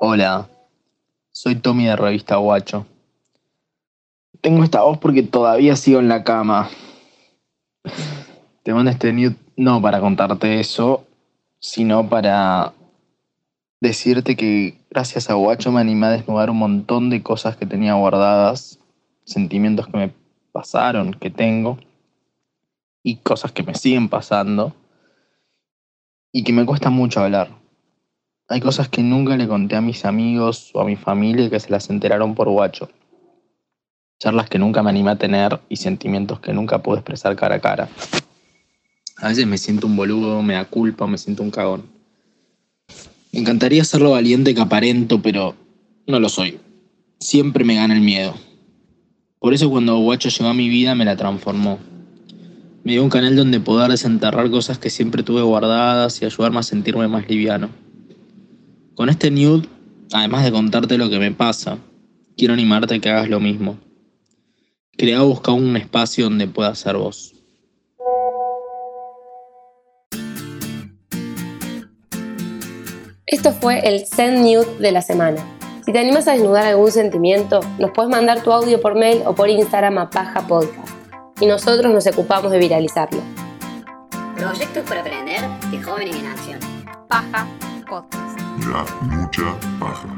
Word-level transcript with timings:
Hola, 0.00 0.48
soy 1.30 1.54
Tommy 1.54 1.86
de 1.86 1.94
Revista 1.94 2.36
Guacho. 2.36 2.84
Tengo 4.40 4.64
esta 4.64 4.82
voz 4.82 4.98
porque 4.98 5.22
todavía 5.22 5.76
sigo 5.76 6.00
en 6.00 6.08
la 6.08 6.24
cama. 6.24 6.68
Te 8.64 8.74
mando 8.74 8.90
este 8.90 9.12
nude 9.12 9.36
no 9.56 9.80
para 9.80 10.00
contarte 10.00 10.58
eso, 10.58 11.06
sino 11.60 12.08
para 12.08 12.74
decirte 13.80 14.36
que 14.36 14.80
gracias 14.90 15.30
a 15.30 15.34
Guacho 15.34 15.70
me 15.70 15.80
animé 15.80 16.06
a 16.06 16.10
desnudar 16.10 16.50
un 16.50 16.58
montón 16.58 17.08
de 17.08 17.22
cosas 17.22 17.56
que 17.56 17.64
tenía 17.64 17.94
guardadas, 17.94 18.80
sentimientos 19.24 19.86
que 19.86 19.96
me 19.96 20.14
pasaron, 20.50 21.14
que 21.14 21.30
tengo, 21.30 21.78
y 23.04 23.16
cosas 23.16 23.52
que 23.52 23.62
me 23.62 23.74
siguen 23.76 24.08
pasando, 24.08 24.74
y 26.32 26.42
que 26.42 26.52
me 26.52 26.66
cuesta 26.66 26.90
mucho 26.90 27.20
hablar. 27.20 27.63
Hay 28.54 28.60
cosas 28.60 28.88
que 28.88 29.02
nunca 29.02 29.36
le 29.36 29.48
conté 29.48 29.74
a 29.74 29.80
mis 29.80 30.04
amigos 30.04 30.70
o 30.74 30.80
a 30.80 30.84
mi 30.84 30.94
familia 30.94 31.50
que 31.50 31.58
se 31.58 31.70
las 31.70 31.90
enteraron 31.90 32.36
por 32.36 32.48
Guacho. 32.48 32.88
Charlas 34.20 34.48
que 34.48 34.60
nunca 34.60 34.80
me 34.80 34.90
animé 34.90 35.10
a 35.10 35.16
tener 35.16 35.58
y 35.68 35.74
sentimientos 35.74 36.38
que 36.38 36.52
nunca 36.52 36.80
pude 36.80 36.98
expresar 36.98 37.34
cara 37.34 37.56
a 37.56 37.58
cara. 37.58 37.88
A 39.16 39.26
veces 39.26 39.48
me 39.48 39.58
siento 39.58 39.88
un 39.88 39.96
boludo, 39.96 40.40
me 40.40 40.54
da 40.54 40.66
culpa, 40.66 41.08
me 41.08 41.18
siento 41.18 41.42
un 41.42 41.50
cagón. 41.50 41.86
Me 43.32 43.40
encantaría 43.40 43.82
ser 43.82 44.02
lo 44.02 44.12
valiente 44.12 44.54
que 44.54 44.60
aparento, 44.60 45.20
pero 45.20 45.56
no 46.06 46.20
lo 46.20 46.28
soy. 46.28 46.60
Siempre 47.18 47.64
me 47.64 47.74
gana 47.74 47.94
el 47.94 48.02
miedo. 48.02 48.36
Por 49.40 49.52
eso 49.52 49.68
cuando 49.68 49.98
Guacho 49.98 50.28
llegó 50.28 50.50
a 50.50 50.54
mi 50.54 50.68
vida 50.68 50.94
me 50.94 51.04
la 51.04 51.16
transformó. 51.16 51.80
Me 52.84 52.92
dio 52.92 53.02
un 53.02 53.10
canal 53.10 53.34
donde 53.34 53.58
poder 53.58 53.90
desenterrar 53.90 54.48
cosas 54.48 54.78
que 54.78 54.90
siempre 54.90 55.24
tuve 55.24 55.42
guardadas 55.42 56.22
y 56.22 56.24
ayudarme 56.24 56.60
a 56.60 56.62
sentirme 56.62 57.08
más 57.08 57.28
liviano. 57.28 57.82
Con 58.94 59.08
este 59.08 59.30
nude, 59.32 59.68
además 60.12 60.44
de 60.44 60.52
contarte 60.52 60.98
lo 60.98 61.10
que 61.10 61.18
me 61.18 61.32
pasa, 61.32 61.78
quiero 62.36 62.54
animarte 62.54 62.94
a 62.94 62.98
que 63.00 63.10
hagas 63.10 63.28
lo 63.28 63.40
mismo. 63.40 63.76
Crea 64.96 65.22
buscar 65.22 65.54
un 65.54 65.76
espacio 65.76 66.24
donde 66.24 66.46
puedas 66.46 66.78
ser 66.78 66.96
vos. 66.96 67.34
Esto 73.26 73.52
fue 73.52 73.80
el 73.80 74.06
Send 74.06 74.44
Nude 74.44 74.78
de 74.78 74.92
la 74.92 75.02
semana. 75.02 75.44
Si 75.84 75.92
te 75.92 75.98
animas 75.98 76.28
a 76.28 76.32
desnudar 76.32 76.64
algún 76.64 76.92
sentimiento, 76.92 77.60
nos 77.80 77.90
puedes 77.90 78.10
mandar 78.10 78.44
tu 78.44 78.52
audio 78.52 78.80
por 78.80 78.94
mail 78.94 79.22
o 79.26 79.34
por 79.34 79.50
Instagram 79.50 79.98
a 79.98 80.08
Paja 80.08 80.46
Podcast 80.46 80.88
y 81.40 81.46
nosotros 81.46 81.92
nos 81.92 82.06
ocupamos 82.06 82.52
de 82.52 82.58
viralizarlo. 82.60 83.20
Proyectos 84.36 84.84
para 84.88 85.00
aprender 85.00 85.40
de 85.72 85.82
jóvenes 85.82 86.16
en 86.16 86.26
acción. 86.26 86.60
Paja 87.08 87.48
Podcast. 87.88 88.33
Mucha 89.02 89.56
paja. 89.78 90.08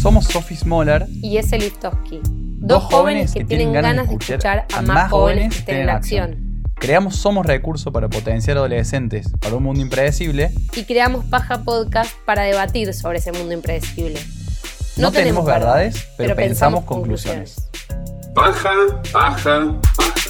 Somos 0.00 0.26
Sophie 0.26 0.56
Smoller, 0.56 1.08
Y 1.20 1.38
ese 1.38 1.58
Liftoski. 1.58 2.20
Dos 2.22 2.84
jóvenes 2.84 3.32
que 3.32 3.44
tienen 3.44 3.72
ganas 3.72 3.96
de 3.96 4.14
escuchar 4.14 4.66
a 4.72 4.82
más 4.82 5.10
jóvenes 5.10 5.52
que 5.52 5.58
estén 5.58 5.80
en 5.80 5.90
acción. 5.90 6.62
Creamos 6.76 7.16
Somos 7.16 7.44
Recurso 7.44 7.90
para 7.90 8.08
potenciar 8.08 8.56
adolescentes 8.58 9.32
para 9.40 9.56
un 9.56 9.64
mundo 9.64 9.80
impredecible. 9.80 10.52
Y 10.76 10.84
creamos 10.84 11.24
Paja 11.24 11.64
Podcast 11.64 12.14
para 12.24 12.42
debatir 12.42 12.94
sobre 12.94 13.18
ese 13.18 13.32
mundo 13.32 13.52
impredecible. 13.52 14.20
No, 14.96 15.10
tenemos 15.10 15.44
verdades, 15.44 16.06
pero, 16.16 16.36
pensamos 16.36 16.84
conclusiones. 16.84 17.68
Paja, 18.32 18.70
paja, 19.12 19.74
paja. 19.96 20.20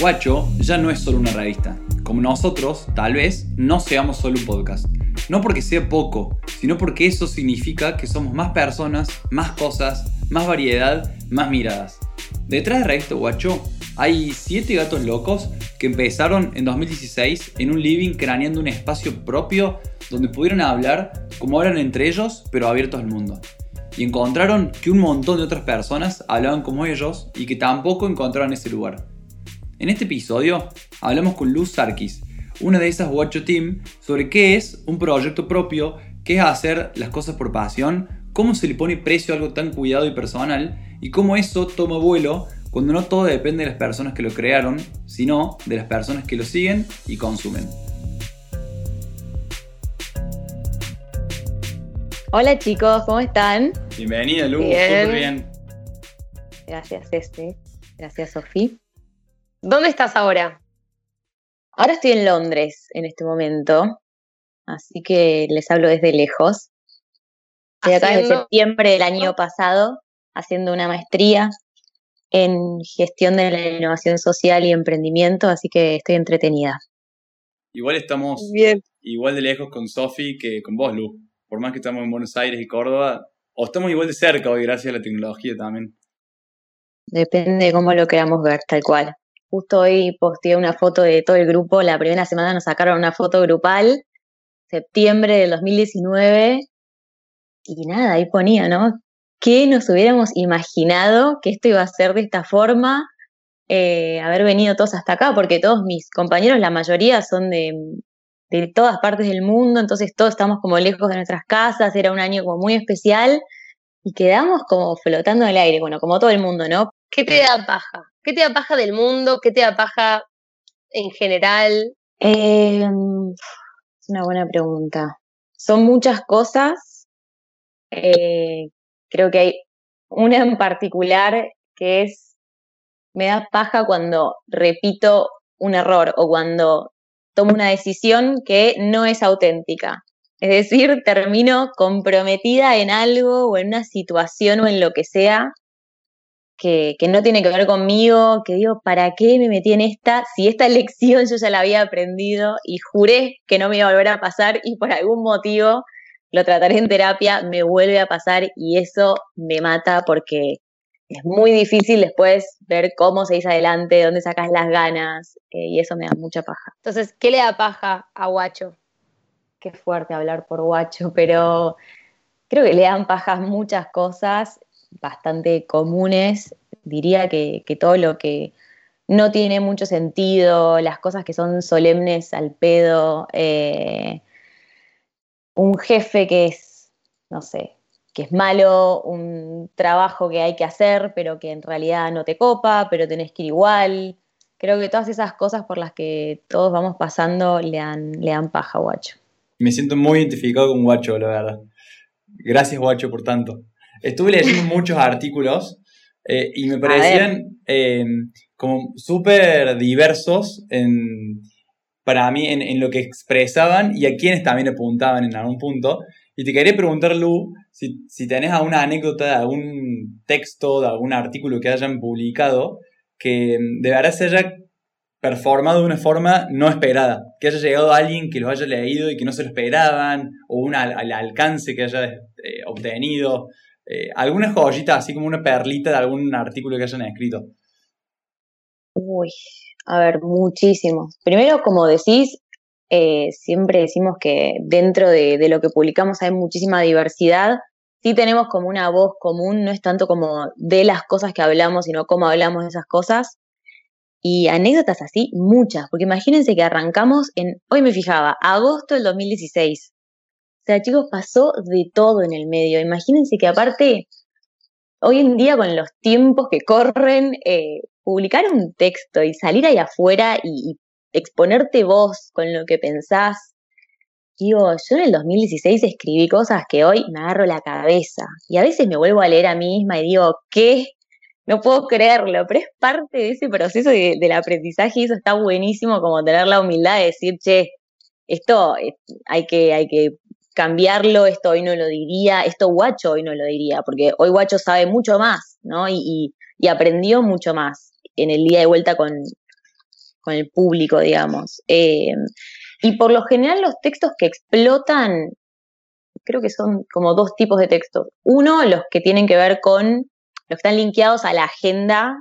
Guacho 0.00 0.48
ya 0.58 0.78
no 0.78 0.90
es 0.90 1.00
solo 1.00 1.18
una 1.18 1.32
revista. 1.32 1.76
Como 2.02 2.20
nosotros, 2.20 2.86
tal 2.94 3.14
vez, 3.14 3.46
no 3.56 3.78
seamos 3.78 4.16
solo 4.16 4.38
un 4.38 4.44
podcast. 4.44 4.86
No 5.28 5.40
porque 5.40 5.62
sea 5.62 5.88
poco, 5.88 6.38
sino 6.60 6.76
porque 6.76 7.06
eso 7.06 7.26
significa 7.26 7.96
que 7.96 8.06
somos 8.06 8.34
más 8.34 8.50
personas, 8.50 9.08
más 9.30 9.52
cosas, 9.52 10.10
más 10.28 10.46
variedad, 10.46 11.14
más 11.30 11.48
miradas. 11.48 11.98
Detrás 12.48 12.80
de 12.80 12.84
Revista 12.84 13.14
Guacho 13.14 13.62
hay 13.96 14.32
siete 14.32 14.74
gatos 14.74 15.04
locos 15.04 15.50
que 15.78 15.86
empezaron 15.86 16.50
en 16.54 16.64
2016 16.64 17.52
en 17.58 17.70
un 17.70 17.80
living 17.80 18.14
craneando 18.14 18.60
un 18.60 18.68
espacio 18.68 19.24
propio 19.24 19.80
donde 20.10 20.28
pudieron 20.28 20.60
hablar 20.60 21.28
como 21.38 21.60
hablan 21.60 21.78
entre 21.78 22.08
ellos, 22.08 22.44
pero 22.50 22.68
abiertos 22.68 23.00
al 23.00 23.06
mundo. 23.06 23.40
Y 23.96 24.04
encontraron 24.04 24.72
que 24.72 24.90
un 24.90 24.98
montón 24.98 25.36
de 25.36 25.44
otras 25.44 25.62
personas 25.62 26.24
hablaban 26.26 26.62
como 26.62 26.84
ellos 26.84 27.28
y 27.34 27.46
que 27.46 27.56
tampoco 27.56 28.08
encontraron 28.08 28.52
ese 28.52 28.70
lugar. 28.70 29.11
En 29.82 29.88
este 29.88 30.04
episodio 30.04 30.68
hablamos 31.00 31.34
con 31.34 31.52
Luz 31.52 31.72
Sarkis, 31.72 32.22
una 32.60 32.78
de 32.78 32.86
esas 32.86 33.08
Guacho 33.10 33.42
Team, 33.42 33.82
sobre 33.98 34.30
qué 34.30 34.54
es 34.54 34.84
un 34.86 34.96
proyecto 34.96 35.48
propio, 35.48 35.96
qué 36.22 36.36
es 36.36 36.40
hacer 36.40 36.92
las 36.94 37.08
cosas 37.08 37.34
por 37.34 37.50
pasión, 37.50 38.08
cómo 38.32 38.54
se 38.54 38.68
le 38.68 38.76
pone 38.76 38.96
precio 38.96 39.34
a 39.34 39.38
algo 39.38 39.52
tan 39.52 39.72
cuidado 39.72 40.06
y 40.06 40.14
personal 40.14 40.78
y 41.00 41.10
cómo 41.10 41.34
eso 41.34 41.66
toma 41.66 41.98
vuelo 41.98 42.46
cuando 42.70 42.92
no 42.92 43.02
todo 43.06 43.24
depende 43.24 43.64
de 43.64 43.70
las 43.70 43.78
personas 43.78 44.12
que 44.12 44.22
lo 44.22 44.30
crearon, 44.30 44.80
sino 45.06 45.58
de 45.66 45.74
las 45.74 45.86
personas 45.86 46.28
que 46.28 46.36
lo 46.36 46.44
siguen 46.44 46.86
y 47.08 47.16
consumen. 47.16 47.68
Hola 52.30 52.56
chicos, 52.56 53.02
¿cómo 53.04 53.18
están? 53.18 53.72
Bienvenida, 53.96 54.46
Luz, 54.46 54.60
Bien. 54.60 55.02
súper 55.02 55.12
bien. 55.12 55.46
Gracias, 56.68 57.08
este. 57.10 57.56
Gracias, 57.98 58.30
Sofía. 58.30 58.81
¿Dónde 59.64 59.88
estás 59.88 60.16
ahora? 60.16 60.60
Ahora 61.70 61.92
estoy 61.92 62.10
en 62.10 62.24
Londres 62.24 62.88
en 62.94 63.04
este 63.04 63.24
momento, 63.24 64.00
así 64.66 65.02
que 65.04 65.46
les 65.48 65.70
hablo 65.70 65.88
desde 65.88 66.12
lejos. 66.12 66.70
Estoy 67.76 67.94
acá 67.94 68.16
desde 68.16 68.34
septiembre 68.34 68.90
del 68.90 69.02
año 69.02 69.34
pasado 69.36 70.00
haciendo 70.34 70.72
una 70.72 70.88
maestría 70.88 71.50
en 72.30 72.80
gestión 72.80 73.36
de 73.36 73.52
la 73.52 73.68
innovación 73.68 74.18
social 74.18 74.64
y 74.64 74.72
emprendimiento, 74.72 75.46
así 75.46 75.68
que 75.68 75.94
estoy 75.94 76.16
entretenida. 76.16 76.80
Igual 77.72 77.94
estamos 77.94 78.50
Bien. 78.52 78.80
igual 79.00 79.36
de 79.36 79.42
lejos 79.42 79.68
con 79.70 79.86
Sofi 79.86 80.38
que 80.38 80.60
con 80.60 80.74
vos, 80.74 80.92
Lu. 80.92 81.20
Por 81.46 81.60
más 81.60 81.70
que 81.70 81.78
estamos 81.78 82.02
en 82.02 82.10
Buenos 82.10 82.36
Aires 82.36 82.60
y 82.60 82.66
Córdoba, 82.66 83.28
o 83.54 83.66
estamos 83.66 83.92
igual 83.92 84.08
de 84.08 84.14
cerca 84.14 84.50
hoy 84.50 84.64
gracias 84.64 84.92
a 84.92 84.96
la 84.96 85.02
tecnología 85.02 85.54
también. 85.56 85.96
Depende 87.06 87.66
de 87.66 87.72
cómo 87.72 87.94
lo 87.94 88.08
queramos 88.08 88.42
ver, 88.42 88.58
tal 88.66 88.82
cual. 88.82 89.14
Justo 89.52 89.80
hoy 89.80 90.16
posteé 90.18 90.56
una 90.56 90.72
foto 90.72 91.02
de 91.02 91.22
todo 91.22 91.36
el 91.36 91.46
grupo. 91.46 91.82
La 91.82 91.98
primera 91.98 92.24
semana 92.26 92.54
nos 92.54 92.64
sacaron 92.64 92.98
una 92.98 93.12
foto 93.12 93.40
grupal, 93.42 94.02
septiembre 94.70 95.36
del 95.36 95.50
2019. 95.50 96.60
Y 97.64 97.86
nada, 97.86 98.14
ahí 98.14 98.30
ponía, 98.30 98.68
¿no? 98.68 98.94
¿Qué 99.40 99.66
nos 99.66 99.88
hubiéramos 99.90 100.30
imaginado 100.34 101.38
que 101.42 101.50
esto 101.50 101.68
iba 101.68 101.82
a 101.82 101.86
ser 101.86 102.14
de 102.14 102.22
esta 102.22 102.44
forma? 102.44 103.06
eh, 103.74 104.20
haber 104.20 104.44
venido 104.44 104.76
todos 104.76 104.94
hasta 104.94 105.14
acá, 105.14 105.32
porque 105.34 105.58
todos 105.58 105.82
mis 105.84 106.10
compañeros, 106.10 106.58
la 106.60 106.70
mayoría 106.70 107.22
son 107.22 107.48
de, 107.50 107.72
de 108.50 108.68
todas 108.74 108.98
partes 108.98 109.28
del 109.28 109.42
mundo, 109.42 109.80
entonces 109.80 110.14
todos 110.14 110.32
estamos 110.32 110.58
como 110.60 110.78
lejos 110.78 111.08
de 111.08 111.16
nuestras 111.16 111.42
casas, 111.46 111.96
era 111.96 112.12
un 112.12 112.20
año 112.20 112.44
como 112.44 112.58
muy 112.58 112.74
especial 112.74 113.40
y 114.04 114.12
quedamos 114.12 114.62
como 114.68 114.96
flotando 114.96 115.44
en 115.44 115.50
el 115.52 115.56
aire, 115.56 115.80
bueno, 115.80 116.00
como 116.00 116.18
todo 116.18 116.28
el 116.30 116.40
mundo, 116.40 116.68
¿no? 116.68 116.90
¿Qué 117.14 117.24
te 117.24 117.40
da 117.40 117.66
paja? 117.66 118.04
¿Qué 118.24 118.32
te 118.32 118.40
da 118.40 118.54
paja 118.54 118.74
del 118.74 118.94
mundo? 118.94 119.38
¿Qué 119.42 119.52
te 119.52 119.60
da 119.60 119.76
paja 119.76 120.22
en 120.90 121.10
general? 121.10 121.92
Eh, 122.18 122.78
es 122.80 124.08
una 124.08 124.22
buena 124.24 124.46
pregunta. 124.50 125.18
Son 125.54 125.84
muchas 125.84 126.22
cosas. 126.26 127.06
Eh, 127.90 128.68
creo 129.10 129.30
que 129.30 129.38
hay 129.38 129.60
una 130.08 130.38
en 130.38 130.56
particular 130.56 131.50
que 131.76 132.02
es, 132.02 132.34
me 133.12 133.26
da 133.26 133.46
paja 133.52 133.84
cuando 133.84 134.36
repito 134.46 135.28
un 135.58 135.74
error 135.74 136.14
o 136.16 136.28
cuando 136.28 136.92
tomo 137.34 137.52
una 137.52 137.68
decisión 137.68 138.36
que 138.46 138.74
no 138.78 139.04
es 139.04 139.22
auténtica. 139.22 140.02
Es 140.40 140.48
decir, 140.48 141.02
termino 141.04 141.72
comprometida 141.76 142.78
en 142.78 142.90
algo 142.90 143.50
o 143.50 143.58
en 143.58 143.66
una 143.68 143.84
situación 143.84 144.60
o 144.60 144.66
en 144.66 144.80
lo 144.80 144.92
que 144.92 145.04
sea 145.04 145.52
que, 146.62 147.08
no 147.08 147.22
tiene 147.22 147.42
que 147.42 147.48
ver 147.48 147.66
conmigo, 147.66 148.42
que 148.44 148.54
digo, 148.54 148.80
¿para 148.84 149.14
qué 149.16 149.38
me 149.38 149.48
metí 149.48 149.72
en 149.72 149.80
esta? 149.80 150.24
Si 150.36 150.46
esta 150.46 150.68
lección 150.68 151.26
yo 151.28 151.36
ya 151.36 151.50
la 151.50 151.60
había 151.60 151.82
aprendido 151.82 152.56
y 152.64 152.78
juré 152.78 153.38
que 153.46 153.58
no 153.58 153.68
me 153.68 153.78
iba 153.78 153.88
a 153.88 153.90
volver 153.90 154.08
a 154.08 154.20
pasar 154.20 154.60
y 154.62 154.76
por 154.76 154.92
algún 154.92 155.22
motivo 155.22 155.82
lo 156.30 156.44
trataré 156.44 156.78
en 156.78 156.88
terapia, 156.88 157.42
me 157.42 157.62
vuelve 157.62 157.98
a 157.98 158.06
pasar 158.06 158.50
y 158.56 158.78
eso 158.78 159.16
me 159.34 159.60
mata 159.60 160.02
porque 160.06 160.56
es 161.08 161.24
muy 161.24 161.50
difícil 161.50 162.00
después 162.00 162.56
ver 162.60 162.92
cómo 162.96 163.26
se 163.26 163.34
dice 163.34 163.48
adelante, 163.48 164.02
dónde 164.02 164.22
sacas 164.22 164.48
las 164.50 164.68
ganas 164.68 165.38
eh, 165.50 165.66
y 165.66 165.80
eso 165.80 165.96
me 165.96 166.06
da 166.06 166.12
mucha 166.16 166.42
paja. 166.42 166.72
Entonces, 166.76 167.14
¿qué 167.18 167.30
le 167.30 167.38
da 167.38 167.56
paja 167.56 168.08
a 168.14 168.28
Guacho? 168.28 168.76
Qué 169.58 169.72
fuerte 169.72 170.14
hablar 170.14 170.46
por 170.46 170.62
guacho, 170.62 171.12
pero 171.14 171.76
creo 172.48 172.64
que 172.64 172.72
le 172.72 172.82
dan 172.82 173.06
pajas 173.06 173.40
muchas 173.40 173.88
cosas 173.92 174.58
bastante 175.00 175.66
comunes. 175.66 176.54
Diría 176.84 177.28
que, 177.28 177.62
que 177.66 177.76
todo 177.76 177.96
lo 177.96 178.18
que 178.18 178.52
no 179.08 179.30
tiene 179.30 179.60
mucho 179.60 179.86
sentido, 179.86 180.80
las 180.80 180.98
cosas 180.98 181.24
que 181.24 181.32
son 181.32 181.62
solemnes 181.62 182.32
al 182.32 182.52
pedo, 182.52 183.28
eh, 183.32 184.22
un 185.54 185.76
jefe 185.78 186.26
que 186.26 186.46
es, 186.46 186.90
no 187.28 187.42
sé, 187.42 187.76
que 188.14 188.22
es 188.22 188.32
malo, 188.32 189.02
un 189.02 189.70
trabajo 189.74 190.28
que 190.28 190.40
hay 190.40 190.56
que 190.56 190.64
hacer, 190.64 191.12
pero 191.14 191.38
que 191.38 191.50
en 191.50 191.62
realidad 191.62 192.10
no 192.12 192.24
te 192.24 192.36
copa, 192.36 192.88
pero 192.90 193.08
tenés 193.08 193.32
que 193.32 193.42
ir 193.42 193.48
igual. 193.48 194.16
Creo 194.58 194.78
que 194.78 194.88
todas 194.88 195.08
esas 195.08 195.34
cosas 195.34 195.64
por 195.64 195.78
las 195.78 195.92
que 195.92 196.42
todos 196.48 196.72
vamos 196.72 196.96
pasando 196.98 197.60
le 197.60 197.78
dan, 197.78 198.12
le 198.12 198.30
dan 198.30 198.50
paja, 198.50 198.78
guacho. 198.78 199.16
Me 199.58 199.72
siento 199.72 199.96
muy 199.96 200.20
identificado 200.20 200.68
con 200.68 200.82
Guacho, 200.82 201.18
la 201.18 201.28
verdad. 201.28 201.60
Gracias, 202.26 202.80
Guacho, 202.80 203.10
por 203.10 203.22
tanto. 203.22 203.62
Estuve 204.02 204.32
leyendo 204.32 204.62
muchos 204.64 204.98
artículos 204.98 205.78
eh, 206.28 206.50
y 206.54 206.68
me 206.68 206.78
parecían 206.78 207.42
eh, 207.66 208.04
como 208.56 208.92
súper 208.96 209.76
diversos 209.78 210.64
en, 210.68 211.40
para 212.04 212.30
mí 212.30 212.46
en, 212.46 212.62
en, 212.62 212.80
lo 212.80 212.90
que 212.90 213.00
expresaban 213.00 213.96
y 213.96 214.06
a 214.06 214.16
quienes 214.16 214.42
también 214.42 214.68
apuntaban 214.68 215.24
en 215.24 215.36
algún 215.36 215.58
punto. 215.58 216.00
Y 216.36 216.44
te 216.44 216.52
quería 216.52 216.76
preguntar, 216.76 217.14
Lu, 217.16 217.52
si, 217.70 218.04
si 218.08 218.26
tenés 218.26 218.50
alguna 218.50 218.82
anécdota 218.82 219.24
de 219.24 219.34
algún 219.34 220.22
texto, 220.26 220.80
de 220.80 220.88
algún 220.88 221.12
artículo 221.12 221.60
que 221.60 221.68
hayan 221.68 221.98
publicado 221.98 222.78
que 223.22 223.56
de 223.80 223.90
verdad 223.90 224.10
se 224.10 224.24
haya 224.24 224.56
performado 225.20 225.78
de 225.78 225.86
una 225.86 225.96
forma 225.96 226.48
no 226.50 226.68
esperada, 226.68 227.22
que 227.38 227.46
haya 227.46 227.58
llegado 227.58 227.92
a 227.92 227.98
alguien 227.98 228.28
que 228.30 228.40
lo 228.40 228.48
haya 228.50 228.66
leído 228.66 229.08
y 229.08 229.16
que 229.16 229.24
no 229.24 229.30
se 229.30 229.44
lo 229.44 229.50
esperaban, 229.50 230.30
o 230.48 230.58
un 230.58 230.74
al, 230.74 231.12
alcance 231.12 231.76
que 231.76 231.84
haya 231.84 232.04
eh, 232.04 232.62
obtenido, 232.66 233.46
eh, 233.92 234.08
alguna 234.14 234.52
joyita, 234.54 234.96
así 234.96 235.12
como 235.12 235.26
una 235.26 235.42
perlita 235.42 235.90
de 235.90 235.96
algún 235.96 236.34
artículo 236.34 236.78
que 236.78 236.84
hayan 236.84 237.02
escrito. 237.02 237.42
Uy, 238.94 239.28
a 239.86 239.98
ver, 239.98 240.20
muchísimos. 240.22 241.18
Primero, 241.22 241.60
como 241.62 241.86
decís, 241.86 242.38
eh, 242.88 243.28
siempre 243.32 243.80
decimos 243.80 244.16
que 244.18 244.54
dentro 244.64 245.10
de, 245.10 245.36
de, 245.36 245.48
lo 245.50 245.60
que 245.60 245.68
publicamos 245.68 246.22
hay 246.22 246.30
muchísima 246.30 246.80
diversidad. 246.80 247.58
Sí 248.02 248.14
tenemos 248.14 248.48
como 248.48 248.68
una 248.68 248.88
voz 248.88 249.12
común, 249.20 249.62
no 249.64 249.70
es 249.70 249.82
tanto 249.82 250.06
como 250.06 250.46
de 250.56 250.84
las 250.84 251.02
cosas 251.02 251.34
que 251.34 251.42
hablamos, 251.42 251.84
sino 251.84 252.06
cómo 252.06 252.26
hablamos 252.26 252.62
de 252.64 252.68
esas 252.68 252.86
cosas. 252.86 253.38
Y 254.22 254.48
anécdotas 254.48 255.02
así, 255.02 255.30
muchas, 255.34 255.88
porque 255.90 256.04
imagínense 256.04 256.54
que 256.54 256.62
arrancamos 256.62 257.30
en, 257.34 257.60
hoy 257.68 257.82
me 257.82 257.92
fijaba, 257.92 258.36
agosto 258.40 258.94
del 258.94 259.04
2016. 259.04 259.92
O 260.62 260.64
sea, 260.64 260.80
chicos, 260.80 261.06
pasó 261.10 261.52
de 261.64 261.90
todo 261.92 262.22
en 262.22 262.32
el 262.32 262.46
medio. 262.46 262.78
Imagínense 262.78 263.36
que 263.36 263.48
aparte, 263.48 264.06
hoy 265.00 265.18
en 265.18 265.36
día 265.36 265.56
con 265.56 265.74
los 265.74 265.88
tiempos 266.00 266.46
que 266.52 266.60
corren, 266.60 267.32
eh, 267.44 267.80
publicar 268.04 268.44
un 268.52 268.72
texto 268.74 269.24
y 269.24 269.34
salir 269.34 269.66
ahí 269.66 269.78
afuera 269.78 270.38
y, 270.42 270.76
exponerte 271.14 271.84
vos 271.84 272.30
con 272.32 272.52
lo 272.54 272.64
que 272.66 272.78
pensás. 272.78 273.36
Digo, 274.38 274.72
yo 274.72 274.96
en 274.96 275.02
el 275.02 275.12
2016 275.12 275.82
escribí 275.82 276.28
cosas 276.28 276.62
que 276.68 276.84
hoy 276.84 277.04
me 277.12 277.20
agarro 277.20 277.44
la 277.46 277.60
cabeza. 277.60 278.24
Y 278.48 278.56
a 278.58 278.62
veces 278.62 278.86
me 278.88 278.96
vuelvo 278.96 279.20
a 279.20 279.28
leer 279.28 279.46
a 279.46 279.56
mí 279.56 279.78
misma 279.78 279.98
y 279.98 280.04
digo, 280.04 280.36
¿qué? 280.50 280.86
No 281.46 281.60
puedo 281.60 281.86
creerlo, 281.86 282.44
pero 282.48 282.60
es 282.60 282.66
parte 282.78 283.18
de 283.18 283.30
ese 283.30 283.48
proceso 283.48 283.90
de, 283.90 284.16
del 284.20 284.32
aprendizaje 284.32 285.00
y 285.00 285.04
eso 285.04 285.14
está 285.14 285.34
buenísimo 285.34 286.00
como 286.00 286.22
tener 286.24 286.46
la 286.46 286.60
humildad 286.60 286.98
de 286.98 287.06
decir, 287.06 287.34
che, 287.40 287.70
esto 288.28 288.74
hay 289.26 289.46
que, 289.46 289.74
hay 289.74 289.86
que 289.88 290.10
cambiarlo, 290.54 291.26
esto 291.26 291.50
hoy 291.50 291.62
no 291.62 291.74
lo 291.74 291.86
diría, 291.86 292.42
esto 292.42 292.68
guacho 292.68 293.12
hoy 293.12 293.22
no 293.22 293.34
lo 293.34 293.44
diría, 293.44 293.82
porque 293.82 294.12
hoy 294.18 294.30
guacho 294.30 294.58
sabe 294.58 294.86
mucho 294.86 295.18
más, 295.18 295.58
¿no? 295.62 295.88
Y, 295.88 295.94
y, 295.94 296.34
y 296.58 296.68
aprendió 296.68 297.22
mucho 297.22 297.54
más 297.54 297.92
en 298.16 298.30
el 298.30 298.44
día 298.44 298.60
de 298.60 298.66
vuelta 298.66 298.96
con, 298.96 299.10
con 300.22 300.34
el 300.34 300.48
público, 300.50 301.00
digamos. 301.00 301.62
Eh, 301.68 302.14
y 302.82 302.96
por 302.96 303.12
lo 303.12 303.22
general 303.24 303.60
los 303.60 303.74
textos 303.82 304.12
que 304.18 304.26
explotan, 304.26 305.30
creo 306.24 306.40
que 306.40 306.50
son 306.50 306.84
como 306.92 307.14
dos 307.14 307.34
tipos 307.36 307.58
de 307.58 307.68
textos. 307.68 308.08
Uno, 308.24 308.64
los 308.64 308.82
que 308.90 309.00
tienen 309.00 309.26
que 309.26 309.36
ver 309.36 309.58
con 309.60 309.94
los 309.94 310.04
que 310.48 310.54
están 310.54 310.76
linkeados 310.76 311.24
a 311.24 311.32
la 311.32 311.44
agenda 311.44 312.14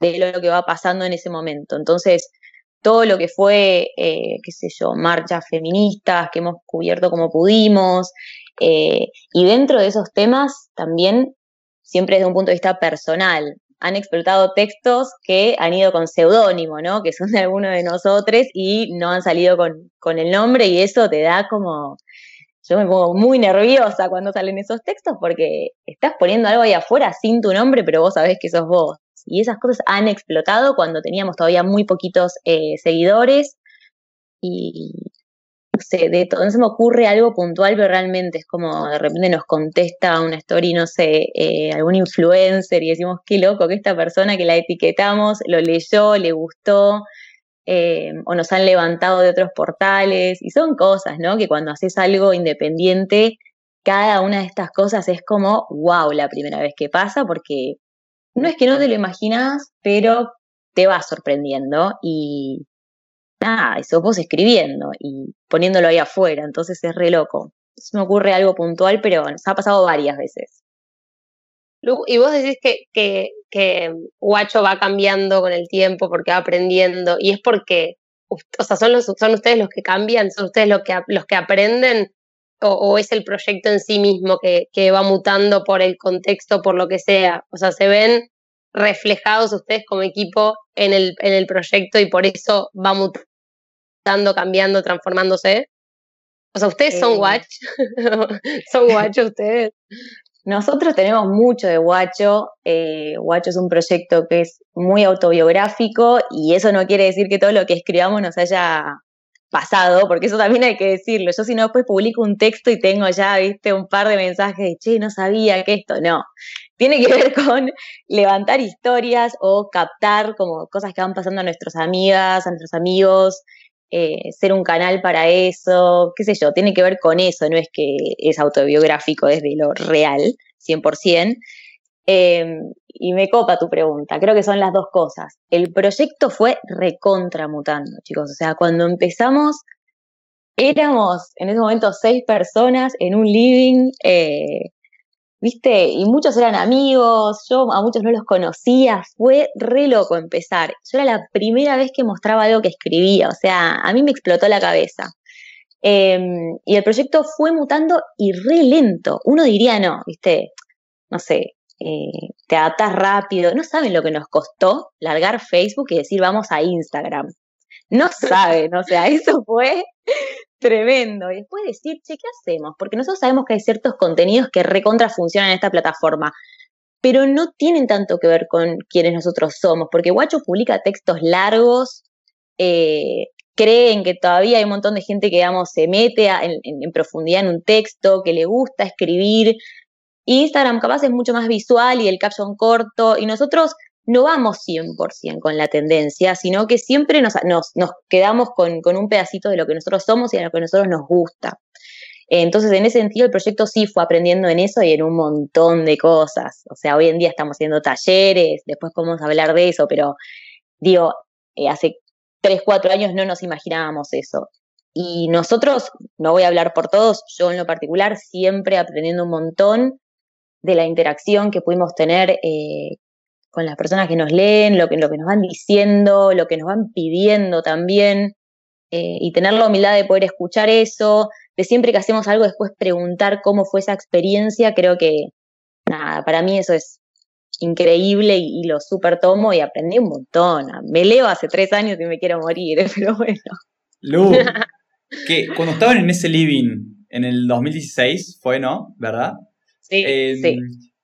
de 0.00 0.32
lo 0.32 0.40
que 0.40 0.48
va 0.48 0.62
pasando 0.62 1.04
en 1.04 1.12
ese 1.12 1.30
momento. 1.30 1.76
Entonces, 1.76 2.30
todo 2.82 3.04
lo 3.04 3.18
que 3.18 3.28
fue, 3.28 3.88
eh, 3.96 4.36
qué 4.42 4.52
sé 4.52 4.68
yo, 4.78 4.94
marchas 4.94 5.44
feministas 5.48 6.28
que 6.32 6.38
hemos 6.40 6.56
cubierto 6.66 7.10
como 7.10 7.30
pudimos, 7.30 8.12
eh, 8.60 9.08
y 9.32 9.44
dentro 9.44 9.80
de 9.80 9.88
esos 9.88 10.12
temas 10.12 10.70
también, 10.74 11.34
siempre 11.82 12.16
desde 12.16 12.26
un 12.26 12.34
punto 12.34 12.50
de 12.50 12.54
vista 12.54 12.78
personal, 12.78 13.54
han 13.80 13.96
explotado 13.96 14.52
textos 14.54 15.08
que 15.22 15.56
han 15.58 15.72
ido 15.74 15.92
con 15.92 16.08
seudónimo, 16.08 16.80
¿no? 16.80 17.02
Que 17.02 17.12
son 17.12 17.30
de 17.30 17.38
alguno 17.40 17.68
de 17.70 17.84
nosotros 17.84 18.42
y 18.52 18.94
no 18.98 19.10
han 19.10 19.22
salido 19.22 19.56
con, 19.56 19.90
con 20.00 20.18
el 20.18 20.30
nombre 20.30 20.66
y 20.66 20.78
eso 20.80 21.08
te 21.08 21.22
da 21.22 21.46
como, 21.48 21.96
yo 22.68 22.78
me 22.78 22.86
pongo 22.86 23.14
muy 23.14 23.38
nerviosa 23.38 24.08
cuando 24.08 24.32
salen 24.32 24.58
esos 24.58 24.82
textos 24.82 25.16
porque 25.20 25.68
estás 25.86 26.14
poniendo 26.18 26.48
algo 26.48 26.62
ahí 26.62 26.72
afuera 26.72 27.12
sin 27.20 27.40
tu 27.40 27.52
nombre, 27.52 27.84
pero 27.84 28.02
vos 28.02 28.14
sabés 28.14 28.38
que 28.40 28.48
sos 28.50 28.66
vos. 28.66 28.98
Y 29.26 29.40
esas 29.40 29.58
cosas 29.58 29.78
han 29.86 30.08
explotado 30.08 30.74
cuando 30.74 31.00
teníamos 31.02 31.36
todavía 31.36 31.62
muy 31.62 31.84
poquitos 31.84 32.34
eh, 32.44 32.74
seguidores 32.82 33.56
y 34.40 34.92
no 35.72 36.10
de 36.10 36.26
todo, 36.26 36.44
no 36.44 36.50
se 36.50 36.58
me 36.58 36.66
ocurre 36.66 37.06
algo 37.06 37.32
puntual, 37.34 37.76
pero 37.76 37.88
realmente 37.88 38.38
es 38.38 38.46
como 38.46 38.88
de 38.88 38.98
repente 38.98 39.28
nos 39.30 39.44
contesta 39.44 40.20
una 40.20 40.36
story, 40.36 40.72
no 40.72 40.86
sé, 40.86 41.26
eh, 41.34 41.72
algún 41.72 41.94
influencer 41.94 42.82
y 42.82 42.90
decimos, 42.90 43.20
qué 43.26 43.38
loco 43.38 43.68
que 43.68 43.74
esta 43.74 43.96
persona 43.96 44.36
que 44.36 44.44
la 44.44 44.56
etiquetamos 44.56 45.38
lo 45.46 45.60
leyó, 45.60 46.16
le 46.16 46.32
gustó, 46.32 47.02
eh, 47.66 48.12
o 48.26 48.34
nos 48.34 48.52
han 48.52 48.66
levantado 48.66 49.20
de 49.20 49.30
otros 49.30 49.50
portales, 49.54 50.38
y 50.42 50.50
son 50.50 50.74
cosas, 50.76 51.16
¿no? 51.18 51.36
Que 51.36 51.48
cuando 51.48 51.72
haces 51.72 51.98
algo 51.98 52.32
independiente, 52.34 53.36
cada 53.84 54.20
una 54.20 54.40
de 54.40 54.46
estas 54.46 54.70
cosas 54.70 55.08
es 55.08 55.22
como, 55.26 55.66
wow, 55.70 56.12
la 56.12 56.28
primera 56.28 56.60
vez 56.60 56.72
que 56.76 56.88
pasa, 56.88 57.24
porque 57.24 57.74
no 58.38 58.48
es 58.48 58.56
que 58.56 58.66
no 58.66 58.78
te 58.78 58.88
lo 58.88 58.94
imaginas, 58.94 59.72
pero 59.82 60.32
te 60.74 60.86
va 60.86 61.02
sorprendiendo 61.02 61.94
y 62.02 62.66
nada, 63.40 63.78
eso 63.78 64.00
vos 64.00 64.18
escribiendo 64.18 64.90
y 64.98 65.34
poniéndolo 65.48 65.88
ahí 65.88 65.98
afuera, 65.98 66.44
entonces 66.44 66.82
es 66.82 66.94
re 66.94 67.10
loco. 67.10 67.52
Se 67.76 67.96
me 67.96 68.02
ocurre 68.02 68.32
algo 68.32 68.54
puntual, 68.54 69.00
pero 69.00 69.24
nos 69.24 69.46
ha 69.46 69.54
pasado 69.54 69.84
varias 69.84 70.16
veces. 70.16 70.62
Y 72.06 72.18
vos 72.18 72.32
decís 72.32 72.56
que, 72.60 72.84
que, 72.92 73.30
que 73.50 73.94
Guacho 74.20 74.62
va 74.62 74.78
cambiando 74.80 75.40
con 75.40 75.52
el 75.52 75.68
tiempo 75.68 76.08
porque 76.08 76.32
va 76.32 76.38
aprendiendo, 76.38 77.16
y 77.18 77.30
es 77.30 77.40
porque, 77.42 77.94
o 78.28 78.64
sea, 78.64 78.76
son, 78.76 78.92
los, 78.92 79.06
son 79.06 79.34
ustedes 79.34 79.58
los 79.58 79.68
que 79.68 79.82
cambian, 79.82 80.30
son 80.30 80.46
ustedes 80.46 80.68
los 80.68 80.82
que, 80.82 81.00
los 81.06 81.24
que 81.24 81.36
aprenden, 81.36 82.12
o, 82.60 82.68
o 82.68 82.98
es 82.98 83.12
el 83.12 83.24
proyecto 83.24 83.68
en 83.70 83.80
sí 83.80 83.98
mismo 83.98 84.38
que, 84.38 84.66
que 84.72 84.90
va 84.90 85.02
mutando 85.02 85.64
por 85.64 85.82
el 85.82 85.96
contexto, 85.96 86.62
por 86.62 86.74
lo 86.74 86.88
que 86.88 86.98
sea. 86.98 87.44
O 87.50 87.56
sea, 87.56 87.72
se 87.72 87.88
ven 87.88 88.28
reflejados 88.72 89.52
ustedes 89.52 89.84
como 89.86 90.02
equipo 90.02 90.54
en 90.74 90.92
el, 90.92 91.14
en 91.20 91.32
el 91.32 91.46
proyecto 91.46 91.98
y 91.98 92.08
por 92.08 92.26
eso 92.26 92.70
va 92.74 92.94
mutando, 92.94 94.34
cambiando, 94.34 94.82
transformándose. 94.82 95.66
O 96.54 96.58
sea, 96.58 96.68
ustedes 96.68 96.98
son 96.98 97.18
watch, 97.18 97.46
son 98.72 98.90
watch 98.90 99.18
ustedes. 99.24 99.70
Nosotros 100.44 100.94
tenemos 100.94 101.26
mucho 101.26 101.66
de 101.66 101.76
Guacho. 101.76 102.48
Eh, 102.64 103.16
Guacho 103.18 103.50
es 103.50 103.56
un 103.58 103.68
proyecto 103.68 104.26
que 104.30 104.40
es 104.40 104.62
muy 104.72 105.04
autobiográfico 105.04 106.20
y 106.30 106.54
eso 106.54 106.72
no 106.72 106.86
quiere 106.86 107.04
decir 107.04 107.26
que 107.28 107.38
todo 107.38 107.52
lo 107.52 107.66
que 107.66 107.74
escribamos 107.74 108.22
nos 108.22 108.38
haya 108.38 108.82
pasado, 109.50 110.06
porque 110.08 110.26
eso 110.26 110.38
también 110.38 110.64
hay 110.64 110.76
que 110.76 110.86
decirlo. 110.86 111.30
Yo 111.36 111.44
si 111.44 111.54
no 111.54 111.64
después 111.64 111.84
publico 111.86 112.22
un 112.22 112.36
texto 112.36 112.70
y 112.70 112.78
tengo 112.78 113.08
ya, 113.10 113.38
viste, 113.38 113.72
un 113.72 113.88
par 113.88 114.08
de 114.08 114.16
mensajes 114.16 114.56
de, 114.58 114.76
che, 114.78 114.98
no 114.98 115.10
sabía 115.10 115.62
que 115.64 115.74
esto, 115.74 116.00
no. 116.00 116.22
Tiene 116.76 117.00
que 117.04 117.08
ver 117.14 117.32
con 117.34 117.70
levantar 118.08 118.60
historias 118.60 119.34
o 119.40 119.68
captar 119.70 120.34
como 120.36 120.68
cosas 120.68 120.92
que 120.94 121.00
van 121.02 121.14
pasando 121.14 121.40
a 121.40 121.44
nuestras 121.44 121.76
amigas, 121.76 122.46
a 122.46 122.50
nuestros 122.50 122.74
amigos, 122.74 123.42
eh, 123.90 124.32
ser 124.38 124.52
un 124.52 124.62
canal 124.64 125.00
para 125.00 125.28
eso, 125.28 126.12
qué 126.14 126.24
sé 126.24 126.34
yo, 126.34 126.52
tiene 126.52 126.74
que 126.74 126.82
ver 126.82 126.98
con 127.00 127.20
eso, 127.20 127.48
no 127.48 127.56
es 127.56 127.68
que 127.72 127.96
es 128.18 128.38
autobiográfico 128.38 129.26
desde 129.26 129.54
lo 129.56 129.72
real, 129.72 130.20
100%. 130.58 131.36
Eh, 132.10 132.46
y 132.88 133.12
me 133.12 133.28
copa 133.28 133.58
tu 133.58 133.68
pregunta, 133.68 134.18
creo 134.18 134.34
que 134.34 134.42
son 134.42 134.58
las 134.58 134.72
dos 134.72 134.86
cosas. 134.90 135.38
El 135.50 135.72
proyecto 135.74 136.30
fue 136.30 136.58
recontramutando, 136.66 137.90
chicos, 138.02 138.30
o 138.30 138.34
sea, 138.34 138.54
cuando 138.54 138.86
empezamos 138.86 139.56
éramos 140.56 141.32
en 141.36 141.50
ese 141.50 141.60
momento 141.60 141.92
seis 141.92 142.24
personas 142.26 142.92
en 142.98 143.14
un 143.14 143.26
living, 143.26 143.90
eh, 144.04 144.70
¿viste? 145.40 145.88
Y 145.88 146.04
muchos 146.06 146.36
eran 146.36 146.54
amigos, 146.54 147.46
yo 147.50 147.70
a 147.72 147.82
muchos 147.82 148.02
no 148.02 148.10
los 148.10 148.24
conocía, 148.24 149.02
fue 149.16 149.48
re 149.56 149.88
loco 149.88 150.16
empezar. 150.16 150.74
Yo 150.90 150.98
era 150.98 151.04
la 151.04 151.28
primera 151.32 151.76
vez 151.76 151.90
que 151.94 152.04
mostraba 152.04 152.44
algo 152.44 152.62
que 152.62 152.68
escribía, 152.68 153.28
o 153.28 153.32
sea, 153.32 153.76
a 153.76 153.92
mí 153.92 154.02
me 154.02 154.12
explotó 154.12 154.48
la 154.48 154.60
cabeza. 154.60 155.10
Eh, 155.82 156.20
y 156.64 156.76
el 156.76 156.84
proyecto 156.84 157.24
fue 157.36 157.52
mutando 157.52 158.00
y 158.16 158.32
re 158.32 158.64
lento. 158.64 159.20
Uno 159.24 159.44
diría 159.44 159.78
no, 159.80 160.02
¿viste? 160.06 160.52
No 161.10 161.18
sé, 161.20 161.52
eh, 161.80 162.32
te 162.46 162.56
adaptas 162.56 162.94
rápido. 162.94 163.54
No 163.54 163.64
saben 163.64 163.92
lo 163.92 164.02
que 164.02 164.10
nos 164.10 164.26
costó 164.28 164.90
largar 165.00 165.40
Facebook 165.40 165.86
y 165.90 165.98
decir 165.98 166.20
vamos 166.20 166.48
a 166.50 166.62
Instagram. 166.62 167.26
No 167.90 168.08
saben, 168.20 168.74
o 168.74 168.82
sea, 168.82 169.08
eso 169.08 169.42
fue 169.44 169.84
tremendo. 170.58 171.30
Y 171.30 171.36
después 171.36 171.64
decir, 171.66 172.00
che, 172.02 172.16
¿qué 172.16 172.28
hacemos? 172.40 172.74
Porque 172.78 172.96
nosotros 172.96 173.20
sabemos 173.20 173.44
que 173.46 173.54
hay 173.54 173.60
ciertos 173.60 173.94
contenidos 173.98 174.48
que 174.52 174.62
recontra 174.62 175.08
funcionan 175.08 175.50
en 175.50 175.56
esta 175.56 175.70
plataforma, 175.70 176.32
pero 177.00 177.26
no 177.26 177.52
tienen 177.56 177.86
tanto 177.86 178.18
que 178.18 178.28
ver 178.28 178.46
con 178.48 178.78
quienes 178.88 179.12
nosotros 179.14 179.56
somos, 179.60 179.88
porque 179.90 180.10
Guacho 180.10 180.40
publica 180.44 180.80
textos 180.82 181.18
largos, 181.22 182.02
eh, 182.58 183.26
creen 183.54 184.04
que 184.04 184.14
todavía 184.14 184.58
hay 184.58 184.64
un 184.64 184.70
montón 184.70 184.94
de 184.94 185.02
gente 185.02 185.30
que, 185.30 185.36
digamos, 185.36 185.70
se 185.72 185.88
mete 185.88 186.28
en, 186.28 186.92
profundidad 186.92 187.40
en 187.42 187.48
un 187.48 187.62
texto, 187.62 188.22
que 188.24 188.32
le 188.32 188.44
gusta 188.44 188.84
escribir. 188.84 189.56
Instagram 190.30 190.78
capaz 190.78 191.02
es 191.04 191.10
mucho 191.10 191.32
más 191.32 191.48
visual 191.48 192.02
y 192.02 192.08
el 192.08 192.18
caption 192.18 192.54
corto, 192.54 193.16
y 193.16 193.24
nosotros 193.24 193.74
no 194.04 194.24
vamos 194.24 194.58
100% 194.66 195.40
con 195.40 195.56
la 195.56 195.68
tendencia, 195.68 196.34
sino 196.34 196.66
que 196.66 196.76
siempre 196.76 197.22
nos, 197.22 197.34
quedamos 198.10 198.50
con, 198.54 198.82
con, 198.82 198.98
un 198.98 199.08
pedacito 199.08 199.48
de 199.48 199.56
lo 199.56 199.66
que 199.66 199.74
nosotros 199.74 200.04
somos 200.04 200.34
y 200.34 200.36
de 200.36 200.44
lo 200.44 200.50
que 200.50 200.58
a 200.58 200.60
nosotros 200.60 200.88
nos 200.88 201.08
gusta. 201.08 201.58
Entonces, 202.26 202.70
en 202.72 202.84
ese 202.84 202.98
sentido, 202.98 203.24
el 203.24 203.30
proyecto 203.30 203.66
sí 203.66 203.86
fue 203.86 204.02
aprendiendo 204.02 204.48
en 204.48 204.58
eso 204.58 204.82
y 204.82 204.92
en 204.92 205.02
un 205.02 205.16
montón 205.16 205.86
de 205.86 205.96
cosas. 205.96 206.62
O 206.70 206.76
sea, 206.76 206.96
hoy 206.96 207.08
en 207.08 207.18
día 207.18 207.30
estamos 207.30 207.56
haciendo 207.56 207.80
talleres, 207.80 208.62
después 208.66 208.92
podemos 208.94 209.22
hablar 209.22 209.54
de 209.54 209.70
eso, 209.70 209.86
pero 209.88 210.14
digo, 210.78 211.14
eh, 211.56 211.70
hace 211.70 211.96
3, 212.42 212.60
4 212.66 212.92
años 212.92 213.14
no 213.14 213.24
nos 213.24 213.42
imaginábamos 213.42 214.08
eso. 214.12 214.48
Y 214.92 215.28
nosotros, 215.28 215.90
no 216.18 216.32
voy 216.32 216.42
a 216.42 216.48
hablar 216.48 216.74
por 216.74 216.88
todos, 216.88 217.22
yo 217.38 217.50
en 217.50 217.56
lo 217.56 217.64
particular, 217.64 218.18
siempre 218.18 218.76
aprendiendo 218.76 219.24
un 219.24 219.30
montón 219.30 220.00
de 220.62 220.74
la 220.74 220.86
interacción 220.86 221.50
que 221.50 221.60
pudimos 221.60 221.94
tener 221.94 222.38
eh, 222.42 222.96
con 223.50 223.64
las 223.64 223.76
personas 223.76 224.08
que 224.08 224.16
nos 224.16 224.32
leen, 224.32 224.78
lo 224.78 224.88
que, 224.88 224.96
lo 224.96 225.10
que 225.10 225.16
nos 225.16 225.26
van 225.26 225.40
diciendo, 225.40 226.32
lo 226.32 226.46
que 226.46 226.56
nos 226.56 226.66
van 226.66 226.92
pidiendo 226.92 227.62
también, 227.62 228.34
eh, 228.90 229.18
y 229.20 229.32
tener 229.32 229.52
la 229.52 229.66
humildad 229.66 229.94
de 229.94 230.04
poder 230.04 230.24
escuchar 230.24 230.68
eso, 230.68 231.28
de 231.56 231.64
siempre 231.64 231.92
que 231.92 231.98
hacemos 231.98 232.28
algo 232.28 232.44
después 232.44 232.72
preguntar 232.78 233.40
cómo 233.42 233.64
fue 233.64 233.80
esa 233.80 233.92
experiencia, 233.92 234.74
creo 234.74 234.96
que, 234.96 235.28
nada, 235.88 236.24
para 236.24 236.42
mí 236.42 236.58
eso 236.58 236.72
es 236.72 237.00
increíble 237.60 238.38
y, 238.38 238.62
lo 238.66 238.80
súper 238.80 239.18
tomo 239.20 239.52
y 239.52 239.60
aprendí 239.60 239.98
un 239.98 240.08
montón. 240.08 240.66
Me 240.90 241.04
leo 241.04 241.26
hace 241.26 241.48
tres 241.48 241.72
años 241.72 241.98
y 242.00 242.04
me 242.04 242.18
quiero 242.18 242.38
morir, 242.38 242.78
pero 242.94 243.16
bueno. 243.16 243.40
Lu, 244.00 244.30
que 245.26 245.48
cuando 245.56 245.74
estaban 245.74 245.98
en 245.98 246.10
ese 246.10 246.28
living 246.28 247.04
en 247.10 247.24
el 247.24 247.46
2016, 247.46 248.38
fue, 248.40 248.60
¿no? 248.60 248.94
¿Verdad? 248.98 249.32
Sí, 249.88 250.04
em, 250.06 250.36
sí. 250.36 250.56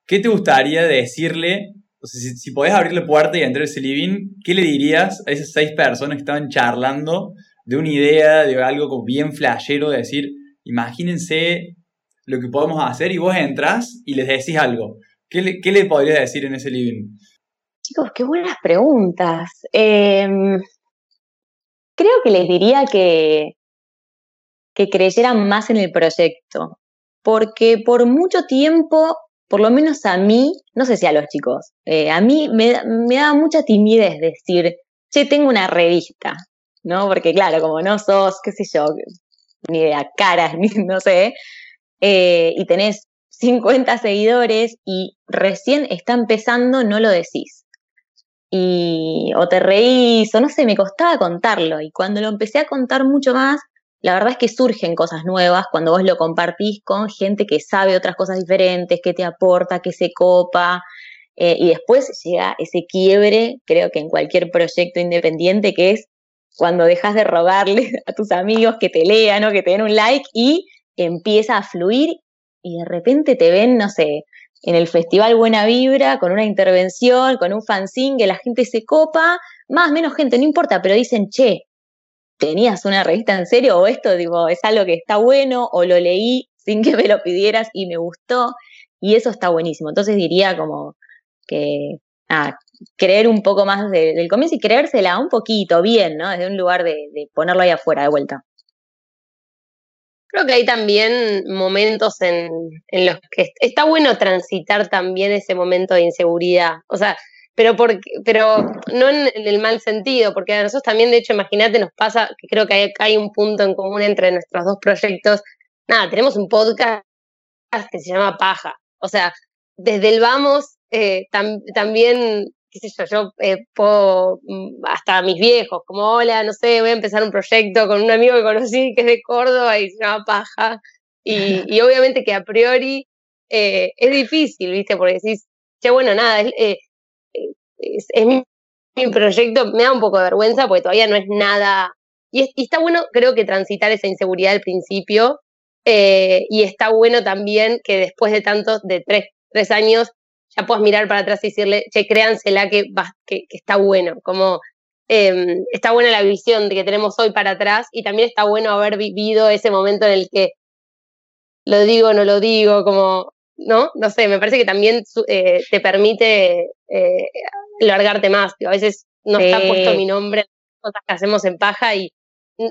¿Qué 0.07 0.19
te 0.19 0.29
gustaría 0.29 0.85
decirle? 0.87 1.73
O 2.01 2.07
sea, 2.07 2.21
si, 2.21 2.37
si 2.37 2.53
podés 2.53 2.75
abrirle 2.75 3.03
puerta 3.03 3.39
y 3.39 3.43
entrar 3.43 3.63
a 3.63 3.65
ese 3.65 3.81
living, 3.81 4.35
¿qué 4.45 4.55
le 4.55 4.63
dirías 4.63 5.23
a 5.27 5.31
esas 5.31 5.53
seis 5.53 5.73
personas 5.77 6.17
que 6.17 6.23
estaban 6.23 6.49
charlando 6.49 7.33
de 7.65 7.77
una 7.77 7.91
idea, 7.91 8.45
de 8.45 8.63
algo 8.63 8.89
como 8.89 9.05
bien 9.05 9.33
flashero, 9.33 9.91
de 9.91 9.99
decir, 9.99 10.31
imagínense 10.65 11.77
lo 12.27 12.41
que 12.41 12.49
podemos 12.49 12.83
hacer 12.83 13.13
y 13.13 13.19
vos 13.19 13.35
entras 13.35 14.03
y 14.05 14.15
les 14.15 14.27
decís 14.27 14.57
algo. 14.57 14.99
¿Qué 15.29 15.43
le, 15.43 15.61
qué 15.61 15.73
le 15.73 15.87
podrías 15.87 16.21
decir 16.21 16.45
en 16.45 16.55
ese 16.55 16.71
living? 16.71 17.09
Chicos, 17.83 18.11
qué 18.15 18.25
buenas 18.25 18.57
preguntas. 18.63 19.51
Em, 19.73 20.61
creo 21.97 22.13
que 22.23 22.31
les 22.31 22.49
diría 22.49 22.85
que, 22.91 23.53
que 24.75 24.89
creyeran 24.89 25.49
más 25.49 25.71
en 25.71 25.79
el 25.79 25.91
proyecto, 25.91 26.79
porque 27.25 27.79
por 27.85 28.07
mucho 28.07 28.43
tiempo, 28.45 29.17
por 29.49 29.61
lo 29.61 29.71
menos 29.71 30.05
a 30.05 30.19
mí, 30.19 30.53
no 30.75 30.85
sé 30.85 30.97
si 30.99 31.07
a 31.07 31.13
los 31.13 31.25
chicos, 31.27 31.73
eh, 31.87 32.11
a 32.11 32.21
mí 32.21 32.49
me, 32.53 32.83
me 32.85 33.17
da 33.17 33.35
mucha 33.35 33.63
timidez 33.65 34.21
decir, 34.21 34.77
che, 35.11 35.25
tengo 35.25 35.49
una 35.49 35.67
revista, 35.67 36.35
¿no? 36.85 37.09
Porque 37.09 37.33
claro, 37.33 37.61
como 37.63 37.81
no 37.81 37.99
sos, 37.99 38.37
qué 38.45 38.53
sé 38.53 38.65
yo, 38.73 38.87
ni 39.69 39.85
de 39.85 39.97
caras, 40.17 40.55
ni 40.59 40.69
no 40.85 41.01
sé, 41.01 41.33
eh, 42.01 42.53
y 42.57 42.67
tenés 42.67 43.09
50 43.31 43.99
seguidores 43.99 44.77
y 44.85 45.17
recién 45.27 45.87
está 45.91 46.13
empezando, 46.13 46.85
no 46.85 47.01
lo 47.01 47.09
decís. 47.09 47.65
Y 48.51 49.33
o 49.37 49.49
te 49.49 49.61
reís, 49.61 50.35
o 50.35 50.41
no 50.41 50.49
sé, 50.49 50.67
me 50.67 50.77
costaba 50.77 51.19
contarlo. 51.19 51.81
Y 51.81 51.91
cuando 51.91 52.21
lo 52.21 52.29
empecé 52.29 52.59
a 52.61 52.67
contar 52.67 53.05
mucho 53.05 53.35
más, 53.35 53.61
la 54.05 54.13
verdad 54.13 54.33
es 54.33 54.37
que 54.37 54.49
surgen 54.49 54.95
cosas 54.95 55.25
nuevas 55.25 55.65
cuando 55.73 55.93
vos 55.93 56.03
lo 56.03 56.19
compartís 56.19 56.83
con 56.85 57.09
gente 57.09 57.47
que 57.47 57.59
sabe 57.59 57.97
otras 57.97 58.17
cosas 58.17 58.39
diferentes, 58.39 59.01
que 59.03 59.15
te 59.15 59.25
aporta, 59.25 59.81
que 59.81 59.93
se 59.93 60.13
copa. 60.13 60.83
Eh, 61.37 61.57
y 61.59 61.69
después 61.69 62.11
llega 62.23 62.55
ese 62.59 62.85
quiebre, 62.87 63.57
creo 63.65 63.89
que 63.91 64.01
en 64.01 64.11
cualquier 64.11 64.51
proyecto 64.51 65.01
independiente, 65.01 65.73
que 65.73 65.93
es 65.93 66.05
cuando 66.55 66.85
dejas 66.85 67.15
de 67.15 67.25
robarle 67.25 67.93
a 68.07 68.13
tus 68.13 68.31
amigos 68.31 68.77
que 68.79 68.91
te 68.91 69.07
lean 69.07 69.43
o 69.45 69.53
que 69.53 69.63
te 69.63 69.71
den 69.71 69.81
un 69.81 69.97
like 69.97 70.27
y 70.35 70.67
empieza 70.97 71.57
a 71.57 71.63
fluir 71.63 72.11
y 72.63 72.81
de 72.81 72.85
repente 72.85 73.37
te 73.37 73.51
ven, 73.51 73.79
no 73.79 73.89
sé, 73.89 74.25
en 74.65 74.75
el 74.75 74.87
festival 74.87 75.35
Buena 75.35 75.65
Vibra, 75.65 76.19
con 76.19 76.31
una 76.31 76.45
intervención, 76.45 77.39
con 77.39 77.55
un 77.55 77.63
fanzine, 77.63 78.19
que 78.19 78.27
la 78.27 78.37
gente 78.37 78.67
se 78.67 78.85
copa, 78.85 79.39
más, 79.67 79.93
menos 79.93 80.15
gente, 80.15 80.37
no 80.37 80.45
importa, 80.45 80.83
pero 80.83 80.95
dicen, 80.95 81.31
che, 81.31 81.63
¿tenías 82.39 82.85
una 82.85 83.05
revista 83.05 83.39
en 83.39 83.47
serio? 83.47 83.79
O 83.79 83.87
esto, 83.87 84.17
digo, 84.17 84.49
es 84.49 84.61
algo 84.63 84.85
que 84.85 84.95
está 84.95 85.17
bueno, 85.17 85.69
o 85.73 85.85
lo 85.85 85.99
leí 85.99 86.49
sin 86.57 86.83
que 86.83 86.97
me 86.97 87.09
lo 87.09 87.23
pidieras 87.23 87.69
y 87.73 87.87
me 87.87 87.97
gustó, 87.97 88.55
y 89.01 89.17
eso 89.17 89.31
está 89.31 89.51
buenísimo. 89.51 89.91
Entonces 89.91 90.17
diría 90.17 90.57
como 90.57 90.97
que, 91.47 91.99
creer 92.97 93.29
un 93.29 93.43
poco 93.43 93.67
más 93.67 93.91
del 93.91 94.29
comienzo 94.29 94.57
y 94.57 94.61
creérsela 94.61 95.19
un 95.19 95.29
poquito 95.29 95.83
bien, 95.83 96.17
¿no? 96.17 96.31
Desde 96.31 96.47
un 96.47 96.57
lugar 96.57 96.85
de, 96.85 96.97
ponerlo 97.35 97.63
ahí 97.63 97.71
afuera 97.71 98.03
de 98.03 98.09
vuelta. 98.09 98.45
Creo 100.29 100.47
que 100.47 100.55
hay 100.55 100.65
también 100.65 101.45
momentos 101.49 102.21
en, 102.21 102.51
en, 102.89 103.07
los 103.07 103.17
que 103.31 103.53
está 103.61 103.85
bueno 103.85 104.19
transitar 104.19 104.89
también 104.89 105.31
ese 105.31 105.55
momento 105.55 105.95
de 105.95 106.03
inseguridad. 106.03 106.73
O 106.89 106.97
sea, 106.97 107.17
pero 107.55 107.77
porque, 107.77 108.11
pero 108.25 108.73
no 108.93 109.09
en, 109.09 109.31
el 109.35 109.61
mal 109.61 109.81
sentido, 109.81 110.35
porque 110.35 110.55
a 110.55 110.63
nosotros 110.63 110.83
también, 110.83 111.11
de 111.11 111.19
hecho, 111.19 111.35
imagínate, 111.35 111.79
nos 111.79 111.91
pasa 111.97 112.31
que 112.39 112.49
creo 112.49 112.67
que 112.67 112.75
hay, 112.75 112.93
hay, 112.99 113.17
un 113.17 113.31
punto 113.33 113.63
en 113.63 113.75
común 113.75 114.03
entre 114.03 114.33
nuestros 114.33 114.65
dos 114.65 114.79
proyectos. 114.81 115.43
Nada, 115.89 116.11
tenemos 116.11 116.37
un 116.37 116.49
podcast 116.49 117.05
que 117.91 117.99
se 118.01 118.13
llama 118.13 118.37
Paja. 118.39 118.75
O 119.01 119.09
sea, 119.09 119.33
desde 119.77 120.15
el 120.15 120.21
vamos, 120.21 120.77
eh, 120.91 121.27
también 121.31 122.47
qué 122.75 122.89
sé 122.89 122.89
yo, 122.99 123.05
yo 123.11 123.33
eh, 123.39 123.59
puedo, 123.75 124.41
mm, 124.43 124.85
hasta 124.85 125.23
mis 125.23 125.37
viejos, 125.37 125.83
como 125.87 126.15
hola, 126.15 126.43
no 126.43 126.53
sé, 126.53 126.81
voy 126.81 126.91
a 126.91 126.95
empezar 126.95 127.23
un 127.23 127.31
proyecto 127.31 127.87
con 127.87 128.03
un 128.03 128.11
amigo 128.11 128.35
que 128.35 128.43
conocí 128.43 128.95
que 128.95 129.03
es 129.03 129.07
de 129.07 129.23
Córdoba 129.23 129.79
y 129.79 129.91
se 129.91 130.05
llama 130.05 130.25
Paja. 130.27 130.81
Y, 131.25 131.81
obviamente 131.83 132.25
que 132.25 132.35
a 132.35 132.43
priori 132.43 133.07
eh, 133.49 133.93
es 133.97 134.11
difícil, 134.11 134.73
¿viste? 134.73 134.97
Porque 134.97 135.15
decís, 135.15 135.47
che, 135.81 135.91
bueno, 135.91 136.15
nada, 136.15 136.41
es, 136.41 136.79
eh, 137.35 137.55
es, 137.79 138.27
mi, 138.27 138.45
proyecto, 139.13 139.67
me 139.73 139.85
da 139.85 139.93
un 139.93 140.01
poco 140.01 140.19
de 140.19 140.25
vergüenza 140.25 140.69
porque 140.69 140.83
todavía 140.83 141.07
no 141.07 141.17
es 141.17 141.25
nada. 141.29 141.93
Y, 142.33 142.53
está 142.57 142.79
bueno, 142.81 143.05
creo 143.13 143.35
que 143.35 143.45
transitar 143.45 143.93
esa 143.93 144.07
inseguridad 144.09 144.53
al 144.53 144.61
principio. 144.61 145.41
y 145.85 146.63
está 146.63 146.91
bueno 146.91 147.23
también 147.25 147.81
que 147.85 147.99
después 147.99 148.33
de 148.33 148.41
tantos, 148.41 148.81
de 148.85 149.03
tres, 149.07 149.25
tres 149.53 149.71
años, 149.71 150.11
ya 150.57 150.67
puedes 150.67 150.83
mirar 150.83 151.09
para 151.09 151.21
atrás 151.21 151.41
y 151.43 151.49
decirle, 151.49 151.85
che, 151.93 152.07
créansela 152.07 152.69
que, 152.71 152.85
que, 153.27 153.41
que 153.49 153.57
está 153.57 153.77
bueno, 153.77 154.15
como 154.23 154.61
em, 155.09 155.65
está 155.73 155.93
buena 155.93 156.11
la 156.11 156.23
visión 156.23 156.69
que 156.69 156.85
tenemos 156.85 157.19
hoy 157.19 157.33
para 157.33 157.53
atrás 157.53 157.87
y 157.93 158.03
también 158.03 158.29
está 158.29 158.45
bueno 158.45 158.71
haber 158.71 158.97
vivido 158.97 159.49
ese 159.51 159.71
momento 159.71 160.07
en 160.07 160.13
el 160.13 160.29
que 160.31 160.51
lo 161.67 161.81
digo, 161.85 162.13
no 162.13 162.25
lo 162.25 162.41
digo, 162.41 162.85
como, 162.85 163.33
¿no? 163.57 163.91
No 163.95 164.11
sé, 164.11 164.29
me 164.29 164.39
parece 164.39 164.59
que 164.59 164.65
también 164.65 165.03
eh, 165.29 165.63
te 165.71 165.81
permite 165.81 166.71
eh, 166.89 167.29
largarte 167.81 168.31
más. 168.31 168.53
A 168.65 168.71
veces 168.71 169.07
no 169.25 169.39
está 169.39 169.67
puesto 169.67 169.95
mi 169.95 170.07
nombre 170.07 170.41
en 170.43 170.47
cosas 170.81 171.03
que 171.07 171.15
hacemos 171.15 171.45
en 171.45 171.57
paja 171.57 171.95
y 171.95 172.11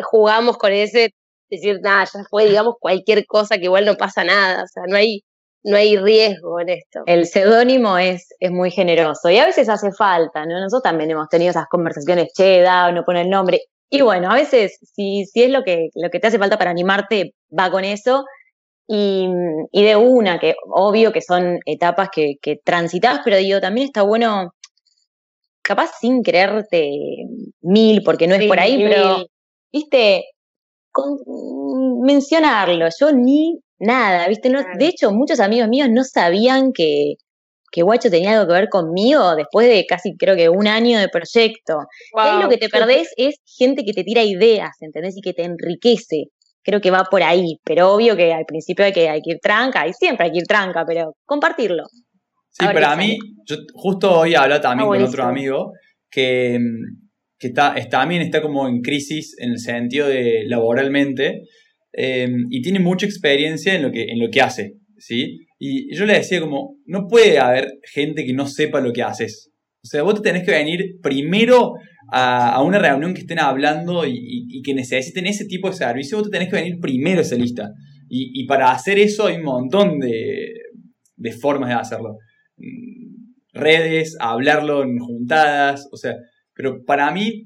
jugamos 0.03 0.57
con 0.57 0.71
ese, 0.71 1.13
decir, 1.49 1.79
nada, 1.81 2.05
ya 2.05 2.23
fue, 2.29 2.45
digamos, 2.45 2.75
cualquier 2.79 3.25
cosa 3.25 3.57
que 3.57 3.65
igual 3.65 3.85
no 3.85 3.95
pasa 3.95 4.23
nada, 4.23 4.63
o 4.63 4.67
sea, 4.67 4.83
no 4.87 4.95
hay 4.95 5.21
no 5.63 5.77
hay 5.77 5.97
riesgo 5.97 6.59
en 6.59 6.69
esto. 6.69 7.03
El 7.05 7.25
seudónimo 7.25 7.97
es, 7.97 8.27
es 8.39 8.51
muy 8.51 8.69
generoso 8.69 9.29
y 9.29 9.37
a 9.37 9.45
veces 9.45 9.69
hace 9.69 9.91
falta, 9.91 10.45
¿no? 10.45 10.59
Nosotros 10.59 10.83
también 10.83 11.11
hemos 11.11 11.29
tenido 11.29 11.51
esas 11.51 11.67
conversaciones, 11.69 12.33
che, 12.33 12.61
da, 12.61 12.91
no 12.91 13.03
pone 13.03 13.21
el 13.21 13.29
nombre. 13.29 13.61
Y 13.89 14.01
bueno, 14.01 14.31
a 14.31 14.35
veces, 14.35 14.77
si, 14.93 15.25
si 15.25 15.43
es 15.43 15.49
lo 15.51 15.63
que, 15.63 15.89
lo 15.95 16.09
que 16.09 16.19
te 16.19 16.27
hace 16.27 16.39
falta 16.39 16.57
para 16.57 16.71
animarte, 16.71 17.33
va 17.57 17.71
con 17.71 17.85
eso. 17.85 18.25
Y, 18.87 19.27
y 19.71 19.83
de 19.83 19.95
una, 19.95 20.39
que 20.39 20.55
obvio 20.69 21.13
que 21.13 21.21
son 21.21 21.59
etapas 21.65 22.09
que, 22.13 22.35
que 22.41 22.57
transitas, 22.63 23.21
pero 23.23 23.37
digo, 23.37 23.61
también 23.61 23.87
está 23.87 24.01
bueno, 24.01 24.53
capaz 25.61 25.91
sin 25.99 26.21
creerte 26.21 26.91
mil, 27.61 28.03
porque 28.03 28.27
no 28.27 28.35
es 28.35 28.45
por 28.45 28.59
ahí, 28.59 28.77
pero, 28.77 29.25
viste, 29.71 30.25
con, 30.91 31.17
mencionarlo. 32.01 32.87
Yo 32.99 33.11
ni 33.13 33.59
nada, 33.79 34.27
¿viste? 34.27 34.49
No, 34.49 34.61
De 34.77 34.85
hecho, 34.87 35.11
muchos 35.11 35.39
amigos 35.39 35.69
míos 35.69 35.87
no 35.91 36.03
sabían 36.03 36.71
que, 36.73 37.15
que 37.71 37.81
Guacho 37.81 38.09
tenía 38.09 38.33
algo 38.33 38.47
que 38.47 38.59
ver 38.59 38.69
conmigo 38.69 39.35
después 39.35 39.67
de 39.67 39.85
casi 39.87 40.15
creo 40.17 40.35
que 40.35 40.49
un 40.49 40.67
año 40.67 40.99
de 40.99 41.09
proyecto. 41.09 41.79
Y 42.15 42.19
ahí 42.19 42.41
lo 42.41 42.49
que 42.49 42.57
te 42.57 42.69
perdés 42.69 43.11
es 43.17 43.37
gente 43.45 43.83
que 43.83 43.93
te 43.93 44.03
tira 44.03 44.23
ideas, 44.23 44.71
¿entendés? 44.81 45.17
Y 45.17 45.21
que 45.21 45.33
te 45.33 45.43
enriquece. 45.43 46.25
Creo 46.63 46.79
que 46.81 46.91
va 46.91 47.03
por 47.09 47.21
ahí, 47.23 47.57
pero 47.63 47.91
obvio 47.93 48.15
que 48.15 48.33
al 48.33 48.45
principio 48.45 48.85
hay 48.85 48.93
que, 48.93 49.09
hay 49.09 49.21
que 49.21 49.31
ir 49.31 49.39
tranca, 49.41 49.87
y 49.87 49.93
siempre 49.93 50.25
hay 50.25 50.31
que 50.31 50.37
ir 50.39 50.47
tranca, 50.47 50.85
pero 50.87 51.13
compartirlo. 51.25 51.83
Sí, 52.51 52.65
pero 52.73 52.87
a 52.87 52.95
mí, 52.95 53.17
yo 53.45 53.55
justo 53.73 54.19
hoy 54.19 54.35
hablaba 54.35 54.61
también 54.61 54.87
Ah, 54.87 54.95
con 54.97 55.03
otro 55.03 55.23
amigo 55.23 55.71
que, 56.09 56.59
que 57.39 57.47
está, 57.47 57.73
está- 57.75 57.99
también 57.99 58.21
está 58.21 58.41
como 58.41 58.67
en 58.67 58.81
crisis 58.81 59.35
en 59.39 59.51
el 59.51 59.59
sentido 59.59 60.07
de 60.07 60.43
laboralmente 60.47 61.41
eh, 61.91 62.27
y 62.49 62.61
tiene 62.61 62.79
mucha 62.79 63.05
experiencia 63.05 63.73
en 63.73 63.81
lo 63.83 63.91
que, 63.91 64.03
en 64.03 64.19
lo 64.19 64.29
que 64.31 64.41
hace, 64.41 64.73
¿sí? 64.97 65.45
Y 65.59 65.95
yo 65.95 66.05
le 66.05 66.13
decía 66.13 66.39
como, 66.39 66.77
no 66.85 67.07
puede 67.07 67.39
haber 67.39 67.67
gente 67.91 68.23
que 68.25 68.33
no 68.33 68.47
sepa 68.47 68.81
lo 68.81 68.91
que 68.93 69.03
haces. 69.03 69.49
O 69.83 69.87
sea, 69.87 70.03
vos 70.03 70.15
te 70.15 70.21
tenés 70.21 70.43
que 70.45 70.51
venir 70.51 70.95
primero 71.01 71.73
a, 72.11 72.61
una 72.63 72.79
reunión 72.79 73.13
que 73.13 73.21
estén 73.21 73.39
hablando 73.39 74.05
y, 74.05 74.61
que 74.63 74.73
necesiten 74.73 75.25
ese 75.25 75.45
tipo 75.45 75.69
de 75.69 75.75
servicio, 75.75 76.17
vos 76.17 76.29
te 76.29 76.37
tenés 76.37 76.49
que 76.49 76.55
venir 76.55 76.79
primero 76.79 77.19
a 77.19 77.23
esa 77.23 77.35
lista. 77.35 77.69
Y, 78.09 78.41
y 78.41 78.45
para 78.45 78.71
hacer 78.71 78.99
eso 78.99 79.27
hay 79.27 79.37
un 79.37 79.43
montón 79.43 79.99
de, 79.99 80.53
de 81.15 81.31
formas 81.31 81.69
de 81.69 81.75
hacerlo. 81.75 82.17
Mm, 82.57 83.13
Redes, 83.53 84.17
hablarlo 84.19 84.83
en 84.83 84.97
juntadas, 84.97 85.87
o 85.91 85.97
sea, 85.97 86.15
pero 86.55 86.83
para 86.85 87.11
mí, 87.11 87.45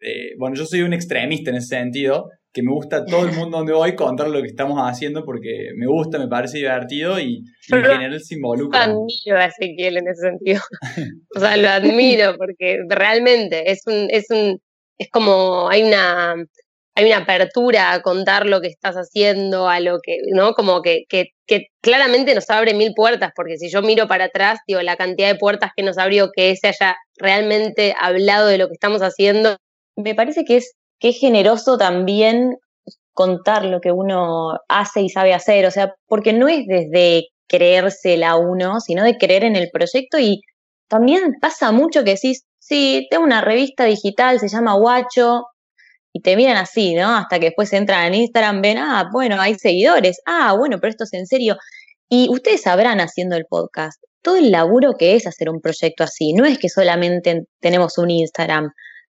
eh, 0.00 0.34
bueno, 0.38 0.54
yo 0.54 0.64
soy 0.64 0.82
un 0.82 0.92
extremista 0.92 1.50
en 1.50 1.56
ese 1.56 1.76
sentido, 1.76 2.28
que 2.52 2.62
me 2.62 2.72
gusta 2.72 3.04
todo 3.04 3.24
el 3.24 3.32
mundo 3.32 3.58
donde 3.58 3.72
voy 3.72 3.96
contar 3.96 4.28
lo 4.28 4.42
que 4.42 4.48
estamos 4.48 4.78
haciendo 4.78 5.24
porque 5.24 5.70
me 5.76 5.86
gusta, 5.86 6.18
me 6.18 6.28
parece 6.28 6.58
divertido 6.58 7.18
y, 7.18 7.42
y 7.68 7.74
en 7.74 7.84
general 7.84 8.20
se 8.20 8.34
involucra. 8.34 8.84
admiro 8.84 9.38
a 9.38 9.46
Ezequiel 9.46 9.96
en 9.96 10.08
ese 10.08 10.28
sentido. 10.28 10.60
o 11.34 11.40
sea, 11.40 11.56
lo 11.56 11.68
admiro 11.68 12.36
porque 12.36 12.78
realmente 12.88 13.70
es 13.70 13.82
un, 13.86 14.08
es 14.10 14.26
un, 14.30 14.60
es 14.98 15.08
como 15.10 15.68
hay 15.70 15.82
una, 15.82 16.34
hay 16.94 17.06
una 17.06 17.18
apertura 17.18 17.92
a 17.92 18.02
contar 18.02 18.46
lo 18.46 18.60
que 18.60 18.68
estás 18.68 18.96
haciendo, 18.96 19.68
a 19.68 19.80
lo 19.80 19.98
que, 20.02 20.18
¿no? 20.34 20.52
Como 20.52 20.82
que, 20.82 21.04
que, 21.08 21.28
que 21.46 21.68
claramente 21.80 22.34
nos 22.34 22.50
abre 22.50 22.74
mil 22.74 22.92
puertas, 22.94 23.32
porque 23.34 23.56
si 23.56 23.70
yo 23.70 23.80
miro 23.80 24.06
para 24.08 24.24
atrás, 24.24 24.58
digo, 24.66 24.82
la 24.82 24.96
cantidad 24.96 25.32
de 25.32 25.38
puertas 25.38 25.70
que 25.74 25.82
nos 25.82 25.96
abrió 25.96 26.30
que 26.34 26.50
ese 26.50 26.68
haya 26.68 26.96
realmente 27.16 27.94
hablado 27.98 28.46
de 28.46 28.58
lo 28.58 28.66
que 28.66 28.74
estamos 28.74 29.00
haciendo. 29.00 29.56
Me 29.96 30.14
parece 30.14 30.44
que 30.44 30.56
es, 30.56 30.74
es 31.10 31.18
generoso 31.18 31.76
también 31.76 32.56
contar 33.12 33.64
lo 33.64 33.80
que 33.80 33.92
uno 33.92 34.58
hace 34.68 35.02
y 35.02 35.08
sabe 35.08 35.34
hacer, 35.34 35.66
o 35.66 35.70
sea, 35.70 35.94
porque 36.06 36.32
no 36.32 36.48
es 36.48 36.66
desde 36.66 37.28
creérsela 37.48 38.36
uno, 38.36 38.80
sino 38.80 39.04
de 39.04 39.18
creer 39.18 39.44
en 39.44 39.56
el 39.56 39.68
proyecto 39.70 40.18
y 40.18 40.40
también 40.88 41.34
pasa 41.40 41.72
mucho 41.72 42.04
que 42.04 42.12
decís, 42.12 42.44
sí, 42.58 43.06
tengo 43.10 43.24
una 43.24 43.40
revista 43.40 43.84
digital, 43.84 44.40
se 44.40 44.48
llama 44.48 44.74
Guacho, 44.74 45.44
y 46.12 46.20
te 46.20 46.36
miran 46.36 46.58
así, 46.58 46.94
¿no? 46.94 47.16
Hasta 47.16 47.38
que 47.38 47.46
después 47.46 47.72
entran 47.72 48.06
en 48.06 48.14
Instagram, 48.14 48.60
ven, 48.60 48.78
ah, 48.78 49.08
bueno, 49.12 49.40
hay 49.40 49.54
seguidores, 49.54 50.20
ah, 50.26 50.54
bueno, 50.58 50.78
pero 50.80 50.90
esto 50.90 51.04
es 51.04 51.14
en 51.14 51.26
serio. 51.26 51.56
Y 52.08 52.28
ustedes 52.30 52.62
sabrán 52.62 53.00
haciendo 53.00 53.36
el 53.36 53.46
podcast 53.46 54.02
todo 54.22 54.36
el 54.36 54.50
laburo 54.50 54.92
que 54.98 55.16
es 55.16 55.26
hacer 55.26 55.50
un 55.50 55.60
proyecto 55.60 56.04
así, 56.04 56.32
no 56.32 56.46
es 56.46 56.58
que 56.58 56.68
solamente 56.68 57.42
tenemos 57.60 57.98
un 57.98 58.10
Instagram. 58.10 58.70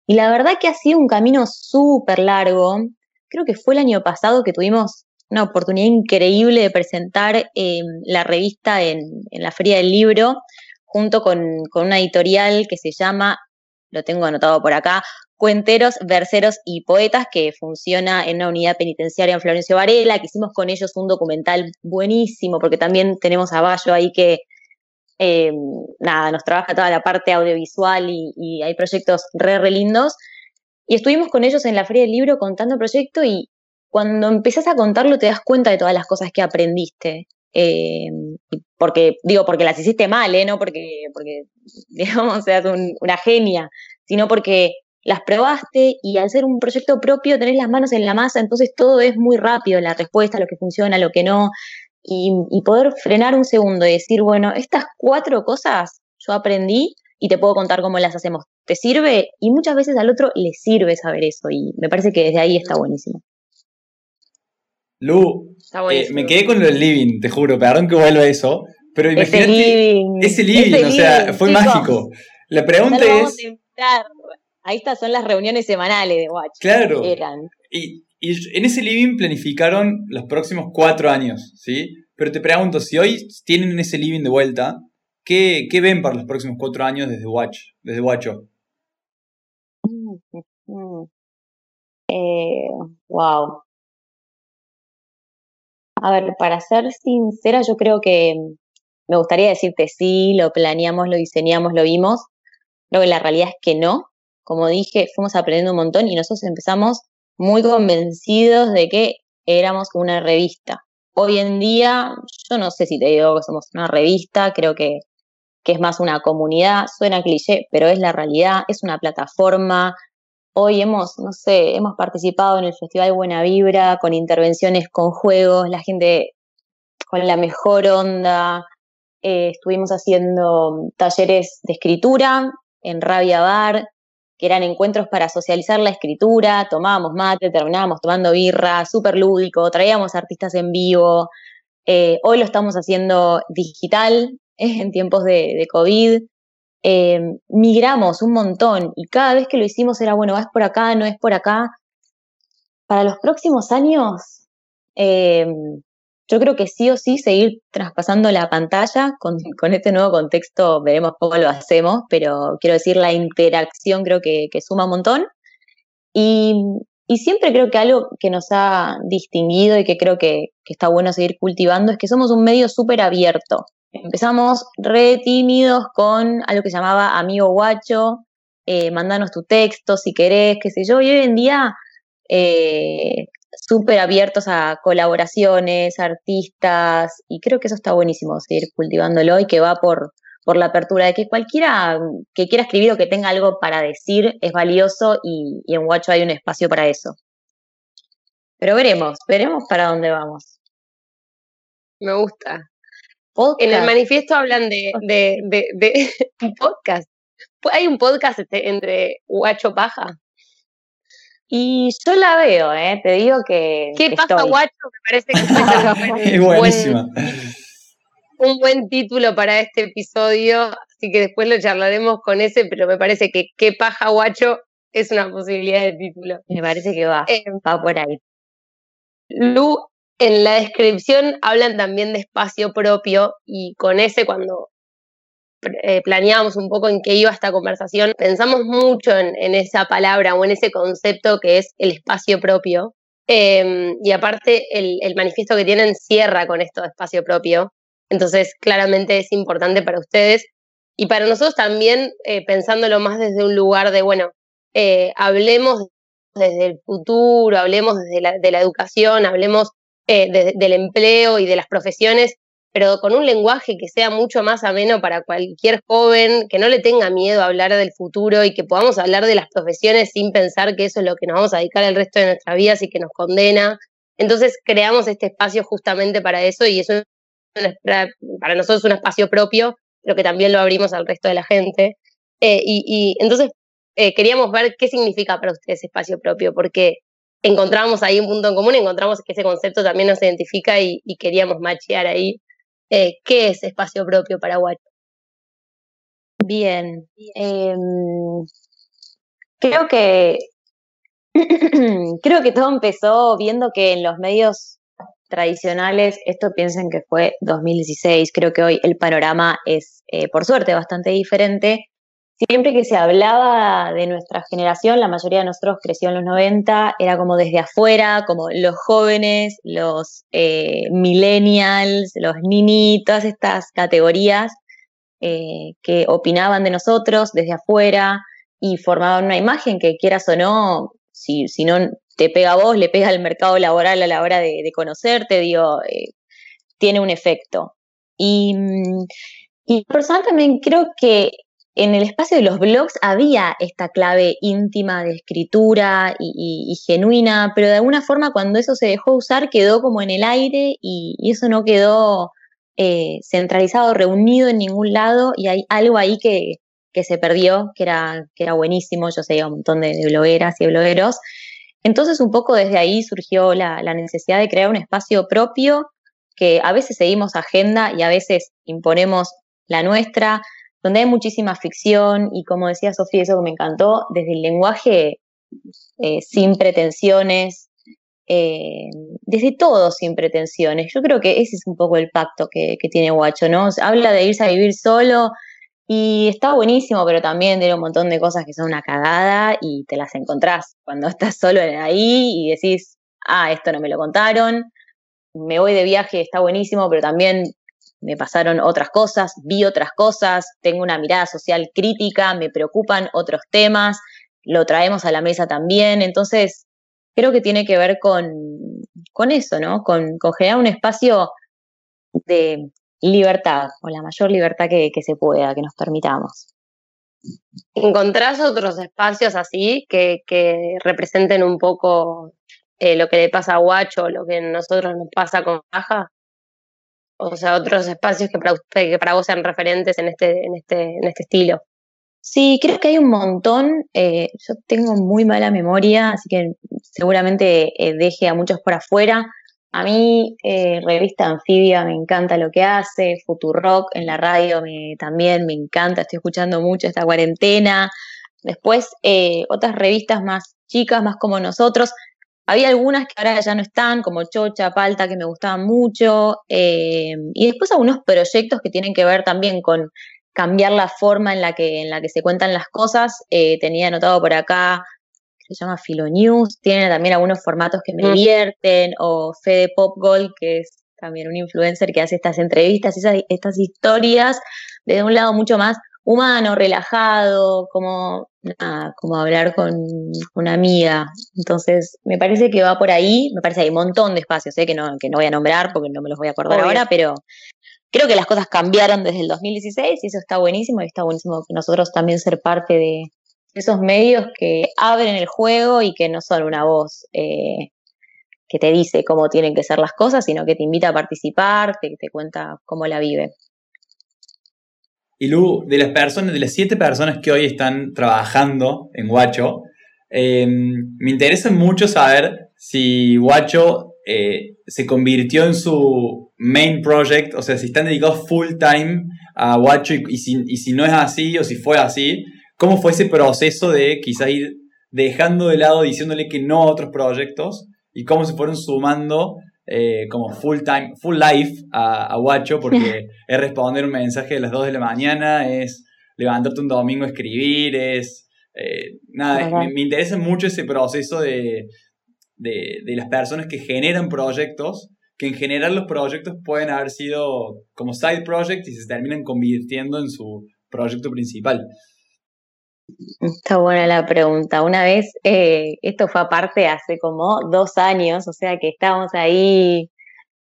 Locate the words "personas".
505.89-506.33, 506.75-507.19, 543.09-543.47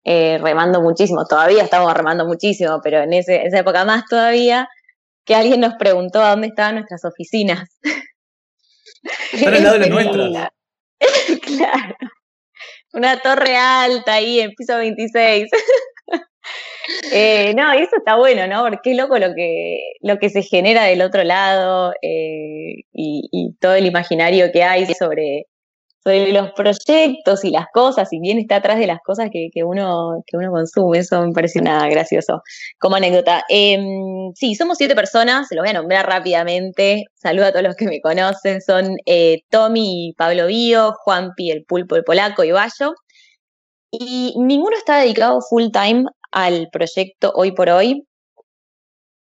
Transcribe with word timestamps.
eh, 0.04 0.38
remando 0.38 0.80
muchísimo. 0.80 1.24
Todavía 1.26 1.64
estamos 1.64 1.92
remando 1.92 2.26
muchísimo, 2.26 2.80
pero 2.82 3.02
en 3.02 3.12
ese, 3.12 3.44
esa 3.44 3.58
época 3.58 3.84
más 3.84 4.04
todavía, 4.08 4.68
que 5.24 5.34
alguien 5.34 5.60
nos 5.60 5.74
preguntó 5.74 6.22
a 6.22 6.30
dónde 6.30 6.48
estaban 6.48 6.76
nuestras 6.76 7.04
oficinas. 7.04 7.68
Están 9.32 9.54
al 9.54 9.62
lado 9.62 9.74
de 9.74 9.80
las 9.80 9.90
nuestras. 9.90 10.48
claro. 11.42 11.96
Una 12.92 13.20
torre 13.20 13.56
alta 13.56 14.14
ahí 14.14 14.40
en 14.40 14.52
piso 14.52 14.76
26. 14.76 15.50
Eh, 17.12 17.54
no, 17.54 17.74
y 17.74 17.78
eso 17.78 17.96
está 17.96 18.16
bueno, 18.16 18.46
¿no? 18.46 18.62
Porque 18.62 18.78
qué 18.82 18.94
loco 18.94 19.18
lo 19.18 19.34
que, 19.34 19.78
lo 20.00 20.18
que 20.18 20.30
se 20.30 20.42
genera 20.42 20.84
del 20.84 21.02
otro 21.02 21.24
lado 21.24 21.92
eh, 22.02 22.82
y, 22.92 23.54
todo 23.60 23.74
el 23.74 23.86
imaginario 23.86 24.50
que 24.52 24.62
hay 24.62 24.86
sobre, 24.94 25.46
sobre 26.04 26.32
los 26.32 26.52
proyectos 26.52 27.44
y 27.44 27.50
las 27.50 27.66
cosas, 27.72 28.12
y 28.12 28.20
bien 28.20 28.38
está 28.38 28.56
atrás 28.56 28.78
de 28.78 28.86
las 28.86 29.00
cosas 29.04 29.30
que, 29.32 29.48
que 29.52 29.64
uno, 29.64 30.22
que 30.26 30.36
uno 30.36 30.50
consume. 30.50 30.98
Eso 30.98 31.20
me 31.26 31.32
parece 31.32 31.60
nada 31.60 31.88
gracioso 31.88 32.42
como 32.78 32.96
anécdota. 32.96 33.42
Em, 33.48 34.32
sí, 34.34 34.54
somos 34.54 34.78
siete 34.78 34.94
personas, 34.94 35.48
se 35.48 35.56
los 35.56 35.62
voy 35.62 35.70
a 35.70 35.74
nombrar 35.74 36.06
rápidamente. 36.06 37.04
Saludo 37.14 37.46
a 37.46 37.50
todos 37.52 37.64
los 37.64 37.76
que 37.76 37.86
me 37.86 38.00
conocen. 38.00 38.60
Son 38.62 38.96
eh, 39.06 39.42
Tommy 39.50 40.08
y 40.08 40.12
Pablo 40.14 40.46
Bío, 40.46 40.92
Juanpi, 41.04 41.50
el 41.50 41.64
pulpo, 41.64 41.96
el 41.96 42.04
polaco 42.04 42.44
y 42.44 42.52
Bayo. 42.52 42.94
Y 43.90 44.34
ninguno 44.38 44.76
está 44.76 44.98
dedicado 45.00 45.40
full 45.40 45.70
time 45.72 46.04
al 46.44 46.68
proyecto 46.70 47.32
hoy 47.34 47.52
por 47.52 47.70
hoy. 47.70 48.04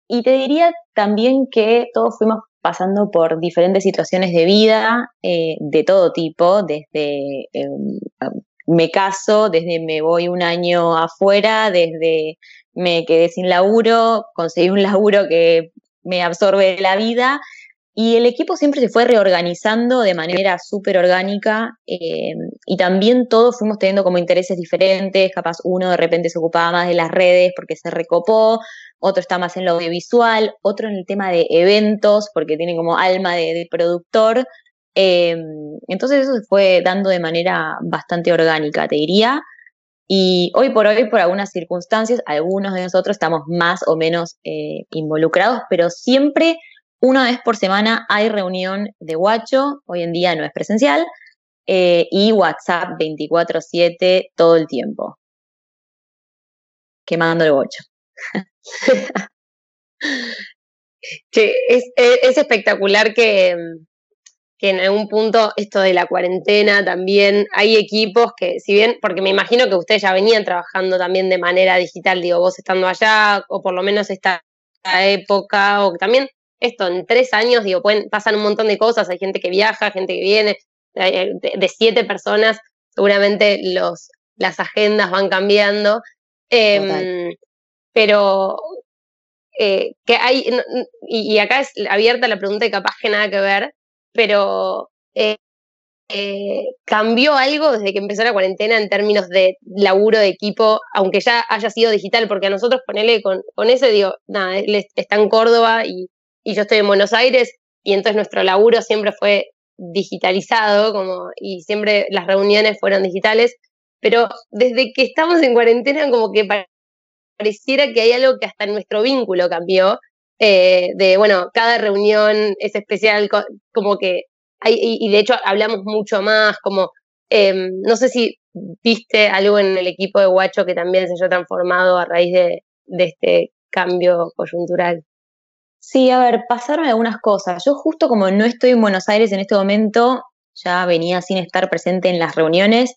Y 0.07 0.23
te 0.23 0.31
diría 0.31 0.71
también 0.93 1.47
que 1.51 1.87
todos 1.93 2.17
fuimos 2.17 2.39
pasando 2.61 3.09
por 3.11 3.39
diferentes 3.39 3.83
situaciones 3.83 4.33
de 4.33 4.45
vida 4.45 5.09
eh, 5.21 5.55
de 5.59 5.83
todo 5.83 6.11
tipo, 6.11 6.63
desde 6.63 7.45
eh, 7.53 7.69
me 8.65 8.89
caso, 8.89 9.49
desde 9.49 9.79
me 9.85 10.01
voy 10.01 10.27
un 10.27 10.43
año 10.43 10.97
afuera, 10.97 11.71
desde 11.71 12.37
me 12.73 13.05
quedé 13.05 13.29
sin 13.29 13.49
laburo, 13.49 14.25
conseguí 14.33 14.69
un 14.69 14.83
laburo 14.83 15.27
que 15.29 15.71
me 16.03 16.21
absorbe 16.23 16.77
la 16.79 16.95
vida 16.95 17.39
y 17.99 18.15
el 18.15 18.27
equipo 18.27 18.55
siempre 18.55 18.79
se 18.79 18.89
fue 18.89 19.05
reorganizando 19.05 20.01
de 20.01 20.13
manera 20.13 20.59
súper 20.63 20.99
orgánica 20.99 21.71
eh, 21.87 22.35
y 22.67 22.77
también 22.77 23.27
todos 23.27 23.57
fuimos 23.57 23.79
teniendo 23.79 24.03
como 24.03 24.19
intereses 24.19 24.55
diferentes, 24.55 25.31
capaz 25.33 25.57
uno 25.63 25.89
de 25.89 25.97
repente 25.97 26.29
se 26.29 26.37
ocupaba 26.37 26.71
más 26.71 26.87
de 26.87 26.93
las 26.93 27.09
redes 27.09 27.53
porque 27.55 27.75
se 27.75 27.89
recopó, 27.89 28.59
otro 28.99 29.19
está 29.19 29.39
más 29.39 29.57
en 29.57 29.65
lo 29.65 29.71
audiovisual, 29.71 30.53
otro 30.61 30.89
en 30.89 30.95
el 30.95 31.05
tema 31.07 31.31
de 31.31 31.47
eventos 31.49 32.29
porque 32.35 32.55
tiene 32.55 32.75
como 32.75 32.99
alma 32.99 33.35
de, 33.35 33.65
productor. 33.71 34.45
Eh, 34.93 35.35
entonces 35.87 36.21
eso 36.21 36.35
se 36.35 36.45
fue 36.47 36.83
dando 36.85 37.09
de 37.09 37.19
manera 37.19 37.77
bastante 37.81 38.31
orgánica, 38.31 38.87
te 38.87 38.95
diría. 38.95 39.41
Y 40.07 40.51
hoy 40.53 40.69
por 40.69 40.85
hoy, 40.85 41.09
por 41.09 41.19
algunas 41.19 41.49
circunstancias, 41.49 42.21
algunos 42.27 42.75
de 42.75 42.83
nosotros 42.83 43.15
estamos 43.15 43.41
más 43.47 43.81
o 43.87 43.97
menos 43.97 44.37
eh, 44.43 44.85
involucrados, 44.91 45.61
pero 45.67 45.89
siempre 45.89 46.57
una 47.01 47.25
vez 47.25 47.39
por 47.43 47.57
semana 47.57 48.05
hay 48.09 48.29
reunión 48.29 48.89
de 48.99 49.15
Guacho, 49.15 49.81
hoy 49.85 50.03
en 50.03 50.13
día 50.13 50.35
no 50.35 50.43
es 50.45 50.51
presencial, 50.53 51.05
eh, 51.67 52.07
y 52.11 52.31
WhatsApp 52.31 52.91
24/7 52.99 54.31
todo 54.35 54.55
el 54.55 54.67
tiempo. 54.67 55.17
Quemando 57.07 57.43
el 57.45 57.53
bocho. 57.53 57.83
Che, 61.31 61.53
es, 61.69 61.83
es, 61.95 62.19
es 62.23 62.37
espectacular 62.37 63.13
que, 63.13 63.55
que 64.59 64.69
en 64.69 64.79
algún 64.79 65.07
punto 65.07 65.53
esto 65.55 65.79
de 65.81 65.93
la 65.93 66.07
cuarentena 66.07 66.83
también 66.83 67.45
hay 67.53 67.75
equipos 67.77 68.31
que, 68.37 68.59
si 68.59 68.73
bien, 68.73 68.97
porque 69.01 69.21
me 69.21 69.29
imagino 69.29 69.67
que 69.69 69.75
ustedes 69.75 70.01
ya 70.01 70.13
venían 70.13 70.43
trabajando 70.45 70.97
también 70.97 71.29
de 71.29 71.37
manera 71.37 71.77
digital, 71.77 72.21
digo, 72.21 72.39
vos 72.39 72.57
estando 72.57 72.87
allá, 72.87 73.43
o 73.49 73.61
por 73.61 73.73
lo 73.73 73.83
menos 73.83 74.09
esta 74.09 74.41
época, 74.83 75.85
o 75.85 75.93
también 75.93 76.27
esto 76.59 76.87
en 76.87 77.05
tres 77.05 77.33
años, 77.33 77.63
digo, 77.63 77.81
pueden, 77.81 78.09
pasan 78.09 78.35
un 78.35 78.43
montón 78.43 78.67
de 78.67 78.77
cosas, 78.77 79.09
hay 79.09 79.17
gente 79.19 79.39
que 79.39 79.49
viaja, 79.49 79.91
gente 79.91 80.13
que 80.13 80.21
viene, 80.21 80.57
eh, 80.95 81.31
de, 81.41 81.53
de 81.57 81.67
siete 81.69 82.03
personas, 82.03 82.59
seguramente 82.95 83.59
los, 83.63 84.09
las 84.37 84.59
agendas 84.59 85.11
van 85.11 85.29
cambiando. 85.29 86.01
Eh, 86.49 87.35
pero 87.93 88.57
eh, 89.59 89.93
que 90.05 90.15
hay, 90.15 90.45
y, 91.07 91.33
y, 91.33 91.39
acá 91.39 91.61
es 91.61 91.71
abierta 91.89 92.27
la 92.27 92.37
pregunta 92.37 92.65
y 92.65 92.71
capaz 92.71 92.93
que 93.01 93.09
nada 93.09 93.29
que 93.29 93.39
ver, 93.39 93.73
pero 94.13 94.89
eh, 96.09 96.67
cambió 96.85 97.35
algo 97.35 97.71
desde 97.73 97.91
que 97.91 97.99
empezó 97.99 98.23
la 98.23 98.31
cuarentena 98.31 98.77
en 98.77 98.87
términos 98.87 99.27
de 99.27 99.57
laburo 99.65 100.17
de 100.17 100.27
equipo, 100.27 100.79
aunque 100.93 101.19
ya 101.19 101.43
haya 101.49 101.69
sido 101.69 101.91
digital, 101.91 102.27
porque 102.29 102.47
a 102.47 102.49
nosotros 102.49 102.81
ponele 102.87 103.21
con, 103.21 103.41
con 103.55 103.69
ese, 103.69 103.91
digo, 103.91 104.13
nada, 104.27 104.57
él 104.57 104.85
está 104.95 105.15
en 105.17 105.27
Córdoba 105.29 105.85
y, 105.85 106.07
y 106.47 106.55
yo 106.55 106.61
estoy 106.61 106.77
en 106.77 106.87
Buenos 106.87 107.11
Aires, 107.11 107.51
y 107.83 107.91
entonces 107.91 108.15
nuestro 108.15 108.41
laburo 108.41 108.81
siempre 108.81 109.11
fue 109.11 109.47
digitalizado, 109.77 110.93
como, 110.93 111.27
y 111.35 111.59
siempre 111.63 112.07
las 112.09 112.25
reuniones 112.25 112.77
fueron 112.79 113.03
digitales, 113.03 113.53
pero 113.99 114.29
desde 114.49 114.93
que 114.95 115.03
estamos 115.03 115.41
en 115.43 115.53
cuarentena 115.53 116.09
como 116.09 116.31
que 116.31 116.47
pareciera 117.37 117.91
que 117.91 117.99
hay 117.99 118.13
algo 118.13 118.37
que 118.39 118.45
hasta 118.45 118.65
nuestro 118.65 119.01
vínculo 119.01 119.49
cambió, 119.49 119.99
eh, 120.39 120.91
de, 120.95 121.17
bueno, 121.17 121.49
cada 121.53 121.79
reunión 121.79 122.55
es 122.59 122.75
especial, 122.75 123.27
como 123.73 123.97
que 123.97 124.21
hay, 124.61 124.77
y, 124.81 125.11
de 125.11 125.19
hecho 125.19 125.33
hablamos 125.43 125.79
mucho 125.83 126.21
más, 126.21 126.57
como, 126.59 126.91
eh, 127.29 127.53
no 127.83 127.97
sé 127.97 128.07
si 128.07 128.37
viste 128.53 129.27
algo 129.27 129.59
en 129.59 129.77
el 129.77 129.87
equipo 129.87 130.21
de 130.21 130.27
Guacho 130.27 130.65
que 130.65 130.75
también 130.75 131.07
se 131.07 131.13
haya 131.21 131.29
transformado 131.29 131.97
a 131.97 132.05
raíz 132.05 132.33
de 132.33 133.03
este 133.03 133.51
cambio 133.69 134.31
coyuntural. 134.37 135.03
Sí, 135.79 136.09
a 136.11 136.19
ver, 136.19 136.41
pasaron 136.49 136.85
algunas 136.85 137.17
cosas. 137.19 137.63
Yo 137.65 137.75
justo 137.75 138.07
como 138.09 138.29
no 138.31 138.45
estoy 138.45 138.71
en 138.71 138.81
Buenos 138.81 139.07
Aires 139.09 139.31
en 139.31 139.39
este 139.39 139.55
momento, 139.55 140.21
ya 140.55 140.85
venía 140.85 141.21
sin 141.21 141.37
estar 141.37 141.69
presente 141.69 142.09
en 142.09 142.19
las 142.19 142.35
reuniones, 142.35 142.95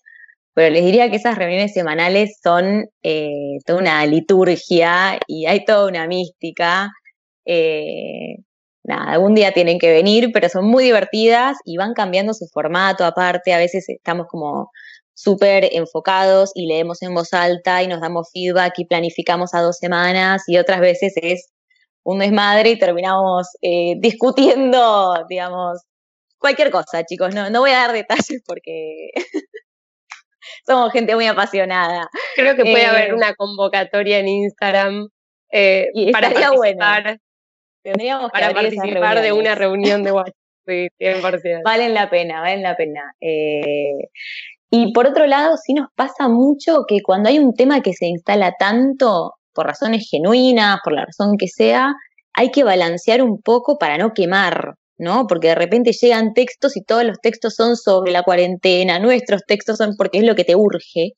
pero 0.53 0.69
les 0.73 0.83
diría 0.85 1.09
que 1.09 1.17
esas 1.17 1.37
reuniones 1.37 1.73
semanales 1.73 2.39
son 2.43 2.85
eh, 3.03 3.57
toda 3.65 3.79
una 3.79 4.05
liturgia 4.05 5.19
y 5.27 5.45
hay 5.45 5.63
toda 5.65 5.87
una 5.87 6.07
mística. 6.07 6.89
Eh, 7.45 8.37
nada, 8.83 9.11
algún 9.13 9.35
día 9.35 9.53
tienen 9.53 9.79
que 9.79 9.91
venir, 9.91 10.31
pero 10.33 10.49
son 10.49 10.65
muy 10.67 10.83
divertidas 10.85 11.57
y 11.65 11.77
van 11.77 11.93
cambiando 11.93 12.33
su 12.33 12.47
formato 12.47 13.05
aparte. 13.05 13.53
A 13.53 13.57
veces 13.59 13.87
estamos 13.89 14.27
como 14.27 14.69
súper 15.13 15.69
enfocados 15.71 16.51
y 16.55 16.67
leemos 16.67 17.01
en 17.03 17.13
voz 17.13 17.33
alta 17.33 17.83
y 17.83 17.87
nos 17.87 18.01
damos 18.01 18.29
feedback 18.33 18.73
y 18.79 18.85
planificamos 18.85 19.53
a 19.53 19.61
dos 19.61 19.77
semanas 19.77 20.43
y 20.47 20.57
otras 20.57 20.79
veces 20.81 21.13
es 21.21 21.49
un 22.03 22.19
desmadre 22.19 22.71
y 22.71 22.79
terminamos 22.79 23.47
eh, 23.61 23.95
discutiendo, 23.99 25.13
digamos, 25.29 25.81
cualquier 26.39 26.71
cosa, 26.71 27.03
chicos. 27.05 27.33
No, 27.35 27.49
no 27.49 27.59
voy 27.59 27.71
a 27.71 27.77
dar 27.87 27.93
detalles 27.93 28.41
porque 28.45 29.09
somos 30.65 30.91
gente 30.91 31.15
muy 31.15 31.27
apasionada. 31.27 32.07
Creo 32.35 32.55
que 32.55 32.63
puede 32.63 32.83
Eh, 32.83 32.87
haber 32.87 33.13
una 33.13 33.33
convocatoria 33.35 34.19
en 34.19 34.27
Instagram 34.27 35.07
eh, 35.51 35.87
Y 35.93 36.11
para 36.11 36.27
estaría 36.27 36.51
bueno. 36.51 36.79
participar, 36.79 37.17
Tendríamos 37.83 38.31
que 38.31 38.39
para 38.39 38.53
participar 38.53 39.21
de 39.21 39.31
una 39.33 39.55
reunión 39.55 40.03
de 40.03 40.11
WhatsApp. 40.13 40.35
Sí, 40.67 40.87
100%. 40.99 41.61
Valen 41.65 41.93
la 41.95 42.09
pena, 42.09 42.41
valen 42.41 42.61
la 42.61 42.75
pena. 42.77 43.15
Eh, 43.19 44.09
y 44.69 44.93
por 44.93 45.07
otro 45.07 45.25
lado, 45.25 45.57
sí 45.57 45.73
nos 45.73 45.89
pasa 45.95 46.29
mucho 46.29 46.85
que 46.87 47.01
cuando 47.01 47.29
hay 47.29 47.39
un 47.39 47.53
tema 47.55 47.81
que 47.81 47.93
se 47.93 48.05
instala 48.05 48.53
tanto, 48.57 49.33
por 49.53 49.65
razones 49.65 50.07
genuinas, 50.09 50.79
por 50.83 50.93
la 50.93 51.05
razón 51.05 51.37
que 51.37 51.47
sea, 51.47 51.93
hay 52.33 52.51
que 52.51 52.63
balancear 52.63 53.21
un 53.21 53.41
poco 53.41 53.77
para 53.77 53.97
no 53.97 54.13
quemar, 54.13 54.75
¿no? 54.97 55.27
Porque 55.27 55.49
de 55.49 55.55
repente 55.55 55.91
llegan 55.93 56.33
textos 56.33 56.77
y 56.77 56.83
todos 56.83 57.03
los 57.03 57.19
textos 57.21 57.55
son 57.55 57.75
sobre 57.75 58.11
la 58.11 58.23
cuarentena, 58.23 58.99
nuestros 58.99 59.41
textos 59.45 59.77
son 59.77 59.95
porque 59.97 60.19
es 60.19 60.23
lo 60.23 60.35
que 60.35 60.45
te 60.45 60.55
urge. 60.55 61.13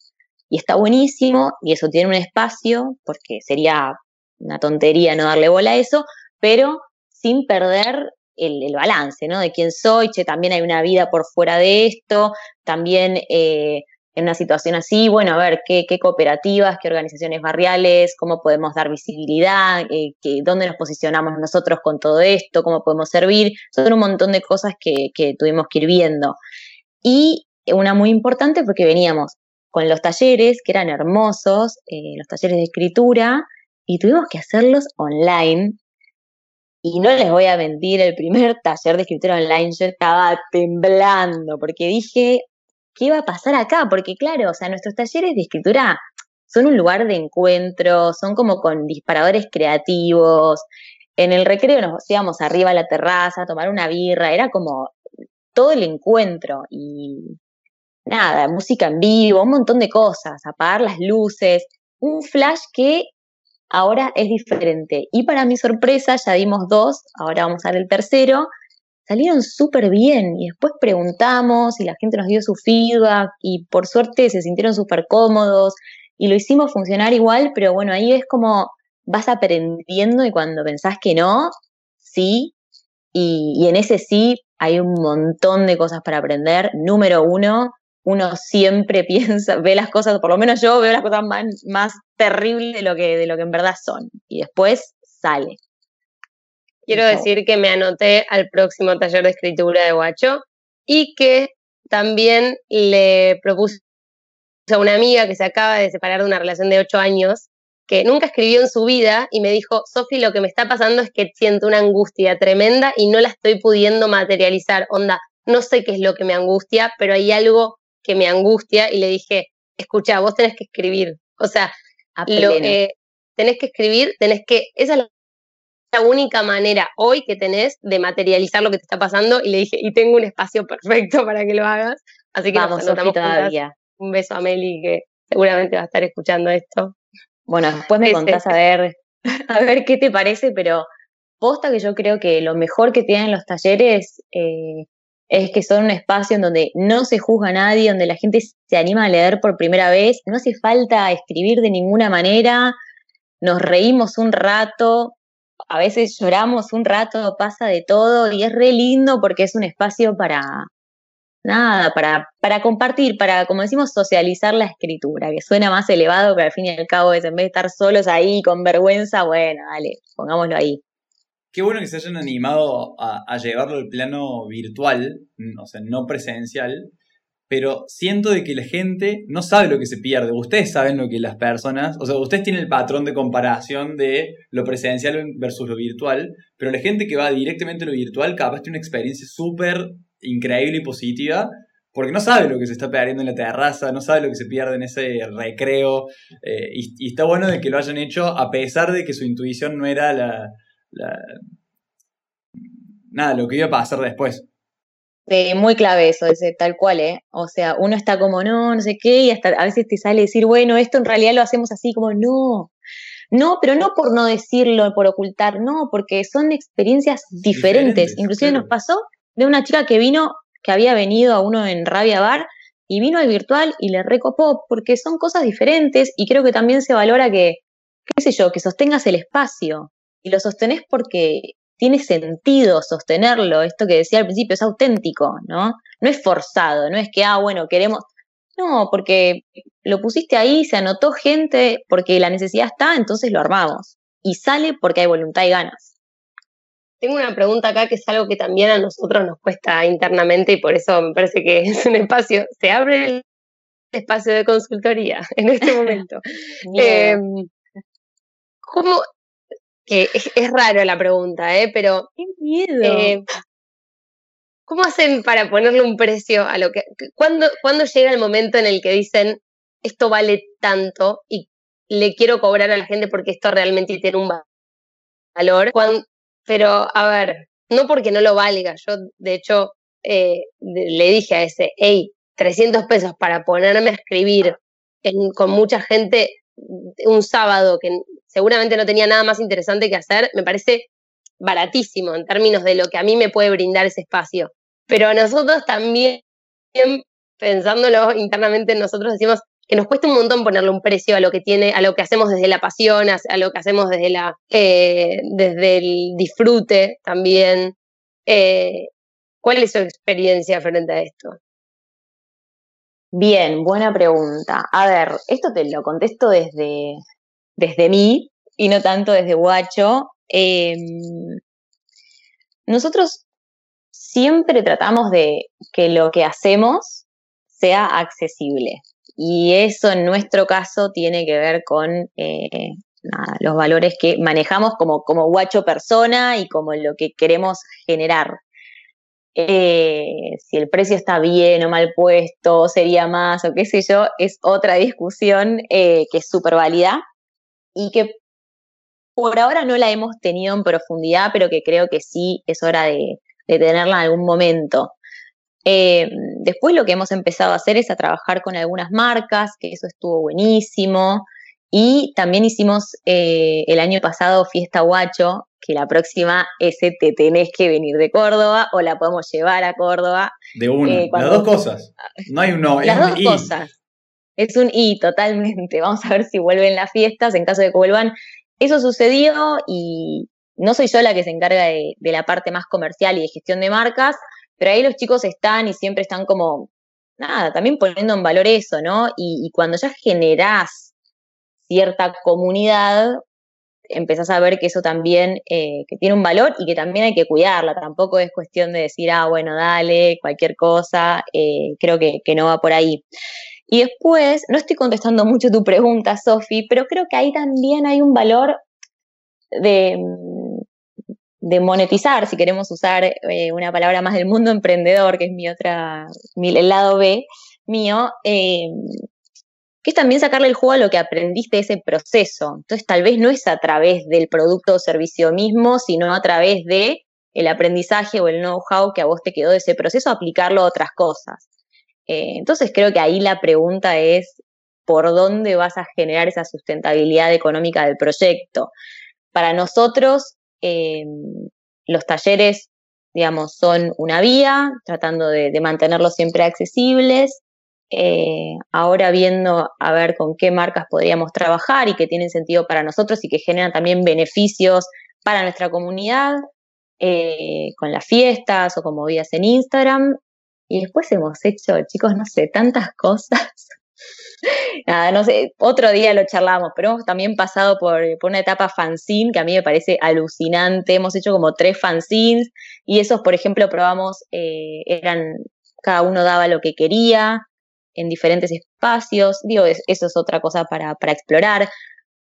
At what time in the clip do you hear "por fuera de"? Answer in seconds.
11.09-11.87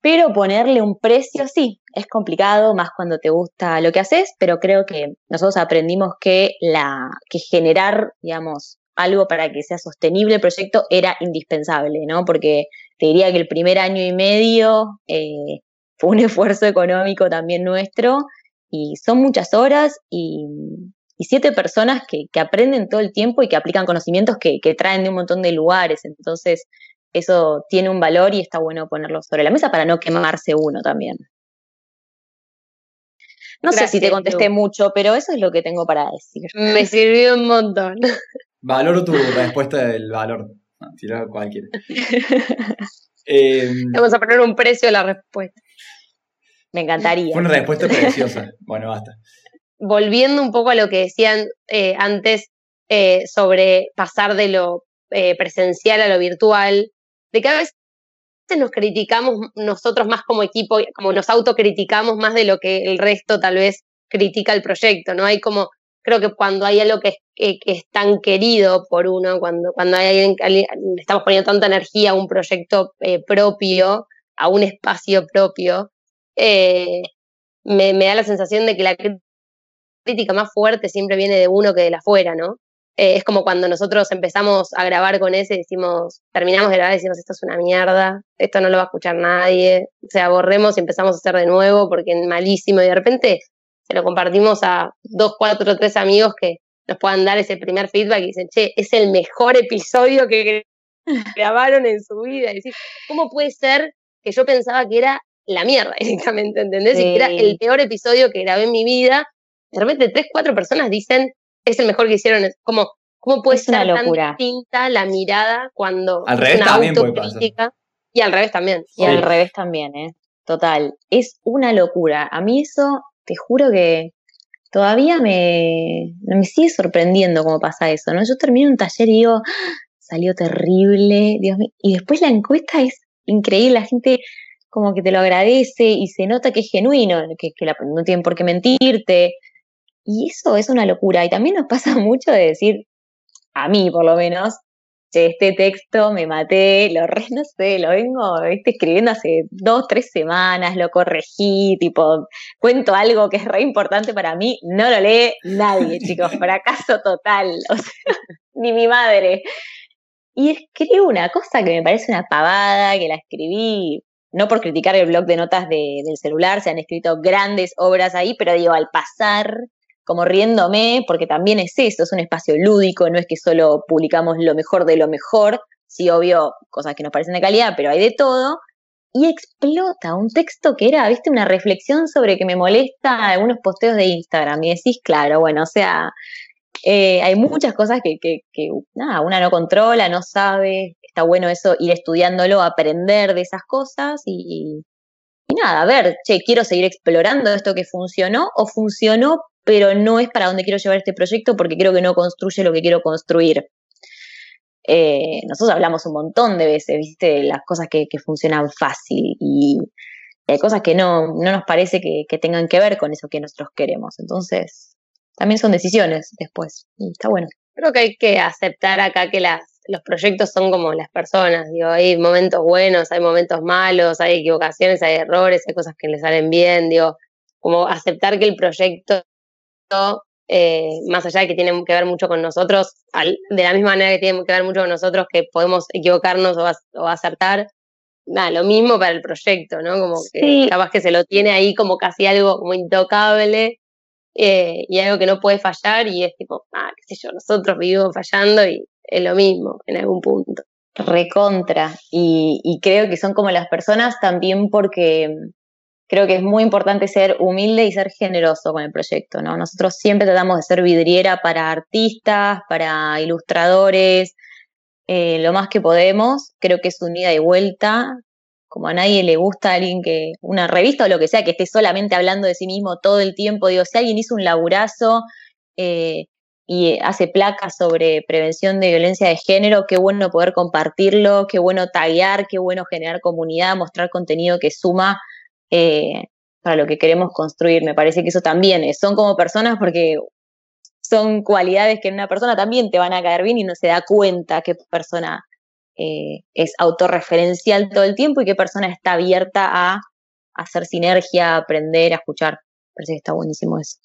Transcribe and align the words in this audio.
Pero 0.06 0.32
ponerle 0.34 0.84
un 0.84 1.00
precio, 1.00 1.48
sí, 1.48 1.82
es 1.96 2.06
complicado, 2.06 2.76
más 2.76 2.90
cuando 2.96 3.18
te 3.18 3.32
gusta 3.32 3.82
lo 3.82 3.92
que 3.92 4.02
haces, 4.02 4.36
pero 4.38 4.60
creo 4.60 4.86
que 4.86 5.14
nosotros 5.30 5.58
aprendimos 5.58 6.10
que, 6.22 6.52
la, 6.62 7.10
que 7.28 7.40
generar, 7.40 8.12
digamos, 8.22 8.78
algo 8.96 9.26
para 9.28 9.52
que 9.52 9.64
sea 9.64 9.80
sostenible 9.80 10.36
el 10.36 10.42
proyecto 10.42 10.84
era 10.92 11.18
indispensable, 11.22 12.02
¿no? 12.08 12.24
Porque 12.24 12.66
te 13.00 13.08
diría 13.08 13.32
que 13.32 13.40
el 13.40 13.48
primer 13.48 13.80
año 13.80 14.06
y 14.06 14.14
medio 14.14 15.00
eh, 15.08 15.62
fue 15.98 16.12
un 16.12 16.20
esfuerzo 16.20 16.68
económico 16.68 17.28
también 17.28 17.64
nuestro 17.64 18.20
y 18.70 18.98
son 19.04 19.24
muchas 19.24 19.56
horas 19.56 19.98
y, 20.12 20.46
y 21.18 21.26
siete 21.26 21.52
personas 21.52 22.04
que, 22.08 22.28
aprenden 22.40 22.90
todo 22.90 23.00
el 23.02 23.14
tiempo 23.14 23.42
y 23.42 23.48
que 23.48 23.56
aplican 23.56 23.86
conocimientos 23.86 24.38
que, 24.40 24.60
traen 24.78 25.04
de 25.04 25.10
un 25.10 25.16
montón 25.16 25.42
de 25.42 25.52
lugares. 25.52 26.02
Entonces, 26.04 26.66
eso 27.20 27.66
tiene 27.70 27.90
un 27.90 28.00
valor 28.00 28.34
y 28.34 28.42
está 28.42 28.60
bueno 28.60 28.88
ponerlo 28.88 29.22
sobre 29.22 29.44
la 29.44 29.52
mesa 29.52 29.72
para 29.72 29.86
no 29.86 30.00
quemarse 30.00 30.54
uno 30.56 30.82
también. 30.82 31.18
No 33.62 33.72
sé 33.72 33.88
si 33.88 34.00
te 34.00 34.12
contesté 34.12 34.50
mucho, 34.50 34.92
pero 34.94 35.16
eso 35.16 35.32
es 35.32 35.40
lo 35.40 35.52
que 35.52 35.62
tengo 35.64 35.86
para 35.86 36.10
decir. 36.12 36.44
Me 36.54 36.86
sirvió 36.86 37.34
un 37.34 37.48
montón. 37.48 37.96
Valoro 38.62 39.04
tu 39.04 39.14
respuesta 39.14 39.88
del 39.88 40.12
valor. 40.12 40.50
No, 40.80 41.28
cualquiera. 41.30 41.68
Em, 43.28 43.92
Vamos 43.92 44.14
a 44.14 44.20
poner 44.20 44.40
un 44.40 44.56
precio 44.56 44.88
a 44.88 44.92
la 44.92 45.02
respuesta. 45.02 45.60
Me 46.74 46.82
encantaría. 46.82 47.34
Fue 47.34 47.42
una 47.42 47.50
respuesta 47.50 47.88
preciosa. 47.88 48.52
Bueno, 48.60 48.90
basta 48.90 49.14
volviendo 49.80 50.42
un 50.42 50.52
poco 50.52 50.70
a 50.70 50.76
lo 50.76 50.90
que 50.90 51.00
decían 51.00 51.48
eh, 51.68 51.96
antes 51.98 52.50
eh, 52.90 53.24
sobre 53.28 53.90
pasar 53.96 54.36
de 54.36 54.50
lo 54.50 54.84
eh, 55.12 55.36
presencial 55.38 56.02
a 56.02 56.08
lo 56.08 56.20
virtual, 56.20 56.92
de 57.36 57.42
que 57.42 57.50
a 57.50 57.58
veces 57.58 57.74
nos 58.58 58.72
criticamos 58.72 59.36
nosotros 59.56 60.08
más 60.08 60.22
como 60.24 60.42
equipo, 60.42 60.78
como 60.96 61.12
nos 61.12 61.30
autocriticamos 61.30 62.16
más 62.16 62.34
de 62.34 62.46
lo 62.46 62.60
que 62.60 62.84
el 62.84 62.98
resto 62.98 63.42
tal 63.42 63.56
vez 63.56 63.84
critica 64.10 64.54
el 64.54 64.62
proyecto, 64.62 65.14
¿no? 65.14 65.26
Hay 65.26 65.42
como, 65.42 65.68
creo 66.02 66.22
que 66.22 66.34
cuando 66.34 66.66
hay 66.66 66.80
algo 66.80 67.02
que, 67.02 67.16
es 67.36 67.84
tan 67.92 68.22
querido 68.22 68.86
por 68.90 69.08
uno, 69.08 69.40
cuando, 69.42 69.74
cuando 69.74 69.98
hay 69.98 70.26
alguien, 70.26 70.36
estamos 70.98 71.24
poniendo 71.24 71.52
tanta 71.52 71.68
energía 71.68 72.12
a 72.12 72.14
un 72.14 72.28
proyecto 72.28 72.94
propio, 73.28 74.08
a 74.38 74.48
un 74.48 74.64
espacio 74.64 75.26
propio, 75.28 75.92
me, 76.38 77.94
me, 77.94 78.06
da 78.06 78.16
la 78.16 78.24
sensación 78.24 78.66
de 78.66 78.78
que 78.78 78.84
la 78.84 78.96
crítica 80.06 80.34
más 80.34 80.52
fuerte 80.54 80.88
siempre 80.88 81.18
viene 81.18 81.36
de 81.36 81.50
uno 81.50 81.74
que 81.74 81.82
de 81.82 81.90
la 81.90 81.98
afuera, 81.98 82.34
¿no? 82.34 82.56
Eh, 82.98 83.16
es 83.18 83.24
como 83.24 83.44
cuando 83.44 83.68
nosotros 83.68 84.12
empezamos 84.12 84.70
a 84.74 84.86
grabar 84.86 85.20
con 85.20 85.36
ese, 85.36 85.56
decimos, 85.56 86.22
terminamos 86.32 86.70
de 86.70 86.78
grabar 86.78 86.94
y 86.94 86.98
decimos, 86.98 87.18
esto 87.18 87.34
es 87.34 87.44
una 87.44 87.58
mierda, 87.58 88.22
esto 88.38 88.62
no 88.62 88.70
lo 88.70 88.78
va 88.78 88.84
a 88.84 88.86
escuchar 88.86 89.16
nadie, 89.16 89.88
o 90.02 90.08
sea, 90.10 90.30
borremos 90.30 90.78
y 90.78 90.80
empezamos 90.80 91.16
a 91.16 91.18
hacer 91.18 91.36
de 91.36 91.46
nuevo 91.46 91.90
porque 91.90 92.12
es 92.12 92.28
malísimo 92.28 92.82
y 92.82 92.86
de 92.86 92.96
repente 92.96 93.40
se 93.88 93.94
lo 93.94 94.04
compartimos 94.04 94.60
a 94.64 94.92
dos, 95.04 95.36
cuatro, 95.38 95.78
tres 95.78 95.98
amigos 95.98 96.34
que 96.40 96.58
nos 96.88 96.98
puedan 96.98 97.26
dar 97.26 97.38
ese 97.38 97.58
primer 97.58 97.90
feedback 97.90 98.20
y 98.20 98.28
dicen, 98.28 98.48
che, 98.50 98.74
es 98.76 98.94
el 98.94 99.12
mejor 99.12 99.58
episodio 99.58 100.28
que 100.28 100.64
grabaron 101.36 101.86
en 101.86 102.02
su 102.04 102.22
vida. 102.22 102.52
Y 102.52 102.56
decir, 102.56 102.74
¿cómo 103.08 103.30
puede 103.30 103.52
ser 103.52 103.92
que 104.24 104.32
yo 104.32 104.46
pensaba 104.46 104.88
que 104.88 104.98
era 104.98 105.20
la 105.46 105.64
mierda 105.66 105.96
directamente, 106.00 106.62
¿entendés? 106.62 107.00
Y 107.00 107.04
que 107.04 107.16
era 107.16 107.28
el 107.28 107.58
peor 107.58 107.80
episodio 107.80 108.30
que 108.32 108.42
grabé 108.42 108.64
en 108.64 108.72
mi 108.72 108.84
vida. 108.84 109.26
De 109.72 109.80
repente 109.80 110.10
tres, 110.10 110.28
cuatro 110.32 110.56
personas 110.56 110.90
dicen, 110.90 111.32
es 111.66 111.80
el 111.80 111.88
mejor 111.88 112.08
que 112.08 112.14
hicieron. 112.16 112.44
Como, 112.64 112.88
¿Cómo 113.20 113.42
puede 113.42 113.58
Es 113.58 113.68
una 113.68 113.80
ser 113.80 113.88
tan 113.96 114.04
locura. 114.06 114.36
distinta 114.38 114.88
la 114.90 115.06
mirada 115.06 115.72
cuando 115.74 116.24
Al 116.28 116.38
revés 116.38 116.58
una 116.58 116.66
también 116.66 116.98
autocrítica? 116.98 117.74
Y 118.14 118.22
al 118.22 118.32
revés 118.32 118.52
también. 118.52 118.84
Y 118.96 119.04
Sí. 119.04 119.06
al 119.06 119.22
revés 119.24 119.52
también, 119.52 119.96
¿eh? 119.96 120.12
Total. 120.46 120.94
Es 121.10 121.40
una 121.44 121.74
locura. 121.74 122.30
A 122.32 122.42
mí 122.42 122.62
eso, 122.62 123.02
te 123.26 123.34
juro 123.36 123.72
que 123.72 124.12
todavía 124.72 125.20
me, 125.20 126.14
me 126.22 126.44
sigue 126.44 126.70
sorprendiendo 126.70 127.44
cómo 127.44 127.60
pasa 127.60 127.90
eso, 127.90 128.14
¿no? 128.14 128.22
Yo 128.22 128.36
termino 128.38 128.70
un 128.70 128.78
taller 128.78 129.10
y 129.10 129.14
digo, 129.14 129.36
"Ah, 129.38 129.74
salió 130.00 130.34
terrible, 130.36 131.38
Dios 131.40 131.58
mío. 131.58 131.70
Y 131.82 131.94
después 131.94 132.22
la 132.22 132.28
encuesta 132.28 132.82
es 132.82 133.02
increíble, 133.26 133.80
la 133.80 133.86
gente 133.86 134.20
como 134.70 134.94
que 134.94 135.02
te 135.02 135.12
lo 135.12 135.20
agradece 135.20 135.86
y 135.86 136.08
se 136.08 136.28
nota 136.28 136.52
que 136.52 136.60
es 136.60 136.70
genuino, 136.72 137.24
que, 137.40 137.50
que 137.56 137.66
la- 137.66 137.76
no 137.84 138.04
tienen 138.04 138.22
por 138.22 138.36
qué 138.36 138.44
mentirte. 138.44 139.34
Y 140.06 140.30
eso 140.30 140.56
es 140.56 140.70
una 140.70 140.86
locura. 140.86 141.26
Y 141.26 141.30
también 141.30 141.56
nos 141.56 141.66
pasa 141.68 141.96
mucho 142.00 142.32
de 142.32 142.48
decir, 142.48 142.76
a 143.54 143.68
mí 143.70 143.90
por 143.92 144.06
lo 144.06 144.16
menos, 144.16 144.56
che, 145.12 145.28
este 145.28 145.54
texto 145.54 146.12
me 146.14 146.28
maté, 146.28 146.90
lo 146.94 147.08
re, 147.08 147.26
no 147.32 147.44
sé, 147.46 147.80
lo 147.80 147.90
vengo 147.90 148.42
¿viste? 148.50 148.72
escribiendo 148.72 149.12
hace 149.12 149.44
dos, 149.52 149.88
tres 149.88 150.10
semanas, 150.12 150.76
lo 150.76 150.90
corregí, 150.90 151.78
tipo, 151.80 152.28
cuento 152.60 152.94
algo 152.96 153.30
que 153.30 153.38
es 153.38 153.46
re 153.46 153.62
importante 153.62 154.14
para 154.14 154.36
mí, 154.36 154.60
no 154.64 154.90
lo 154.90 155.00
lee 155.00 155.34
nadie, 155.44 156.00
chicos, 156.08 156.32
fracaso 156.34 157.00
total, 157.04 157.50
o 157.70 157.76
sea, 157.78 158.16
ni 158.56 158.74
mi 158.74 158.88
madre. 158.88 159.42
Y 160.36 160.52
escribo 160.52 161.08
una 161.08 161.30
cosa 161.30 161.64
que 161.64 161.72
me 161.72 161.84
parece 161.84 162.12
una 162.12 162.24
pavada, 162.30 162.98
que 163.00 163.08
la 163.08 163.16
escribí, 163.16 164.04
no 164.34 164.48
por 164.50 164.60
criticar 164.62 164.96
el 164.96 165.08
blog 165.08 165.26
de 165.26 165.38
notas 165.38 165.70
de- 165.70 166.02
del 166.06 166.18
celular, 166.18 166.62
se 166.62 166.70
han 166.72 166.78
escrito 166.80 167.22
grandes 167.22 167.74
obras 167.78 168.16
ahí, 168.16 168.36
pero 168.38 168.54
digo, 168.54 168.74
al 168.74 168.90
pasar, 168.92 169.56
como 170.06 170.26
riéndome, 170.26 171.04
porque 171.08 171.28
también 171.28 171.60
es 171.60 171.74
eso, 171.78 172.04
es 172.04 172.14
un 172.14 172.20
espacio 172.20 172.56
lúdico, 172.58 173.10
no 173.10 173.20
es 173.20 173.26
que 173.28 173.36
solo 173.36 173.84
publicamos 173.88 174.38
lo 174.40 174.56
mejor 174.56 174.86
de 174.86 174.98
lo 174.98 175.08
mejor, 175.08 175.60
sí, 175.88 176.10
obvio, 176.10 176.54
cosas 176.70 176.96
que 176.96 177.04
nos 177.04 177.12
parecen 177.12 177.34
de 177.34 177.42
calidad, 177.42 177.74
pero 177.76 177.90
hay 177.90 178.00
de 178.00 178.12
todo, 178.18 178.60
y 179.14 179.28
explota 179.28 180.16
un 180.16 180.30
texto 180.30 180.76
que 180.78 180.88
era, 180.90 181.08
viste, 181.10 181.30
una 181.30 181.46
reflexión 181.46 182.08
sobre 182.08 182.38
que 182.38 182.46
me 182.46 182.56
molesta 182.56 183.30
algunos 183.30 183.58
posteos 183.64 183.96
de 183.96 184.06
Instagram, 184.06 184.64
y 184.64 184.70
decís, 184.76 185.00
claro, 185.04 185.40
bueno, 185.40 185.64
o 185.64 185.66
sea, 185.66 186.12
eh, 186.84 187.22
hay 187.24 187.36
muchas 187.36 187.74
cosas 187.74 188.00
que, 188.04 188.18
nada, 188.94 189.22
una 189.22 189.40
no 189.40 189.50
controla, 189.50 190.08
no 190.10 190.22
sabe, 190.22 190.98
está 191.02 191.24
bueno 191.24 191.50
eso, 191.50 191.76
ir 191.80 191.92
estudiándolo, 191.92 192.62
aprender 192.62 193.34
de 193.34 193.42
esas 193.42 193.62
cosas 193.68 194.22
y, 194.26 194.84
y 195.48 195.56
nada, 195.56 195.82
a 195.84 195.86
ver, 195.86 196.18
che, 196.26 196.40
quiero 196.46 196.64
seguir 196.64 196.86
explorando 196.86 197.52
esto 197.52 197.74
que 197.74 197.86
funcionó 197.86 198.50
o 198.56 198.68
funcionó, 198.68 199.40
pero 199.66 199.94
no 199.96 200.20
es 200.20 200.30
para 200.30 200.48
donde 200.48 200.64
quiero 200.64 200.78
llevar 200.78 200.98
este 200.98 201.14
proyecto 201.14 201.58
porque 201.58 201.78
creo 201.78 201.94
que 201.94 202.02
no 202.02 202.14
construye 202.14 202.64
lo 202.64 202.72
que 202.72 202.82
quiero 202.82 203.02
construir. 203.02 203.66
Eh, 204.88 205.42
nosotros 205.48 205.76
hablamos 205.76 206.06
un 206.06 206.14
montón 206.14 206.58
de 206.58 206.68
veces, 206.68 206.98
viste, 206.98 207.44
las 207.44 207.60
cosas 207.66 207.88
que, 207.90 208.06
que 208.10 208.20
funcionan 208.20 208.70
fácil 208.70 209.36
y 209.40 209.80
hay 210.48 210.60
cosas 210.60 210.82
que 210.82 210.94
no, 210.94 211.28
no 211.28 211.52
nos 211.52 211.64
parece 211.68 212.00
que, 212.00 212.24
que 212.30 212.38
tengan 212.38 212.68
que 212.68 212.80
ver 212.80 212.98
con 212.98 213.12
eso 213.12 213.28
que 213.28 213.40
nosotros 213.40 213.70
queremos. 213.76 214.20
Entonces, 214.20 214.96
también 215.36 215.58
son 215.58 215.72
decisiones 215.72 216.30
después. 216.40 216.86
Y 216.98 217.12
está 217.12 217.30
bueno. 217.30 217.48
Creo 217.74 217.92
que 217.92 218.00
hay 218.00 218.16
que 218.16 218.40
aceptar 218.40 219.00
acá 219.00 219.30
que 219.32 219.40
las, 219.40 219.62
los 219.88 220.02
proyectos 220.02 220.52
son 220.52 220.72
como 220.72 220.94
las 220.94 221.10
personas. 221.10 221.68
Digo, 221.72 221.90
hay 221.90 222.18
momentos 222.18 222.62
buenos, 222.64 223.12
hay 223.12 223.20
momentos 223.20 223.62
malos, 223.64 224.22
hay 224.22 224.40
equivocaciones, 224.40 225.02
hay 225.02 225.16
errores, 225.16 225.64
hay 225.68 225.74
cosas 225.74 225.96
que 225.98 226.08
le 226.08 226.20
salen 226.20 226.50
bien. 226.50 226.90
Digo, 226.90 227.18
como 227.60 227.88
aceptar 227.88 228.38
que 228.40 228.46
el 228.46 228.56
proyecto, 228.56 229.24
eh, 230.48 230.90
más 231.10 231.26
allá 231.26 231.42
de 231.42 231.48
que 231.48 231.56
tiene 231.56 231.72
que 231.86 231.94
ver 231.94 232.06
mucho 232.06 232.28
con 232.28 232.42
nosotros, 232.42 232.94
al- 233.14 233.38
de 233.50 233.64
la 233.64 233.74
misma 233.74 233.92
manera 233.92 234.12
que 234.12 234.20
tiene 234.20 234.44
que 234.46 234.54
ver 234.54 234.64
mucho 234.64 234.82
con 234.82 234.90
nosotros, 234.90 235.26
que 235.32 235.44
podemos 235.52 235.86
equivocarnos 235.94 236.58
o, 236.58 236.68
ac- 236.68 236.84
o 236.94 237.08
acertar, 237.08 237.68
nada, 238.28 238.52
lo 238.52 238.64
mismo 238.64 239.00
para 239.00 239.12
el 239.12 239.22
proyecto, 239.22 239.82
¿no? 239.82 240.00
Como 240.00 240.16
que 240.32 240.40
Sí. 240.42 240.68
capaz 240.70 240.90
que 240.92 241.02
se 241.02 241.12
lo 241.12 241.24
tiene 241.26 241.52
ahí 241.52 241.74
como 241.76 241.98
casi 241.98 242.26
algo 242.28 242.58
como 242.60 242.74
intocable 242.74 243.80
eh, 244.36 244.86
y 244.90 245.00
algo 245.00 245.18
que 245.20 245.26
no 245.26 245.40
puede 245.40 245.60
fallar 245.60 246.08
y 246.08 246.24
es 246.24 246.36
tipo, 246.38 246.66
ah, 246.74 246.92
qué 246.96 247.16
sé 247.16 247.22
yo, 247.28 247.32
nosotros 247.34 247.78
vivimos 247.78 248.14
fallando 248.14 248.66
y 248.68 248.84
es 249.04 249.22
lo 249.24 249.34
mismo 249.36 249.80
en 249.88 249.98
algún 249.98 250.22
punto. 250.22 250.64
Recontra. 250.96 251.92
Y, 252.12 252.60
y 252.64 252.80
creo 252.82 253.10
que 253.10 253.18
son 253.18 253.34
como 253.34 253.50
las 253.52 253.68
personas 253.68 254.16
también 254.22 254.70
porque 254.70 255.30
creo 256.08 256.28
que 256.28 256.36
es 256.36 256.42
muy 256.42 256.64
importante 256.64 257.08
ser 257.08 257.38
humilde 257.40 257.86
y 257.86 257.92
ser 257.92 258.12
generoso 258.12 258.74
con 258.74 258.84
el 258.84 258.92
proyecto, 258.92 259.42
¿no? 259.42 259.58
Nosotros 259.58 259.96
siempre 259.98 260.28
tratamos 260.28 260.58
de 260.58 260.64
ser 260.64 260.82
vidriera 260.82 261.38
para 261.42 261.72
artistas, 261.72 262.60
para 262.70 263.20
ilustradores, 263.22 264.36
eh, 265.08 265.40
lo 265.40 265.54
más 265.54 265.70
que 265.70 265.82
podemos. 265.82 266.54
Creo 266.60 266.80
que 266.82 266.90
es 266.90 267.02
un 267.02 267.16
ida 267.18 267.34
y 267.34 267.40
vuelta. 267.40 268.18
Como 268.68 268.88
a 268.88 268.94
nadie 268.94 269.24
le 269.24 269.38
gusta 269.38 269.74
alguien 269.74 270.02
que, 270.04 270.34
una 270.42 270.68
revista 270.68 271.06
o 271.06 271.08
lo 271.08 271.20
que 271.20 271.28
sea, 271.28 271.44
que 271.44 271.52
esté 271.52 271.66
solamente 271.66 272.16
hablando 272.16 272.48
de 272.48 272.56
sí 272.56 272.68
mismo 272.68 272.98
todo 273.02 273.20
el 273.20 273.36
tiempo. 273.36 273.68
Digo, 273.68 273.86
si 273.86 273.98
alguien 273.98 274.18
hizo 274.18 274.36
un 274.36 274.44
laburazo 274.44 275.22
eh, 275.78 276.26
y 276.68 277.00
hace 277.02 277.28
placas 277.28 277.76
sobre 277.78 278.24
prevención 278.28 278.80
de 278.80 278.90
violencia 278.90 279.30
de 279.30 279.38
género, 279.38 279.86
qué 279.88 279.98
bueno 279.98 280.30
poder 280.30 280.54
compartirlo, 280.54 281.48
qué 281.48 281.60
bueno 281.60 281.88
taguear, 281.88 282.48
qué 282.48 282.60
bueno 282.60 282.86
generar 282.90 283.22
comunidad, 283.22 283.76
mostrar 283.78 284.10
contenido 284.10 284.60
que 284.60 284.72
suma 284.72 285.20
eh, 285.70 286.26
para 286.62 286.76
lo 286.76 286.88
que 286.88 286.98
queremos 286.98 287.30
construir. 287.34 287.84
Me 287.84 287.94
parece 287.94 288.24
que 288.24 288.30
eso 288.30 288.42
también 288.42 288.84
es. 288.84 289.00
Son 289.00 289.16
como 289.16 289.36
personas 289.36 289.78
porque 289.80 290.18
son 291.02 291.44
cualidades 291.44 292.00
que 292.02 292.08
en 292.08 292.16
una 292.16 292.28
persona 292.28 292.56
también 292.56 292.90
te 292.90 293.00
van 293.00 293.14
a 293.14 293.22
caer 293.22 293.44
bien 293.44 293.58
y 293.58 293.64
no 293.64 293.76
se 293.76 293.88
da 293.88 294.04
cuenta 294.08 294.62
qué 294.62 294.76
persona 294.90 295.44
eh, 295.98 296.42
es 296.54 296.74
autorreferencial 296.78 297.90
todo 297.90 298.04
el 298.04 298.16
tiempo 298.16 298.42
y 298.42 298.46
qué 298.46 298.56
persona 298.56 298.88
está 298.88 299.14
abierta 299.14 299.70
a 299.72 300.02
hacer 300.56 300.86
sinergia, 300.86 301.56
a 301.56 301.58
aprender, 301.58 302.14
a 302.14 302.18
escuchar. 302.18 302.58
Parece 302.94 303.14
que 303.14 303.18
está 303.18 303.34
buenísimo 303.34 303.80
eso. 303.80 304.00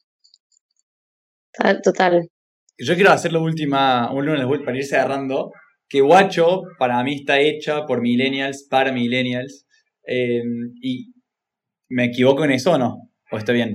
Total. 1.83 2.29
Yo 2.79 2.95
quiero 2.95 3.11
hacer 3.11 3.33
la 3.33 3.41
última, 3.41 4.11
las 4.13 4.47
vueltas 4.47 4.65
para 4.65 4.79
ir 4.79 4.85
cerrando, 4.85 5.53
que 5.89 6.01
Guacho 6.01 6.63
para 6.79 7.03
mí 7.03 7.17
está 7.17 7.41
hecha 7.41 7.85
por 7.87 8.01
millennials, 8.01 8.67
para 8.71 8.93
millennials, 8.93 9.67
eh, 10.07 10.43
y 10.81 11.13
¿me 11.91 12.07
equivoco 12.07 12.45
en 12.45 12.53
eso 12.53 12.73
o 12.73 12.79
no? 12.79 13.11
¿O 13.31 13.37
está 13.39 13.53
bien? 13.53 13.75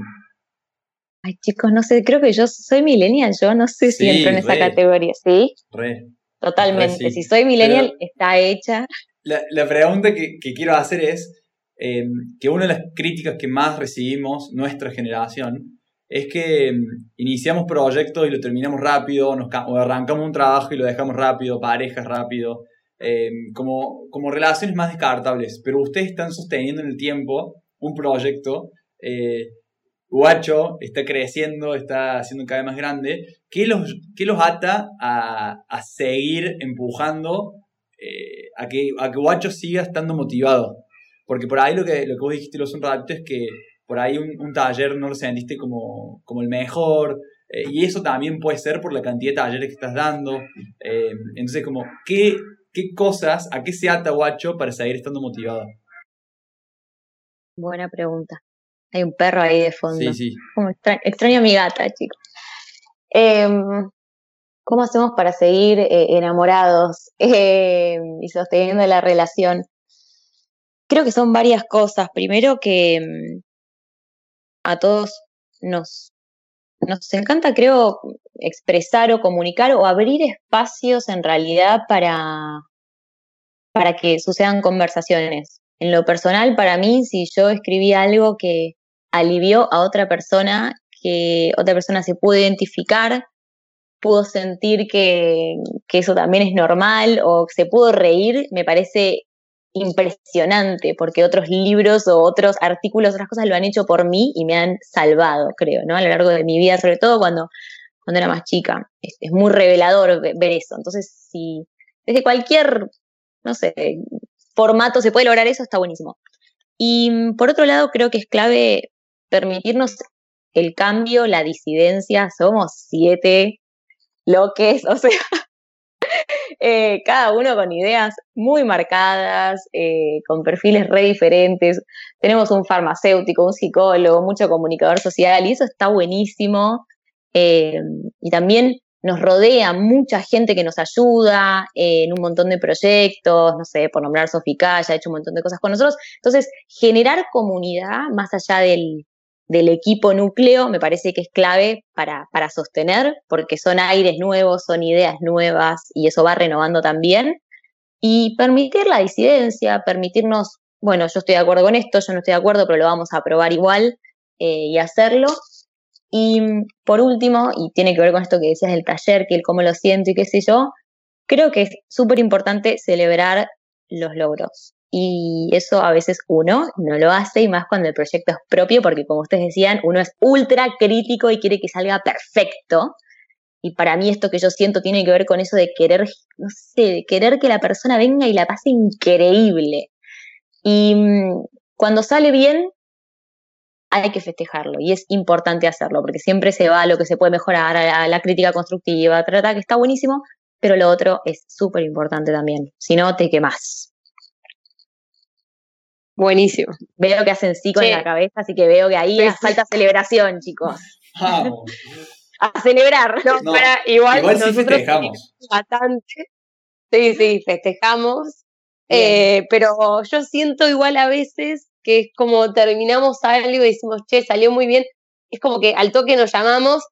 Ay, 1.23 1.33
chicos, 1.41 1.71
no 1.73 1.81
sé, 1.81 2.03
creo 2.03 2.21
que 2.21 2.31
yo 2.33 2.45
soy 2.47 2.83
millennial, 2.83 3.31
yo 3.41 3.55
no 3.55 3.67
sé 3.67 3.91
si 3.91 4.05
Sí, 4.05 4.09
entro 4.09 4.31
en 4.31 4.37
esa 4.37 4.53
re. 4.53 4.59
categoría. 4.59 5.11
Sí, 5.23 5.53
Re. 5.71 6.07
totalmente. 6.39 7.03
Re 7.03 7.09
sí. 7.11 7.21
Si 7.21 7.23
soy 7.23 7.45
millennial, 7.45 7.93
Pero- 7.97 8.11
está 8.11 8.37
hecha. 8.37 8.85
La, 9.23 9.41
la 9.49 9.67
pregunta 9.67 10.13
que, 10.13 10.37
que 10.39 10.53
quiero 10.53 10.75
hacer 10.75 11.01
es 11.03 11.41
eh, 11.79 12.03
que 12.39 12.47
una 12.49 12.67
de 12.67 12.73
las 12.73 12.81
críticas 12.95 13.35
que 13.39 13.47
más 13.47 13.79
recibimos 13.79 14.51
nuestra 14.53 14.91
generación 14.91 15.79
es 16.07 16.27
que 16.31 16.71
mm, 16.71 17.09
iniciamos 17.17 17.63
proyectos 17.67 18.27
y 18.27 18.29
lo 18.29 18.39
terminamos 18.39 18.79
rápido, 18.79 19.35
nos, 19.35 19.47
o 19.67 19.75
arrancamos 19.77 20.23
un 20.25 20.31
trabajo 20.31 20.73
y 20.73 20.77
lo 20.77 20.85
dejamos 20.85 21.15
rápido, 21.15 21.59
parejas 21.59 22.05
rápido, 22.05 22.65
eh, 22.99 23.31
como, 23.55 24.07
como 24.11 24.29
relaciones 24.29 24.75
más 24.75 24.89
descartables, 24.91 25.59
pero 25.65 25.81
ustedes 25.81 26.09
están 26.11 26.31
sosteniendo 26.31 26.81
en 26.83 26.89
el 26.89 26.97
tiempo 26.97 27.63
un 27.87 27.93
proyecto, 27.93 28.69
eh, 29.01 29.49
Guacho 30.07 30.77
está 30.79 31.03
creciendo, 31.03 31.75
está 31.75 32.23
siendo 32.23 32.45
cada 32.45 32.61
vez 32.61 32.67
más 32.67 32.77
grande, 32.77 33.25
¿qué 33.49 33.67
los, 33.67 33.93
qué 34.15 34.25
los 34.25 34.39
ata 34.39 34.87
a, 35.01 35.57
seguir 35.83 36.55
empujando 36.59 37.53
eh, 37.99 38.49
a, 38.57 38.67
que, 38.67 38.89
a 38.99 39.11
que 39.11 39.19
Guacho 39.19 39.51
siga 39.51 39.81
estando 39.81 40.15
motivado. 40.15 40.85
Porque 41.25 41.47
por 41.47 41.59
ahí 41.59 41.75
lo 41.75 41.83
que, 41.83 42.05
lo 42.05 42.15
que 42.15 42.21
vos 42.21 42.33
dijiste 42.33 42.61
hace 42.61 42.75
un 42.75 42.83
rato 42.83 43.13
es 43.13 43.23
que 43.25 43.47
por 43.87 43.99
ahí 43.99 44.17
un, 44.17 44.53
taller 44.53 44.95
no 44.97 45.09
lo 45.09 45.15
sentiste 45.15 45.57
como, 45.57 46.21
como 46.23 46.41
el 46.41 46.47
mejor. 46.47 47.19
eh, 47.49 47.63
y 47.71 47.83
eso 47.85 48.01
también 48.01 48.39
puede 48.39 48.57
ser 48.57 48.81
por 48.81 48.93
la 48.93 49.01
cantidad 49.01 49.31
de 49.31 49.35
talleres 49.35 49.67
que 49.67 49.73
estás 49.73 49.93
dando. 49.93 50.39
eh, 50.79 51.11
entonces, 51.35 51.63
como, 51.63 51.83
¿qué, 52.05 52.35
¿qué 52.71 52.93
cosas, 52.95 53.47
a 53.51 53.63
qué 53.63 53.73
se 53.73 53.89
ata 53.89 54.11
Guacho 54.11 54.57
para 54.57 54.71
seguir 54.71 54.95
estando 54.95 55.21
motivado? 55.21 55.65
Buena 57.57 57.89
pregunta. 57.89 58.39
Hay 58.93 59.03
un 59.03 59.13
perro 59.13 59.41
ahí 59.41 59.61
de 59.61 59.71
fondo. 59.71 59.97
Sí, 59.97 60.13
sí. 60.13 60.35
Como 60.55 60.69
extra- 60.69 60.99
extraño 61.03 61.39
a 61.39 61.41
mi 61.41 61.53
gata, 61.53 61.89
chicos. 61.89 62.17
Em, 63.09 63.89
¿Cómo 64.67 64.81
hacemos 64.81 65.11
para 65.15 65.31
seguir 65.31 65.77
eh, 65.79 66.17
enamorados 66.17 67.11
eh, 67.19 67.99
y 68.21 68.29
sosteniendo 68.29 68.85
la 68.87 68.99
relación? 68.99 69.63
Creo 70.89 71.03
que 71.03 71.11
son 71.11 71.31
varias 71.33 71.63
cosas. 71.69 72.09
Primero 72.13 72.57
que 72.59 72.99
mm, 72.99 73.41
a 74.63 74.79
todos 74.79 75.21
nos, 75.61 76.11
nos 76.81 77.13
encanta, 77.13 77.53
creo, 77.53 77.99
expresar 78.39 79.11
o 79.11 79.21
comunicar 79.21 79.75
o 79.75 79.85
abrir 79.85 80.21
espacios 80.23 81.09
en 81.09 81.21
realidad 81.21 81.81
para, 81.87 82.59
para 83.71 83.95
que 83.95 84.19
sucedan 84.19 84.61
conversaciones. 84.61 85.61
En 85.79 85.91
lo 85.91 86.05
personal, 86.05 86.55
para 86.55 86.77
mí, 86.77 87.05
si 87.05 87.25
yo 87.35 87.49
escribí 87.49 87.93
algo 87.93 88.37
que 88.37 88.73
alivió 89.11 89.71
a 89.73 89.81
otra 89.81 90.07
persona, 90.07 90.73
que 91.01 91.51
otra 91.57 91.73
persona 91.73 92.03
se 92.03 92.15
pudo 92.15 92.37
identificar, 92.37 93.25
pudo 94.01 94.23
sentir 94.23 94.87
que, 94.87 95.55
eso 95.93 96.15
también 96.15 96.47
es 96.47 96.53
normal 96.53 97.21
o 97.23 97.47
se 97.53 97.65
pudo 97.65 97.91
reír, 97.91 98.47
me 98.51 98.63
parece 98.65 99.21
impresionante, 99.73 100.95
porque 100.97 101.23
otros 101.23 101.49
libros 101.49 102.07
o 102.07 102.21
otros 102.21 102.55
artículos, 102.61 103.13
otras 103.13 103.27
cosas 103.29 103.45
lo 103.47 103.55
han 103.55 103.65
hecho 103.65 103.85
por 103.85 104.07
mí 104.07 104.31
y 104.35 104.45
me 104.45 104.55
han 104.57 104.77
salvado, 104.81 105.49
creo, 105.57 105.81
¿no? 105.87 105.95
A 105.97 106.01
lo 106.01 106.09
largo 106.09 106.29
de 106.29 106.43
mi 106.45 106.57
vida, 106.59 106.77
sobre 106.77 106.97
todo 106.97 107.19
cuando, 107.19 107.49
cuando 108.05 108.19
era 108.19 108.27
más 108.29 108.43
chica. 108.45 108.89
Es, 109.01 109.17
es 109.21 109.31
muy 109.31 109.51
revelador 109.51 110.21
ve- 110.21 110.33
ver 110.37 110.51
eso. 110.53 110.75
Entonces, 110.77 111.11
si 111.31 111.65
desde 112.05 112.23
cualquier, 112.23 112.89
no 113.43 113.53
sé, 113.53 113.73
formato 114.55 115.01
se 115.01 115.11
puede 115.11 115.25
lograr 115.25 115.47
eso, 115.47 115.63
está 115.63 115.77
buenísimo. 115.77 116.17
Y 116.77 117.11
mm, 117.11 117.35
por 117.35 117.49
otro 117.49 117.65
lado, 117.65 117.89
creo 117.89 118.09
que 118.09 118.19
es 118.19 118.25
clave 118.27 118.91
permitirnos 119.29 119.97
el 120.53 120.73
cambio, 120.75 121.27
la 121.27 121.43
disidencia. 121.43 122.29
Somos 122.35 122.73
siete 122.75 123.59
loques, 124.25 124.83
o 124.89 124.97
sea, 124.97 125.11
eh, 126.59 127.01
cada 127.05 127.33
uno 127.33 127.55
con 127.55 127.71
ideas 127.71 128.15
muy 128.35 128.63
marcadas, 128.63 129.61
eh, 129.73 130.21
con 130.27 130.43
perfiles 130.43 130.87
re 130.89 131.03
diferentes. 131.03 131.81
Tenemos 132.19 132.51
un 132.51 132.65
farmacéutico, 132.65 133.45
un 133.45 133.53
psicólogo, 133.53 134.21
mucho 134.21 134.49
comunicador 134.49 134.99
social 134.99 135.45
y 135.45 135.53
eso 135.53 135.65
está 135.65 135.87
buenísimo. 135.89 136.85
Eh, 137.33 137.79
y 138.21 138.29
también 138.29 138.75
nos 139.05 139.21
rodea 139.21 139.71
mucha 139.71 140.19
gente 140.23 140.55
que 140.55 140.63
nos 140.63 140.79
ayuda 140.79 141.67
en 141.75 142.11
un 142.11 142.19
montón 142.19 142.49
de 142.49 142.57
proyectos, 142.57 143.53
no 143.55 143.63
sé, 143.63 143.87
por 143.89 144.01
nombrar 144.01 144.29
Sofica, 144.29 144.81
ya 144.81 144.93
ha 144.93 144.97
hecho 144.97 145.11
un 145.11 145.17
montón 145.17 145.35
de 145.35 145.43
cosas 145.43 145.59
con 145.59 145.69
nosotros. 145.69 145.95
Entonces, 146.15 146.49
generar 146.67 147.27
comunidad 147.31 148.09
más 148.15 148.33
allá 148.33 148.61
del, 148.61 149.05
del 149.47 149.69
equipo 149.69 150.15
núcleo 150.15 150.69
me 150.69 150.79
parece 150.79 151.13
que 151.13 151.21
es 151.21 151.27
clave 151.31 151.85
para, 151.93 152.27
para 152.31 152.49
sostener, 152.49 153.13
porque 153.27 153.57
son 153.57 153.79
aires 153.79 154.15
nuevos, 154.17 154.63
son 154.65 154.81
ideas 154.81 155.17
nuevas 155.19 155.81
y 155.93 156.07
eso 156.07 156.23
va 156.23 156.33
renovando 156.33 156.81
también. 156.81 157.35
Y 158.01 158.35
permitir 158.37 158.87
la 158.87 159.01
disidencia, 159.01 159.83
permitirnos, 159.85 160.57
bueno, 160.81 161.05
yo 161.05 161.19
estoy 161.19 161.35
de 161.35 161.41
acuerdo 161.41 161.63
con 161.63 161.75
esto, 161.75 161.99
yo 161.99 162.13
no 162.13 162.19
estoy 162.19 162.31
de 162.31 162.39
acuerdo, 162.39 162.65
pero 162.65 162.79
lo 162.79 162.85
vamos 162.85 163.09
a 163.13 163.21
probar 163.21 163.53
igual 163.53 163.99
eh, 164.39 164.65
y 164.71 164.79
hacerlo. 164.79 165.27
Y 166.17 166.39
por 166.85 167.01
último, 167.01 167.51
y 167.57 167.71
tiene 167.71 167.93
que 167.93 167.99
ver 167.99 168.13
con 168.13 168.21
esto 168.21 168.39
que 168.39 168.47
decías 168.47 168.71
del 168.71 168.85
taller, 168.85 169.25
que 169.27 169.35
el 169.35 169.41
cómo 169.41 169.61
lo 169.61 169.73
siento 169.73 170.11
y 170.11 170.13
qué 170.13 170.23
sé 170.23 170.39
yo, 170.39 170.71
creo 171.27 171.51
que 171.51 171.63
es 171.63 171.69
súper 171.89 172.19
importante 172.19 172.77
celebrar 172.77 173.49
los 173.89 174.15
logros. 174.15 174.75
Y 174.89 175.49
eso 175.51 175.81
a 175.81 175.91
veces 175.91 176.19
uno 176.29 176.69
no 176.77 176.97
lo 176.97 177.11
hace, 177.11 177.41
y 177.41 177.49
más 177.49 177.65
cuando 177.67 177.89
el 177.89 177.93
proyecto 177.93 178.31
es 178.31 178.37
propio, 178.47 178.81
porque 178.81 179.05
como 179.05 179.19
ustedes 179.19 179.47
decían, 179.47 179.81
uno 179.83 179.99
es 179.99 180.13
ultra 180.21 180.69
crítico 180.79 181.29
y 181.31 181.39
quiere 181.41 181.59
que 181.59 181.67
salga 181.67 181.99
perfecto. 181.99 182.95
Y 183.61 183.75
para 183.75 183.97
mí 183.97 184.07
esto 184.07 184.29
que 184.29 184.39
yo 184.39 184.49
siento 184.51 184.81
tiene 184.81 185.03
que 185.03 185.11
ver 185.11 185.25
con 185.25 185.41
eso 185.41 185.57
de 185.57 185.71
querer, 185.77 186.05
no 186.37 186.47
sé, 186.49 186.81
de 186.81 187.03
querer 187.05 187.39
que 187.39 187.49
la 187.49 187.59
persona 187.59 187.97
venga 187.97 188.25
y 188.25 188.31
la 188.31 188.45
pase 188.45 188.69
increíble. 188.69 189.87
Y 190.63 190.95
mm, 190.95 191.43
cuando 191.75 192.03
sale 192.03 192.31
bien, 192.31 192.69
hay 194.01 194.11
que 194.11 194.21
festejarlo 194.21 194.73
y 194.79 194.91
es 194.91 195.05
importante 195.09 195.67
hacerlo, 195.67 196.01
porque 196.01 196.19
siempre 196.19 196.51
se 196.51 196.69
va 196.69 196.81
a 196.81 196.85
lo 196.85 196.97
que 196.97 197.05
se 197.05 197.17
puede 197.17 197.31
mejorar, 197.31 197.75
a 197.77 197.83
la, 197.85 198.03
a 198.03 198.07
la 198.07 198.19
crítica 198.21 198.51
constructiva, 198.53 199.23
trata 199.23 199.53
que 199.53 199.59
está 199.59 199.75
buenísimo, 199.75 200.21
pero 200.59 200.75
lo 200.75 200.89
otro 200.89 201.21
es 201.25 201.43
súper 201.47 201.83
importante 201.83 202.31
también. 202.31 202.71
Si 202.77 202.95
no, 202.95 203.15
te 203.15 203.29
quemas. 203.29 203.91
Buenísimo. 206.15 206.73
Veo 206.95 207.23
que 207.25 207.31
hacen 207.31 207.55
sí 207.55 207.73
con 207.73 207.83
Sí. 207.83 207.91
la 207.91 208.03
cabeza, 208.03 208.31
así 208.35 208.53
que 208.55 208.67
veo 208.67 208.87
que 208.89 208.95
ahí 208.95 209.17
Sí, 209.19 209.27
falta 209.41 209.65
celebración, 209.69 210.39
chicos. 210.39 210.79
Vamos. 211.19 211.71
A 212.39 212.61
celebrar. 212.61 213.15
No, 213.25 213.39
igual, 213.85 214.19
Igual 214.19 214.37
sí 214.41 214.53
festejamos. 214.53 215.33
bastante. 215.49 216.29
Sí, 216.91 217.15
sí, 217.15 217.41
festejamos. 217.45 218.43
Eh, 218.87 219.43
pero 219.49 220.03
yo 220.03 220.21
siento 220.21 220.69
igual 220.69 220.95
a 220.97 221.07
veces 221.07 221.67
que 221.85 221.99
es 221.99 222.07
como 222.17 222.53
terminamos 222.53 223.19
algo 223.23 223.49
y 223.51 223.59
decimos, 223.59 224.01
che, 224.07 224.23
salió 224.23 224.51
muy 224.51 224.67
bien. 224.67 224.83
Es 225.31 225.39
como 225.39 225.59
que 225.61 225.75
al 225.75 225.91
toque 225.91 226.17
nos 226.17 226.33
llamamos 226.33 226.83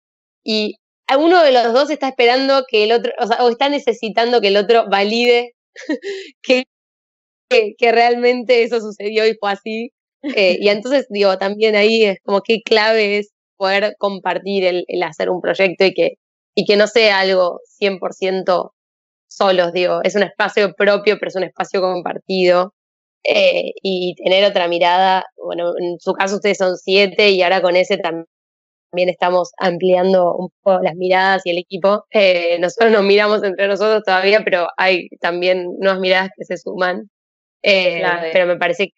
y 0.44 0.76
uno 1.18 1.44
de 1.44 1.52
los 1.52 1.74
dos 1.74 1.90
está 1.90 2.10
esperando 2.10 2.64
que 2.70 2.84
el 2.86 2.92
otro, 2.94 3.12
o 3.20 3.28
sea, 3.28 3.44
o 3.44 3.50
está 3.50 3.70
necesitando 3.70 4.42
que 4.42 4.50
el 4.50 4.58
otro 4.58 4.86
valide 4.90 5.54
que, 6.44 6.64
que, 7.50 7.74
que 7.78 7.92
realmente 7.92 8.64
eso 8.64 8.80
sucedió 8.82 9.28
y 9.28 9.36
fue 9.40 9.52
así. 9.52 9.92
Eh, 10.24 10.58
y 10.60 10.70
entonces, 10.70 11.08
digo, 11.10 11.38
también 11.38 11.76
ahí 11.76 12.04
es 12.04 12.18
como 12.24 12.42
qué 12.42 12.62
clave 12.64 13.20
es 13.20 13.32
poder 13.58 13.96
compartir 14.00 14.66
el, 14.66 14.86
el 14.88 15.04
hacer 15.04 15.30
un 15.30 15.42
proyecto 15.42 15.86
y 15.86 15.94
que, 15.94 16.14
y 16.56 16.66
que 16.66 16.78
no 16.78 16.88
sea 16.88 17.20
algo 17.20 17.60
100% 17.80 18.72
solos, 19.28 19.74
digo, 19.74 20.02
es 20.04 20.16
un 20.16 20.24
espacio 20.24 20.74
propio, 20.76 21.18
pero 21.20 21.30
es 21.30 21.36
un 21.36 21.44
espacio 21.44 21.82
compartido. 21.82 22.74
Eh, 23.24 23.72
y 23.82 24.16
tener 24.16 24.44
otra 24.46 24.68
mirada, 24.68 25.24
bueno, 25.38 25.74
en 25.80 26.00
su 26.00 26.14
caso 26.14 26.36
ustedes 26.36 26.58
son 26.58 26.78
siete 26.78 27.30
y 27.32 27.42
ahora 27.42 27.62
con 27.62 27.76
ese 27.76 27.98
tam- 27.98 28.26
también 28.92 29.10
estamos 29.10 29.52
ampliando 29.58 30.36
un 30.36 30.50
poco 30.62 30.80
las 30.84 30.96
miradas 30.96 31.42
y 31.46 31.50
el 31.52 31.58
equipo. 31.58 32.06
Eh, 32.12 32.60
nosotros 32.60 32.92
nos 32.92 33.04
miramos 33.04 33.44
entre 33.44 33.68
nosotros 33.68 34.04
todavía, 34.06 34.42
pero 34.46 34.68
hay 34.78 35.08
también 35.20 35.68
nuevas 35.80 36.00
miradas 36.00 36.30
que 36.38 36.46
se 36.46 36.58
suman. 36.58 37.10
Eh, 37.64 38.02
pero 38.34 38.46
me 38.46 38.58
parece 38.58 38.90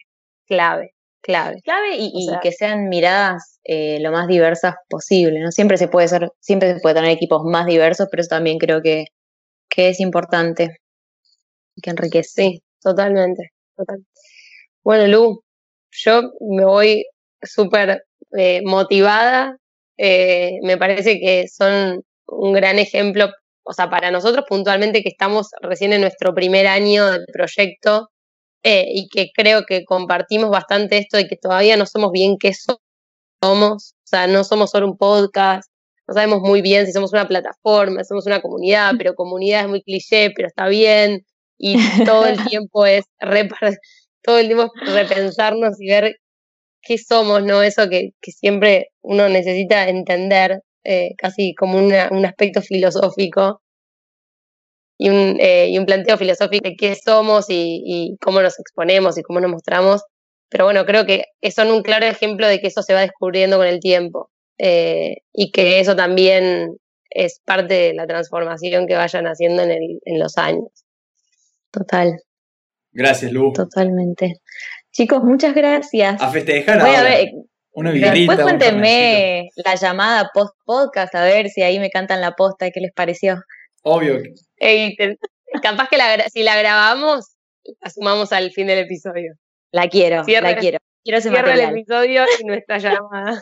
clave, 0.47 0.91
clave. 1.21 1.61
Clave 1.63 1.95
y, 1.97 2.07
O 2.07 2.19
y 2.19 2.25
sea- 2.25 2.39
que 2.41 2.51
sean 2.51 2.89
miradas 2.89 3.59
eh, 3.63 3.99
lo 4.01 4.11
más 4.11 4.27
diversas 4.27 4.75
posible, 4.89 5.39
¿no? 5.39 5.51
Siempre 5.51 5.77
se 5.77 5.87
puede 5.87 6.07
ser, 6.09 6.29
siempre 6.41 6.73
se 6.73 6.79
puede 6.81 6.95
tener 6.95 7.11
equipos 7.11 7.43
más 7.45 7.65
diversos, 7.65 8.07
pero 8.11 8.21
eso 8.21 8.29
también 8.29 8.57
creo 8.57 8.81
que, 8.81 9.05
que 9.69 9.89
es 9.89 9.99
importante 10.01 10.75
que 11.81 11.89
enriquece. 11.91 12.29
Sí, 12.43 12.63
totalmente. 12.81 13.51
Total. 13.75 14.05
Bueno, 14.83 15.07
Lu, 15.07 15.43
yo 15.91 16.23
me 16.41 16.65
voy 16.65 17.05
súper 17.43 18.03
eh, 18.37 18.61
motivada. 18.65 19.57
eh, 19.97 20.53
me 20.63 20.77
parece 20.77 21.19
que 21.19 21.47
son 21.49 22.03
un 22.27 22.53
gran 22.53 22.79
ejemplo, 22.79 23.29
o 23.65 23.73
sea, 23.73 23.89
para 23.89 24.11
nosotros 24.11 24.45
puntualmente 24.49 25.03
que 25.03 25.09
estamos 25.09 25.49
recién 25.61 25.93
en 25.93 26.01
nuestro 26.01 26.33
primer 26.35 26.67
año 26.67 27.07
del 27.11 27.25
proyecto 27.33 28.09
eh, 28.63 28.85
y 28.89 29.09
que 29.09 29.29
creo 29.35 29.63
que 29.65 29.85
compartimos 29.85 30.49
bastante 30.51 30.97
esto 30.99 31.17
de 31.17 31.27
que 31.27 31.37
todavía 31.37 31.77
no 31.77 31.85
somos 31.87 32.11
bien 32.11 32.37
qué 32.39 32.53
so- 32.53 32.81
somos, 33.43 33.93
o 34.05 34.07
sea, 34.07 34.27
no 34.27 34.43
somos 34.43 34.71
solo 34.71 34.87
un 34.87 34.97
podcast, 34.97 35.69
no 36.07 36.13
sabemos 36.15 36.41
muy 36.41 36.61
bien 36.61 36.85
si 36.87 36.93
somos 36.93 37.13
una 37.13 37.27
plataforma, 37.27 38.03
somos 38.03 38.25
una 38.27 38.41
comunidad, 38.41 38.93
pero 38.97 39.15
comunidad 39.15 39.63
es 39.63 39.69
muy 39.69 39.81
cliché, 39.83 40.31
pero 40.35 40.47
está 40.47 40.67
bien 40.67 41.25
y 41.57 41.77
todo 42.05 42.25
el 42.27 42.37
tiempo 42.49 42.85
es 42.85 43.05
todo 44.23 44.39
el 44.39 44.47
tiempo 44.47 44.71
es 44.85 44.93
repensarnos 44.93 45.79
y 45.79 45.87
ver 45.89 46.15
qué 46.81 46.97
somos, 46.97 47.43
¿no? 47.43 47.61
Eso 47.63 47.89
que, 47.89 48.11
que 48.21 48.31
siempre 48.31 48.89
uno 49.01 49.29
necesita 49.29 49.87
entender, 49.89 50.61
eh, 50.83 51.11
casi 51.17 51.53
como 51.55 51.77
una- 51.77 52.09
un 52.11 52.25
aspecto 52.25 52.61
filosófico 52.61 53.61
y 54.97 55.09
un, 55.09 55.37
eh, 55.39 55.67
y 55.69 55.77
un 55.77 55.85
planteo 55.85 56.17
filosófico 56.17 56.69
de 56.69 56.75
qué 56.75 56.95
somos 56.95 57.49
y, 57.49 57.81
y 57.85 58.17
cómo 58.21 58.41
nos 58.41 58.59
exponemos 58.59 59.17
y 59.17 59.23
cómo 59.23 59.39
nos 59.39 59.51
mostramos. 59.51 60.03
Pero 60.49 60.65
bueno, 60.65 60.85
creo 60.85 61.05
que 61.05 61.25
son 61.51 61.71
un 61.71 61.81
claro 61.81 62.05
ejemplo 62.05 62.47
de 62.47 62.59
que 62.59 62.67
eso 62.67 62.81
se 62.81 62.93
va 62.93 63.01
descubriendo 63.01 63.57
con 63.57 63.67
el 63.67 63.79
tiempo 63.79 64.29
eh, 64.57 65.17
y 65.33 65.51
que 65.51 65.79
eso 65.79 65.95
también 65.95 66.77
es 67.09 67.41
parte 67.45 67.73
de 67.73 67.93
la 67.93 68.07
transformación 68.07 68.87
que 68.87 68.95
vayan 68.95 69.25
haciendo 69.25 69.63
en, 69.63 69.71
el, 69.71 69.99
en 70.05 70.19
los 70.19 70.37
años. 70.37 70.84
Total, 71.75 72.17
Gracias, 72.93 73.31
Lu. 73.31 73.51
totalmente. 73.51 74.35
Chicos, 74.91 75.21
muchas 75.23 75.53
gracias. 75.53 76.21
A 76.21 76.29
festejar 76.31 76.79
Voy 76.79 76.91
a 76.91 76.99
ahora. 76.99 77.09
ver, 77.09 77.27
Una 77.73 77.91
birrita, 77.91 78.13
después 78.13 78.39
cuéntenme 78.39 79.49
la 79.57 79.75
llamada 79.75 80.29
post-podcast, 80.33 81.13
a 81.15 81.25
ver 81.25 81.49
si 81.49 81.61
ahí 81.61 81.77
me 81.79 81.89
cantan 81.89 82.21
la 82.21 82.31
posta 82.31 82.67
y 82.67 82.71
qué 82.71 82.79
les 82.79 82.93
pareció. 82.93 83.41
Obvio. 83.83 84.21
que- 84.23 84.31
Ey, 84.57 84.95
te- 84.95 85.17
capaz 85.61 85.89
que 85.89 85.97
la, 85.97 86.15
gra- 86.15 86.29
si 86.31 86.43
la 86.43 86.57
grabamos, 86.57 87.35
la 87.81 87.89
sumamos 87.89 88.31
al 88.31 88.51
fin 88.51 88.67
del 88.67 88.79
episodio. 88.79 89.33
La 89.73 89.89
quiero, 89.89 90.23
la 90.41 90.55
quiero. 90.55 90.77
Quiero 91.03 91.19
ese 91.19 91.29
Cierra 91.29 91.53
el 91.53 91.59
episodio 91.59 92.23
y 92.39 92.45
nuestra 92.45 92.77
llamada. 92.79 93.41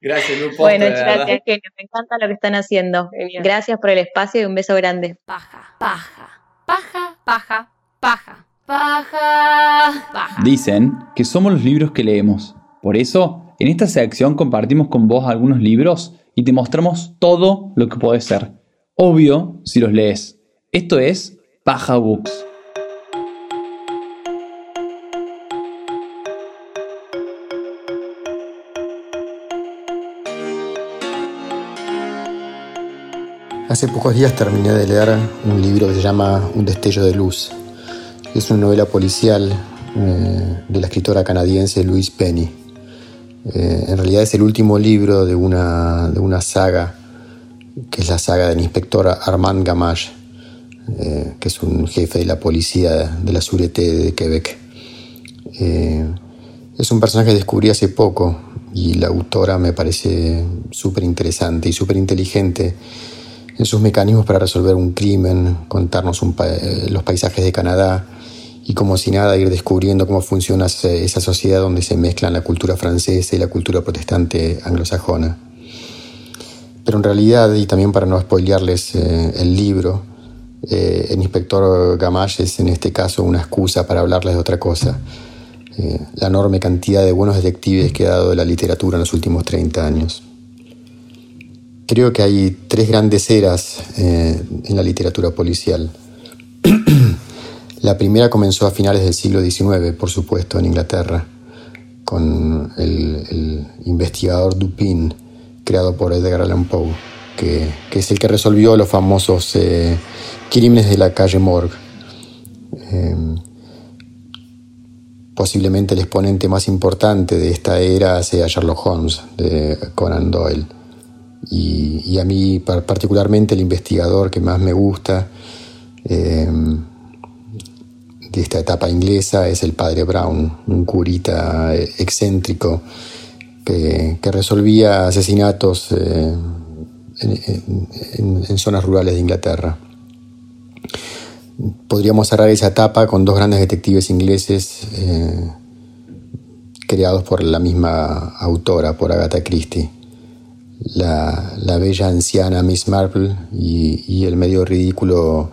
Gracias, 0.00 0.40
Lu, 0.40 0.46
posta, 0.48 0.62
Bueno, 0.62 0.86
es 0.86 1.40
que 1.44 1.52
me 1.76 1.84
encanta 1.84 2.16
lo 2.18 2.26
que 2.28 2.32
están 2.32 2.54
haciendo. 2.56 3.10
Genial. 3.12 3.42
Gracias 3.44 3.78
por 3.78 3.90
el 3.90 3.98
espacio 3.98 4.40
y 4.40 4.44
un 4.46 4.54
beso 4.56 4.74
grande. 4.74 5.16
Paja, 5.26 5.76
paja, 5.78 6.35
paja, 6.66 7.16
paja, 7.24 7.72
paja, 8.00 8.46
paja, 8.66 10.08
paja. 10.12 10.42
Dicen 10.42 10.98
que 11.14 11.24
somos 11.24 11.52
los 11.52 11.64
libros 11.64 11.92
que 11.92 12.04
leemos. 12.04 12.56
Por 12.82 12.96
eso, 12.96 13.54
en 13.58 13.68
esta 13.68 13.86
sección 13.86 14.34
compartimos 14.34 14.88
con 14.88 15.08
vos 15.08 15.26
algunos 15.26 15.60
libros 15.60 16.14
y 16.34 16.42
te 16.42 16.52
mostramos 16.52 17.14
todo 17.18 17.72
lo 17.76 17.88
que 17.88 17.96
puede 17.96 18.20
ser. 18.20 18.52
Obvio 18.96 19.60
si 19.64 19.80
los 19.80 19.92
lees. 19.92 20.40
Esto 20.72 20.98
es 20.98 21.38
Paja 21.64 21.96
Books. 21.96 22.45
Hace 33.76 33.88
pocos 33.88 34.14
días 34.14 34.34
terminé 34.34 34.72
de 34.72 34.86
leer 34.86 35.18
un 35.44 35.60
libro 35.60 35.86
que 35.86 35.96
se 35.96 36.00
llama 36.00 36.50
Un 36.54 36.64
destello 36.64 37.04
de 37.04 37.12
luz. 37.12 37.50
Es 38.34 38.50
una 38.50 38.60
novela 38.60 38.86
policial 38.86 39.52
eh, 39.94 40.62
de 40.66 40.80
la 40.80 40.86
escritora 40.86 41.22
canadiense 41.22 41.84
Louise 41.84 42.10
Penny. 42.16 42.48
Eh, 43.52 43.84
en 43.88 43.98
realidad 43.98 44.22
es 44.22 44.32
el 44.32 44.40
último 44.40 44.78
libro 44.78 45.26
de 45.26 45.34
una, 45.34 46.08
de 46.08 46.20
una 46.20 46.40
saga, 46.40 46.94
que 47.90 48.00
es 48.00 48.08
la 48.08 48.18
saga 48.18 48.48
del 48.48 48.62
inspector 48.62 49.08
Armand 49.08 49.62
Gamache, 49.62 50.10
eh, 50.98 51.34
que 51.38 51.48
es 51.48 51.62
un 51.62 51.86
jefe 51.86 52.20
de 52.20 52.24
la 52.24 52.40
policía 52.40 52.94
de 53.22 53.30
la 53.30 53.42
Sûreté 53.42 53.92
de 53.92 54.14
Quebec. 54.14 54.56
Es 56.78 56.90
un 56.90 56.98
personaje 56.98 57.28
que 57.28 57.36
descubrí 57.36 57.68
hace 57.68 57.88
poco 57.88 58.40
y 58.72 58.94
la 58.94 59.08
autora 59.08 59.58
me 59.58 59.74
parece 59.74 60.42
súper 60.70 61.04
interesante 61.04 61.68
y 61.68 61.74
súper 61.74 61.98
inteligente 61.98 62.74
en 63.58 63.64
sus 63.64 63.80
mecanismos 63.80 64.26
para 64.26 64.38
resolver 64.38 64.74
un 64.74 64.92
crimen, 64.92 65.56
contarnos 65.68 66.20
eh, 66.22 66.86
los 66.90 67.02
paisajes 67.02 67.44
de 67.44 67.52
Canadá 67.52 68.06
y 68.64 68.74
como 68.74 68.96
si 68.96 69.10
nada 69.10 69.36
ir 69.36 69.48
descubriendo 69.48 70.06
cómo 70.06 70.20
funciona 70.20 70.66
esa 70.66 71.20
sociedad 71.20 71.60
donde 71.60 71.82
se 71.82 71.96
mezclan 71.96 72.32
la 72.32 72.42
cultura 72.42 72.76
francesa 72.76 73.36
y 73.36 73.38
la 73.38 73.46
cultura 73.46 73.80
protestante 73.82 74.58
anglosajona. 74.64 75.38
Pero 76.84 76.98
en 76.98 77.04
realidad, 77.04 77.52
y 77.54 77.66
también 77.66 77.92
para 77.92 78.06
no 78.06 78.20
spoilearles 78.20 78.94
eh, 78.94 79.32
el 79.36 79.56
libro, 79.56 80.02
eh, 80.68 81.06
el 81.10 81.22
inspector 81.22 81.96
Gamache 81.96 82.42
es 82.42 82.58
en 82.60 82.68
este 82.68 82.92
caso 82.92 83.22
una 83.22 83.38
excusa 83.38 83.86
para 83.86 84.00
hablarles 84.00 84.34
de 84.34 84.40
otra 84.40 84.58
cosa. 84.58 84.98
La 86.14 86.28
enorme 86.28 86.58
cantidad 86.58 87.04
de 87.04 87.12
buenos 87.12 87.36
detectives 87.36 87.92
que 87.92 88.06
ha 88.06 88.12
dado 88.12 88.34
la 88.34 88.46
literatura 88.46 88.96
en 88.96 89.00
los 89.00 89.12
últimos 89.12 89.44
30 89.44 89.86
años. 89.86 90.25
Creo 91.86 92.12
que 92.12 92.22
hay 92.22 92.50
tres 92.66 92.88
grandes 92.88 93.30
eras 93.30 93.78
eh, 93.96 94.42
en 94.64 94.74
la 94.74 94.82
literatura 94.82 95.30
policial. 95.30 95.88
la 97.80 97.96
primera 97.96 98.28
comenzó 98.28 98.66
a 98.66 98.72
finales 98.72 99.04
del 99.04 99.14
siglo 99.14 99.40
XIX, 99.40 99.94
por 99.96 100.10
supuesto, 100.10 100.58
en 100.58 100.64
Inglaterra, 100.64 101.24
con 102.04 102.72
el, 102.76 103.66
investigador 103.84 104.58
Dupin, 104.58 105.14
creado 105.62 105.96
por 105.96 106.12
Edgar 106.12 106.40
Allan 106.40 106.64
Poe, 106.64 106.92
que, 107.36 107.68
es 107.92 108.10
el 108.10 108.18
que 108.18 108.26
resolvió 108.26 108.76
los 108.76 108.88
famosos 108.88 109.54
eh, 109.54 109.96
crímenes 110.50 110.90
de 110.90 110.98
la 110.98 111.14
calle 111.14 111.38
Morgue. 111.38 111.76
Eh, 112.90 113.16
posiblemente 115.36 115.94
el 115.94 116.00
exponente 116.00 116.48
más 116.48 116.66
importante 116.66 117.38
de 117.38 117.50
esta 117.50 117.78
era 117.78 118.20
sea 118.24 118.48
Sherlock 118.48 118.84
Holmes, 118.86 119.20
de 119.36 119.78
Conan 119.94 120.32
Doyle. 120.32 120.66
Y, 121.48 122.18
a 122.18 122.24
mí 122.24 122.58
par- 122.58 122.84
particularmente 122.84 123.54
el 123.54 123.60
investigador 123.60 124.30
que 124.30 124.40
más 124.40 124.58
me 124.58 124.72
gusta 124.72 125.28
eh, 126.04 126.48
de 128.32 128.40
esta 128.40 128.58
etapa 128.58 128.88
inglesa 128.88 129.48
es 129.48 129.62
el 129.62 129.72
padre 129.72 130.02
Brown, 130.04 130.58
un 130.66 130.84
curita 130.84 131.74
eh, 131.74 131.88
excéntrico 131.98 132.82
que, 133.64 134.18
resolvía 134.22 135.06
asesinatos 135.06 135.92
eh, 135.92 136.34
en 137.20 138.58
zonas 138.58 138.84
rurales 138.84 139.14
de 139.14 139.20
Inglaterra. 139.20 139.78
Podríamos 141.88 142.28
cerrar 142.28 142.50
esa 142.50 142.66
etapa 142.68 143.06
con 143.06 143.24
dos 143.24 143.36
grandes 143.36 143.60
detectives 143.60 144.10
ingleses 144.10 144.80
eh, 144.94 145.52
creados 146.88 147.22
por 147.22 147.42
la 147.42 147.58
misma 147.58 148.34
autora, 148.40 148.96
por 148.96 149.12
Agatha 149.12 149.42
Christie 149.42 149.95
la, 150.80 151.54
la 151.58 151.78
bella 151.78 152.08
anciana 152.08 152.62
Miss 152.62 152.88
Marple 152.88 153.34
y, 153.52 154.24
el 154.24 154.36
medio 154.36 154.64
ridículo 154.64 155.50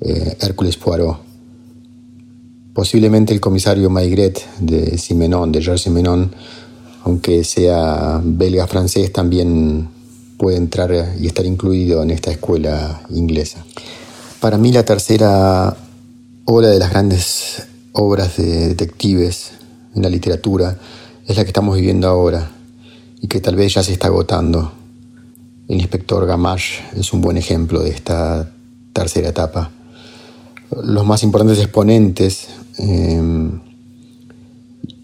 eh, 0.00 0.36
Hércules 0.40 0.76
Poirot. 0.76 1.18
Posiblemente 2.72 3.32
el 3.32 3.40
comisario 3.40 3.90
Maigret 3.90 4.44
de 4.60 4.98
Simenon, 4.98 5.50
de 5.50 5.62
Georges 5.62 5.82
Simenon, 5.82 6.32
aunque 7.04 7.44
sea 7.44 8.20
belga-francés, 8.22 9.12
también 9.12 9.88
puede 10.36 10.56
entrar 10.56 10.92
y 11.20 11.26
estar 11.26 11.44
incluido 11.44 12.02
en 12.02 12.10
esta 12.10 12.30
escuela 12.30 13.02
inglesa. 13.10 13.64
Para 14.40 14.58
mí 14.58 14.70
la 14.70 14.84
tercera 14.84 15.76
ola 16.44 16.68
de 16.68 16.78
las 16.78 16.90
grandes 16.90 17.66
obras 17.92 18.36
de 18.36 18.68
detectives 18.68 19.50
en 19.94 20.02
la 20.02 20.08
literatura 20.08 20.78
es 21.26 21.36
la 21.36 21.42
que 21.42 21.48
estamos 21.48 21.74
viviendo 21.76 22.06
ahora 22.08 22.57
y 23.20 23.28
que 23.28 23.40
tal 23.40 23.56
vez 23.56 23.74
ya 23.74 23.82
se 23.82 23.92
está 23.92 24.08
agotando. 24.08 24.72
El 25.68 25.76
inspector 25.78 26.26
Gamache 26.26 26.82
es 26.96 27.12
un 27.12 27.20
buen 27.20 27.36
ejemplo 27.36 27.80
de 27.80 27.90
esta 27.90 28.50
tercera 28.92 29.28
etapa. 29.28 29.70
Los 30.82 31.04
más 31.06 31.22
importantes 31.22 31.58
exponentes 31.58 32.48
eh, 32.78 33.50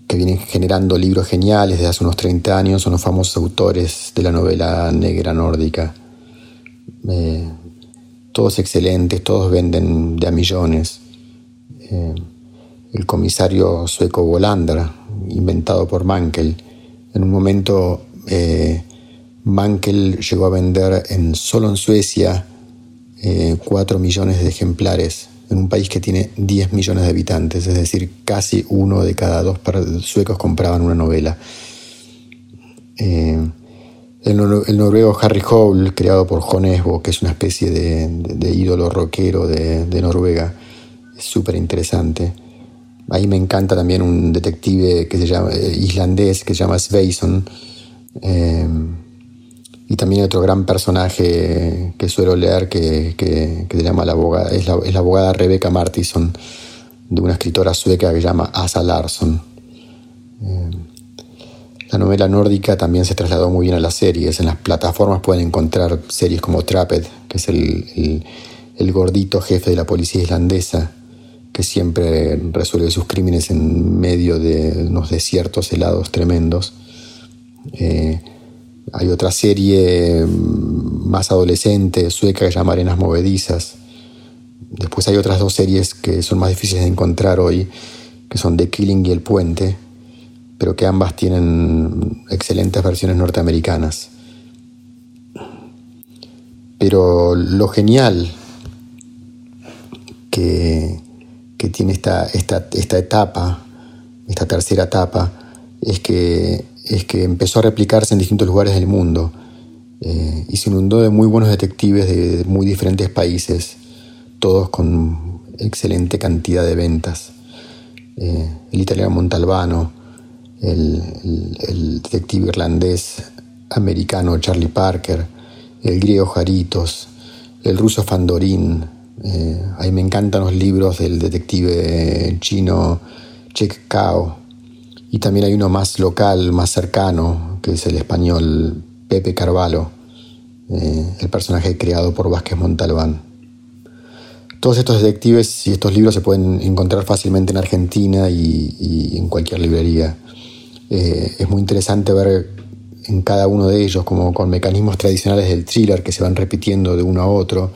que 0.06 0.16
vienen 0.16 0.38
generando 0.38 0.96
libros 0.96 1.26
geniales 1.26 1.78
desde 1.78 1.88
hace 1.88 2.04
unos 2.04 2.16
30 2.16 2.56
años 2.56 2.82
son 2.82 2.92
los 2.92 3.02
famosos 3.02 3.36
autores 3.36 4.12
de 4.14 4.22
la 4.22 4.32
novela 4.32 4.92
negra 4.92 5.32
nórdica. 5.32 5.94
Eh, 7.08 7.48
todos 8.32 8.58
excelentes, 8.58 9.22
todos 9.22 9.50
venden 9.50 10.16
de 10.16 10.26
a 10.26 10.30
millones. 10.30 11.00
Eh, 11.80 12.14
el 12.92 13.06
comisario 13.06 13.86
sueco 13.86 14.24
Volander, 14.24 14.82
inventado 15.28 15.86
por 15.88 16.04
Mankel, 16.04 16.56
en 17.14 17.22
un 17.22 17.30
momento 17.30 18.06
eh, 18.26 18.82
Mankel 19.44 20.18
llegó 20.18 20.46
a 20.46 20.50
vender 20.50 21.02
en, 21.10 21.34
solo 21.34 21.68
en 21.68 21.76
Suecia 21.76 22.44
eh, 23.22 23.56
4 23.64 23.98
millones 23.98 24.40
de 24.42 24.48
ejemplares 24.48 25.28
en 25.50 25.58
un 25.58 25.68
país 25.68 25.88
que 25.88 26.00
tiene 26.00 26.30
10 26.36 26.72
millones 26.72 27.04
de 27.04 27.10
habitantes, 27.10 27.66
es 27.66 27.74
decir, 27.74 28.10
casi 28.24 28.64
uno 28.70 29.02
de 29.04 29.14
cada 29.14 29.42
dos 29.42 29.58
suecos 30.02 30.38
compraban 30.38 30.80
una 30.82 30.94
novela. 30.94 31.36
Eh, 32.96 33.38
el, 34.22 34.36
nor- 34.38 34.64
el 34.66 34.76
noruego 34.78 35.16
Harry 35.20 35.42
Hole, 35.48 35.92
creado 35.94 36.26
por 36.26 36.40
Jon 36.40 36.64
Esbo, 36.64 37.02
que 37.02 37.10
es 37.10 37.20
una 37.22 37.32
especie 37.32 37.70
de 37.70 38.50
ídolo 38.54 38.88
rockero 38.88 39.46
de, 39.46 39.84
de 39.84 40.02
Noruega, 40.02 40.54
es 41.16 41.24
súper 41.24 41.56
interesante. 41.56 42.32
Ahí 43.11 43.26
me 43.26 43.36
encanta 43.36 43.76
también 43.76 44.02
un 44.02 44.32
detective 44.32 45.07
que 45.09 45.18
se 45.18 45.26
llama, 45.26 45.50
eh, 45.52 45.76
islandés 45.78 46.42
que 46.44 46.55
se 46.55 46.61
llama 46.61 46.78
Sveinsson. 46.78 47.44
Eh, 48.22 48.66
y 49.88 49.96
también 49.96 50.22
hay 50.22 50.26
otro 50.26 50.40
gran 50.40 50.64
personaje 50.64 51.94
que 51.98 52.09
suelo 52.09 52.34
leer 52.36 52.68
que, 52.68 53.14
que- 53.16 53.66
se 53.70 53.82
llama 53.82 54.05
la 54.07 54.12
abogada, 54.12 54.50
es 54.50 54.66
la, 54.66 54.74
abogada 54.98 55.32
Rebecca 55.34 55.68
Martison, 55.70 56.32
de 57.11 57.20
una 57.20 57.34
escritora 57.34 57.74
sueca 57.74 58.11
que 58.12 58.20
se 58.20 58.26
llama 58.26 58.50
Asa 58.55 58.82
Larsson. 58.82 59.40
Eh, 60.42 60.70
la 61.92 61.98
novela 61.98 62.26
nórdica 62.28 62.76
también 62.76 63.05
se 63.05 63.14
trasladó 63.14 63.50
muy 63.50 63.66
bien 63.66 63.76
a 63.76 63.80
las 63.80 63.94
series. 63.94 64.40
En 64.40 64.46
las 64.46 64.57
plataformas 64.57 65.20
pueden 65.20 65.46
encontrar 65.48 66.00
series 66.09 66.40
como 66.40 66.62
Trapped, 66.62 67.05
que 67.28 67.36
es 67.36 67.48
el- 67.48 68.24
el 68.76 68.92
gordito 68.92 69.40
jefe 69.42 69.70
de 69.70 69.76
la 69.76 69.84
policía 69.84 70.22
islandesa, 70.22 70.90
que 71.55 71.62
siempre 71.62 72.36
resuelve 72.50 72.90
sus 72.90 73.05
crímenes 73.05 73.48
en 73.48 74.00
medio 74.00 74.40
de 74.40 74.86
unos 74.88 75.09
desiertos 75.11 75.72
helados 75.72 76.11
tremendos. 76.11 76.72
Eh, 77.74 78.20
hay 78.92 79.09
otra 79.09 79.30
serie 79.30 80.26
mm, 80.26 81.09
más 81.09 81.30
adolescente, 81.30 82.11
sueca, 82.11 82.44
que 82.44 82.50
se 82.50 82.59
llama 82.59 82.72
Arenas 82.72 82.98
Movedizas. 82.98 83.76
Después 84.68 85.07
hay 85.07 85.16
otras 85.16 85.38
dos 85.38 85.55
series 85.55 85.94
que 85.94 86.22
son 86.22 86.40
más 86.40 86.48
difíciles 86.48 86.82
de 86.82 86.90
encontrar 86.90 87.38
hoy, 87.38 87.68
que 88.28 88.36
son 88.36 88.57
The 88.57 88.68
Killing 88.68 89.07
y 89.07 89.12
El 89.12 89.20
Puente, 89.20 89.76
pero 90.59 90.74
que 90.74 90.86
ambas 90.86 91.14
tienen 91.14 92.24
excelentes 92.30 92.82
versiones 92.82 93.16
norteamericanas. 93.16 94.09
Pero 96.78 97.36
lo 97.36 97.68
genial 97.68 98.28
que, 100.32 101.03
que 101.64 101.70
tiene 101.70 101.92
esta, 101.92 102.26
esta, 102.26 102.66
esta 102.72 102.98
etapa, 102.98 103.64
esta 104.28 104.44
tercera 104.44 104.84
etapa, 104.84 105.32
es 105.80 105.98
que, 105.98 106.62
es 106.84 107.06
que 107.06 107.24
empezó 107.24 107.60
a 107.60 107.62
replicarse 107.62 108.12
en 108.12 108.18
distintos 108.18 108.46
lugares 108.46 108.74
del 108.74 108.86
mundo 108.86 109.32
eh, 110.02 110.44
y 110.46 110.58
se 110.58 110.68
inundó 110.68 111.00
de 111.00 111.08
muy 111.08 111.26
buenos 111.26 111.48
detectives 111.48 112.06
de 112.06 112.44
muy 112.44 112.66
diferentes 112.66 113.08
países, 113.08 113.76
todos 114.40 114.68
con 114.68 115.40
excelente 115.58 116.18
cantidad 116.18 116.66
de 116.66 116.74
ventas. 116.74 117.32
Eh, 118.18 118.46
el 118.70 118.80
italiano 118.82 119.08
Montalbano, 119.08 119.90
el, 120.60 121.02
el, 121.66 122.02
detective 122.02 122.48
irlandés 122.48 123.22
americano 123.70 124.36
Charlie 124.36 124.68
Parker, 124.68 125.26
el 125.82 125.98
griego 125.98 126.26
Jaritos, 126.26 127.08
el 127.62 127.78
ruso 127.78 128.02
Fandorin. 128.02 128.84
Eh, 129.22 129.62
ahí 129.78 129.92
me 129.92 130.00
encantan 130.00 130.42
los 130.42 130.52
libros 130.52 130.98
del 130.98 131.18
detective 131.18 132.36
chino 132.40 133.00
Chek 133.52 133.86
Kao. 133.88 134.38
Y 135.10 135.18
también 135.20 135.46
hay 135.46 135.54
uno 135.54 135.68
más 135.68 135.98
local, 136.00 136.50
más 136.52 136.70
cercano, 136.70 137.58
que 137.62 137.72
es 137.72 137.86
el 137.86 137.96
español 137.96 138.82
Pepe 139.08 139.32
Carvalho, 139.32 139.90
eh, 140.70 141.16
el 141.20 141.28
personaje 141.28 141.78
creado 141.78 142.12
por 142.12 142.28
Vázquez 142.28 142.58
Montalbán. 142.58 143.22
Todos 144.58 144.78
estos 144.78 145.02
detectives 145.02 145.66
y 145.66 145.72
estos 145.72 145.94
libros 145.94 146.14
se 146.14 146.20
pueden 146.20 146.60
encontrar 146.62 147.04
fácilmente 147.04 147.52
en 147.52 147.58
Argentina 147.58 148.28
y, 148.30 149.12
en 149.16 149.28
cualquier 149.28 149.60
librería. 149.60 150.16
Eh, 150.90 151.36
es 151.38 151.48
muy 151.48 151.60
interesante 151.60 152.12
ver 152.12 152.50
en 153.04 153.22
cada 153.22 153.46
uno 153.46 153.68
de 153.68 153.84
ellos, 153.84 154.04
como 154.04 154.32
con 154.32 154.48
mecanismos 154.48 154.98
tradicionales 154.98 155.48
del 155.48 155.64
thriller 155.64 156.02
que 156.02 156.12
se 156.12 156.22
van 156.22 156.34
repitiendo 156.34 156.96
de 156.96 157.02
uno 157.02 157.22
a 157.22 157.26
otro, 157.26 157.70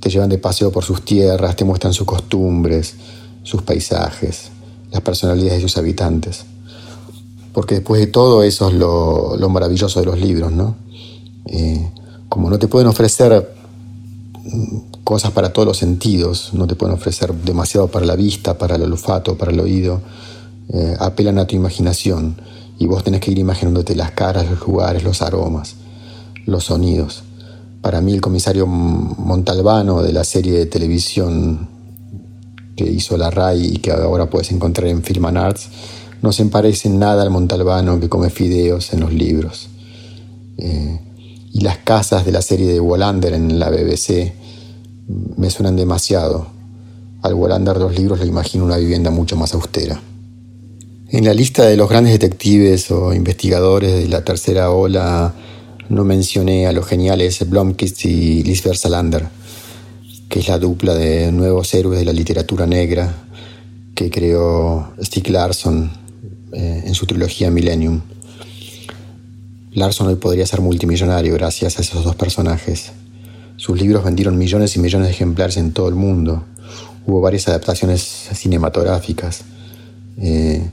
te 0.00 0.10
llevan 0.10 0.30
de 0.30 0.38
paseo 0.38 0.72
por 0.72 0.84
sus 0.84 1.04
tierras, 1.04 1.54
te 1.56 1.64
muestran 1.64 1.92
sus 1.92 2.06
costumbres, 2.06 2.94
sus 3.42 3.62
paisajes, 3.62 4.50
las 4.90 5.02
personalidades 5.02 5.62
de 5.62 5.68
sus 5.68 5.76
habitantes 5.76 6.44
porque 7.52 7.76
después 7.76 8.00
de 8.00 8.06
todo 8.06 8.42
eso 8.42 8.68
es 8.68 8.74
lo, 8.74 9.48
maravilloso 9.48 10.00
de 10.00 10.06
los 10.06 10.18
libros, 10.18 10.52
¿no? 10.52 10.76
Eh, 11.46 11.90
como 12.28 12.48
no 12.48 12.58
te 12.58 12.68
pueden 12.68 12.88
ofrecer 12.88 13.54
mm, 14.44 15.02
cosas 15.02 15.32
para 15.32 15.52
todos 15.52 15.66
los 15.66 15.76
sentidos, 15.76 16.50
no 16.52 16.66
te 16.66 16.76
pueden 16.76 16.94
ofrecer 16.94 17.34
demasiado 17.34 17.88
para 17.88 18.06
la 18.06 18.14
vista, 18.14 18.56
para 18.56 18.76
el 18.76 18.82
olfato, 18.84 19.36
para 19.36 19.50
el 19.50 19.58
oído, 19.58 20.00
eh, 20.72 20.96
apelan 21.00 21.38
a 21.38 21.46
tu 21.46 21.56
imaginación 21.56 22.36
y 22.78 22.86
vos 22.86 23.02
tenés 23.02 23.20
que 23.20 23.32
ir 23.32 23.38
imaginándote 23.38 23.96
las 23.96 24.12
caras, 24.12 24.48
los 24.48 24.60
lugares, 24.60 25.02
los 25.02 25.20
aromas, 25.20 25.74
los 26.46 26.64
sonidos. 26.64 27.24
Para 27.82 28.00
mí 28.00 28.12
el 28.12 28.20
comisario 28.20 28.66
Montalbano 28.66 30.02
de 30.02 30.12
la 30.12 30.24
serie 30.24 30.52
de 30.58 30.66
televisión 30.66 31.68
que 32.76 32.84
hizo 32.84 33.16
la 33.16 33.30
RAI 33.30 33.74
y 33.74 33.76
que 33.78 33.90
ahora 33.92 34.28
puedes 34.28 34.50
encontrar 34.52 34.88
en 34.88 35.02
Film 35.02 35.24
Arts, 35.24 35.68
no 36.22 36.32
se 36.32 36.44
parece 36.46 36.88
nada 36.88 37.22
al 37.22 37.30
montalbano 37.30 37.98
que 37.98 38.08
come 38.08 38.30
fideos 38.30 38.92
en 38.92 39.00
los 39.00 39.12
libros. 39.12 39.68
Eh, 40.58 41.00
y 41.52 41.60
las 41.60 41.78
casas 41.78 42.24
de 42.24 42.32
la 42.32 42.42
serie 42.42 42.66
de 42.66 42.80
Wallander 42.80 43.32
en 43.34 43.58
la 43.58 43.70
BBC 43.70 44.32
me 45.36 45.50
suenan 45.50 45.76
demasiado. 45.76 46.46
Al 47.22 47.34
Wallander 47.34 47.74
de 47.74 47.80
los 47.80 47.98
libros 47.98 48.20
le 48.20 48.26
imagino 48.26 48.64
una 48.64 48.76
vivienda 48.76 49.10
mucho 49.10 49.36
más 49.36 49.54
austera. 49.54 50.00
En 51.08 51.24
la 51.24 51.34
lista 51.34 51.64
de 51.64 51.76
los 51.76 51.88
grandes 51.88 52.12
detectives 52.12 52.90
o 52.90 53.12
investigadores 53.12 53.92
de 53.92 54.08
la 54.08 54.24
tercera 54.24 54.70
ola 54.70 55.34
no 55.90 56.04
mencioné 56.04 56.68
a 56.68 56.72
los 56.72 56.86
geniales 56.86 57.48
Blomkist 57.48 58.04
y 58.04 58.44
Lisbeth 58.44 58.76
Salander, 58.76 59.26
que 60.28 60.38
es 60.38 60.48
la 60.48 60.58
dupla 60.58 60.94
de 60.94 61.32
nuevos 61.32 61.74
héroes 61.74 61.98
de 61.98 62.04
la 62.04 62.12
literatura 62.12 62.64
negra 62.64 63.12
que 63.94 64.08
creó 64.08 64.92
Stieg 65.02 65.28
Larsson 65.30 65.90
eh, 66.52 66.84
en 66.86 66.94
su 66.94 67.06
trilogía 67.06 67.50
Millennium. 67.50 68.00
Larson 69.72 70.06
hoy 70.06 70.14
podría 70.14 70.46
ser 70.46 70.60
multimillonario 70.60 71.34
gracias 71.34 71.78
a 71.78 71.82
esos 71.82 72.04
dos 72.04 72.14
personajes. 72.14 72.92
Sus 73.56 73.80
libros 73.80 74.04
vendieron 74.04 74.38
millones 74.38 74.76
y 74.76 74.78
millones 74.78 75.08
de 75.08 75.14
ejemplares 75.14 75.56
en 75.56 75.72
todo 75.72 75.88
el 75.88 75.96
mundo. 75.96 76.44
Hubo 77.04 77.20
varias 77.20 77.48
adaptaciones 77.48 78.00
cinematográficas. 78.32 79.42
Eh, 80.18 80.70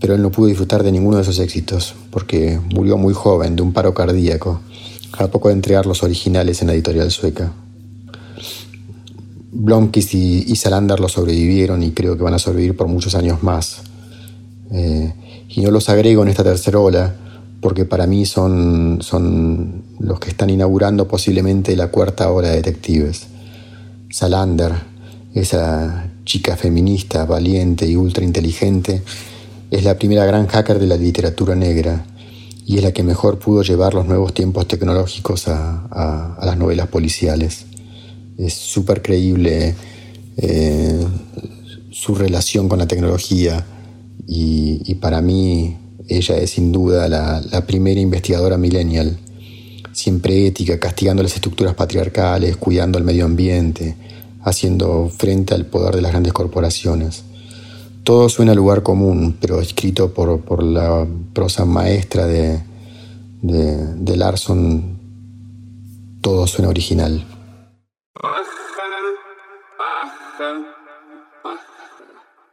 pero 0.00 0.14
él 0.14 0.22
no 0.22 0.30
pudo 0.30 0.46
disfrutar 0.46 0.82
de 0.82 0.92
ninguno 0.92 1.16
de 1.16 1.22
esos 1.22 1.38
éxitos 1.38 1.94
porque 2.10 2.60
murió 2.74 2.96
muy 2.96 3.14
joven 3.14 3.56
de 3.56 3.62
un 3.62 3.72
paro 3.72 3.94
cardíaco, 3.94 4.60
a 5.18 5.28
poco 5.28 5.48
de 5.48 5.54
entregar 5.54 5.86
los 5.86 6.02
originales 6.02 6.60
en 6.60 6.68
la 6.68 6.74
editorial 6.74 7.10
sueca. 7.10 7.52
Blomkist 9.50 10.14
y, 10.14 10.54
Salander 10.56 11.00
lo 11.00 11.08
sobrevivieron 11.08 11.82
y 11.82 11.90
creo 11.92 12.16
que 12.16 12.22
van 12.22 12.34
a 12.34 12.38
sobrevivir 12.38 12.76
por 12.76 12.86
muchos 12.86 13.14
años 13.14 13.42
más. 13.42 13.82
Eh, 14.70 15.12
y 15.48 15.60
no 15.62 15.70
los 15.70 15.88
agrego 15.88 16.22
en 16.22 16.28
esta 16.28 16.44
tercera 16.44 16.78
ola 16.78 17.14
porque 17.60 17.84
para 17.84 18.06
mí 18.06 18.26
son, 18.26 18.98
son 19.00 19.82
los 19.98 20.20
que 20.20 20.30
están 20.30 20.50
inaugurando 20.50 21.08
posiblemente 21.08 21.74
la 21.74 21.88
cuarta 21.88 22.30
ola 22.30 22.48
de 22.48 22.56
detectives. 22.56 23.26
Salander, 24.10 24.72
esa 25.34 26.08
chica 26.24 26.56
feminista, 26.56 27.24
valiente 27.24 27.86
y 27.86 27.96
ultra 27.96 28.24
inteligente, 28.24 29.02
es 29.70 29.84
la 29.84 29.98
primera 29.98 30.24
gran 30.24 30.46
hacker 30.46 30.78
de 30.78 30.86
la 30.86 30.96
literatura 30.96 31.54
negra 31.54 32.04
y 32.66 32.76
es 32.78 32.82
la 32.82 32.92
que 32.92 33.02
mejor 33.02 33.38
pudo 33.38 33.62
llevar 33.62 33.94
los 33.94 34.06
nuevos 34.06 34.34
tiempos 34.34 34.68
tecnológicos 34.68 35.48
a, 35.48 36.38
las 36.42 36.56
novelas 36.56 36.88
policiales. 36.88 37.66
Es 38.36 38.54
súper 38.54 39.02
creíble 39.02 39.74
eh, 40.36 41.06
su 41.90 42.14
relación 42.14 42.68
con 42.68 42.78
la 42.78 42.86
tecnología, 42.86 43.64
y, 44.30 44.94
para 44.96 45.22
mí 45.22 45.78
ella 46.06 46.36
es 46.36 46.50
sin 46.50 46.70
duda 46.70 47.08
la, 47.08 47.66
primera 47.66 47.98
investigadora 47.98 48.58
millennial, 48.58 49.18
siempre 49.92 50.46
ética, 50.46 50.78
castigando 50.78 51.22
las 51.22 51.34
estructuras 51.34 51.74
patriarcales, 51.74 52.58
cuidando 52.58 52.98
el 52.98 53.04
medio 53.04 53.24
ambiente, 53.24 53.96
haciendo 54.42 55.08
frente 55.08 55.54
al 55.54 55.64
poder 55.64 55.96
de 55.96 56.02
las 56.02 56.12
grandes 56.12 56.34
corporaciones. 56.34 57.24
Todo 58.08 58.30
suena 58.30 58.52
a 58.52 58.54
lugar 58.54 58.82
común, 58.82 59.36
pero 59.38 59.60
escrito 59.60 60.14
por, 60.14 60.62
la 60.62 61.06
prosa 61.34 61.66
maestra 61.66 62.24
de, 62.26 62.58
de, 63.42 63.96
de 63.96 64.16
Larson, 64.16 64.98
todo 66.22 66.46
suena 66.46 66.70
original. 66.70 67.22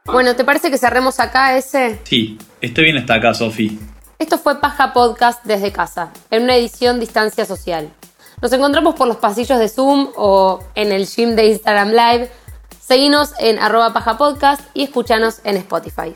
Bueno, 0.04 0.36
¿te 0.36 0.44
parece 0.44 0.70
que 0.70 0.76
cerremos 0.76 1.20
acá 1.20 1.56
ese? 1.56 2.00
Sí, 2.04 2.36
estoy 2.60 2.84
bien 2.84 2.98
hasta 2.98 3.14
acá, 3.14 3.32
Sofi. 3.32 3.78
Esto 4.18 4.36
fue 4.36 4.60
Paja 4.60 4.92
Podcast 4.92 5.42
desde 5.46 5.72
casa, 5.72 6.12
en 6.30 6.42
una 6.42 6.54
edición 6.54 7.00
distancia 7.00 7.46
social. 7.46 7.90
Nos 8.42 8.52
encontramos 8.52 8.94
por 8.94 9.08
los 9.08 9.16
pasillos 9.16 9.58
de 9.58 9.70
Zoom 9.70 10.10
o 10.16 10.60
en 10.74 10.92
el 10.92 11.06
gym 11.06 11.34
de 11.34 11.46
Instagram 11.46 11.92
Live. 11.92 12.30
Seguinos 12.86 13.32
en 13.40 13.58
arroba 13.58 13.92
paja 13.92 14.16
y 14.72 14.84
escúchanos 14.84 15.40
en 15.42 15.56
Spotify. 15.56 16.14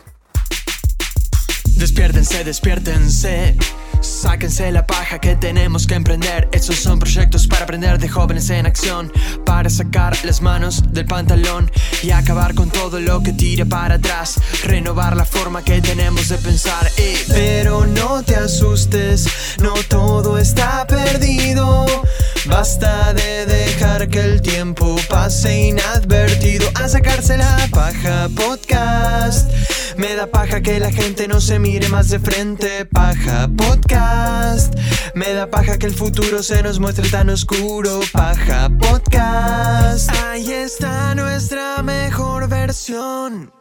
Despiértense, 1.77 2.45
despiértense. 2.45 3.57
Sáquense 4.01 4.71
la 4.71 4.87
paja 4.87 5.19
que 5.19 5.35
tenemos 5.35 5.87
que 5.87 5.95
emprender. 5.95 6.49
Estos 6.53 6.77
son 6.77 7.01
proyectos 7.01 7.49
para 7.49 7.65
aprender 7.65 7.99
de 7.99 8.09
jóvenes 8.09 8.51
en 8.51 8.67
acción. 8.67 9.13
Para 9.45 9.69
sacar 9.69 10.17
las 10.25 10.43
manos 10.43 10.85
del 10.93 11.07
pantalón 11.07 11.73
y 12.05 12.13
acabar 12.13 12.55
con 12.55 12.71
todo 12.71 13.01
lo 13.01 13.21
que 13.21 13.33
tire 13.33 13.67
para 13.67 13.97
atrás. 13.97 14.41
Renovar 14.63 15.17
la 15.17 15.25
forma 15.25 15.65
que 15.65 15.81
tenemos 15.81 16.29
de 16.29 16.39
pensar. 16.39 16.89
Eh, 16.99 17.25
pero 17.29 17.85
no 17.85 18.23
te 18.23 18.37
asustes, 18.37 19.57
no 19.61 19.75
todo 19.89 20.39
está 20.39 20.87
perdido. 20.87 21.85
Basta 22.47 23.13
de 23.13 23.45
dejar 23.47 24.09
que 24.09 24.21
el 24.21 24.41
tiempo 24.41 24.97
pase 25.09 25.69
inadvertido 25.69 26.67
a 26.75 26.89
sacarse 26.89 27.37
la 27.37 27.69
paja 27.71 28.29
podcast. 28.35 29.51
Me 29.97 30.15
da 30.15 30.27
paja 30.27 30.63
que 30.63 30.81
la 30.81 30.91
gente 30.91 31.29
no 31.29 31.41
se 31.41 31.59
mire 31.59 31.89
más 31.89 32.09
de 32.09 32.19
frente. 32.19 32.87
Paja 32.87 33.49
podcast. 33.57 34.75
Me 35.15 35.35
da 35.35 35.51
paja 35.51 35.79
que 35.79 35.87
el 35.87 35.95
futuro 35.95 36.43
se 36.43 36.63
nos 36.63 36.81
muestre 36.81 37.09
tan 37.11 37.29
oscuro. 37.29 38.01
Paja 38.13 38.71
podcast. 38.79 40.11
Ahí 40.25 40.51
está 40.51 41.15
nuestra 41.15 41.83
mejor 41.83 42.49
versión. 42.49 43.60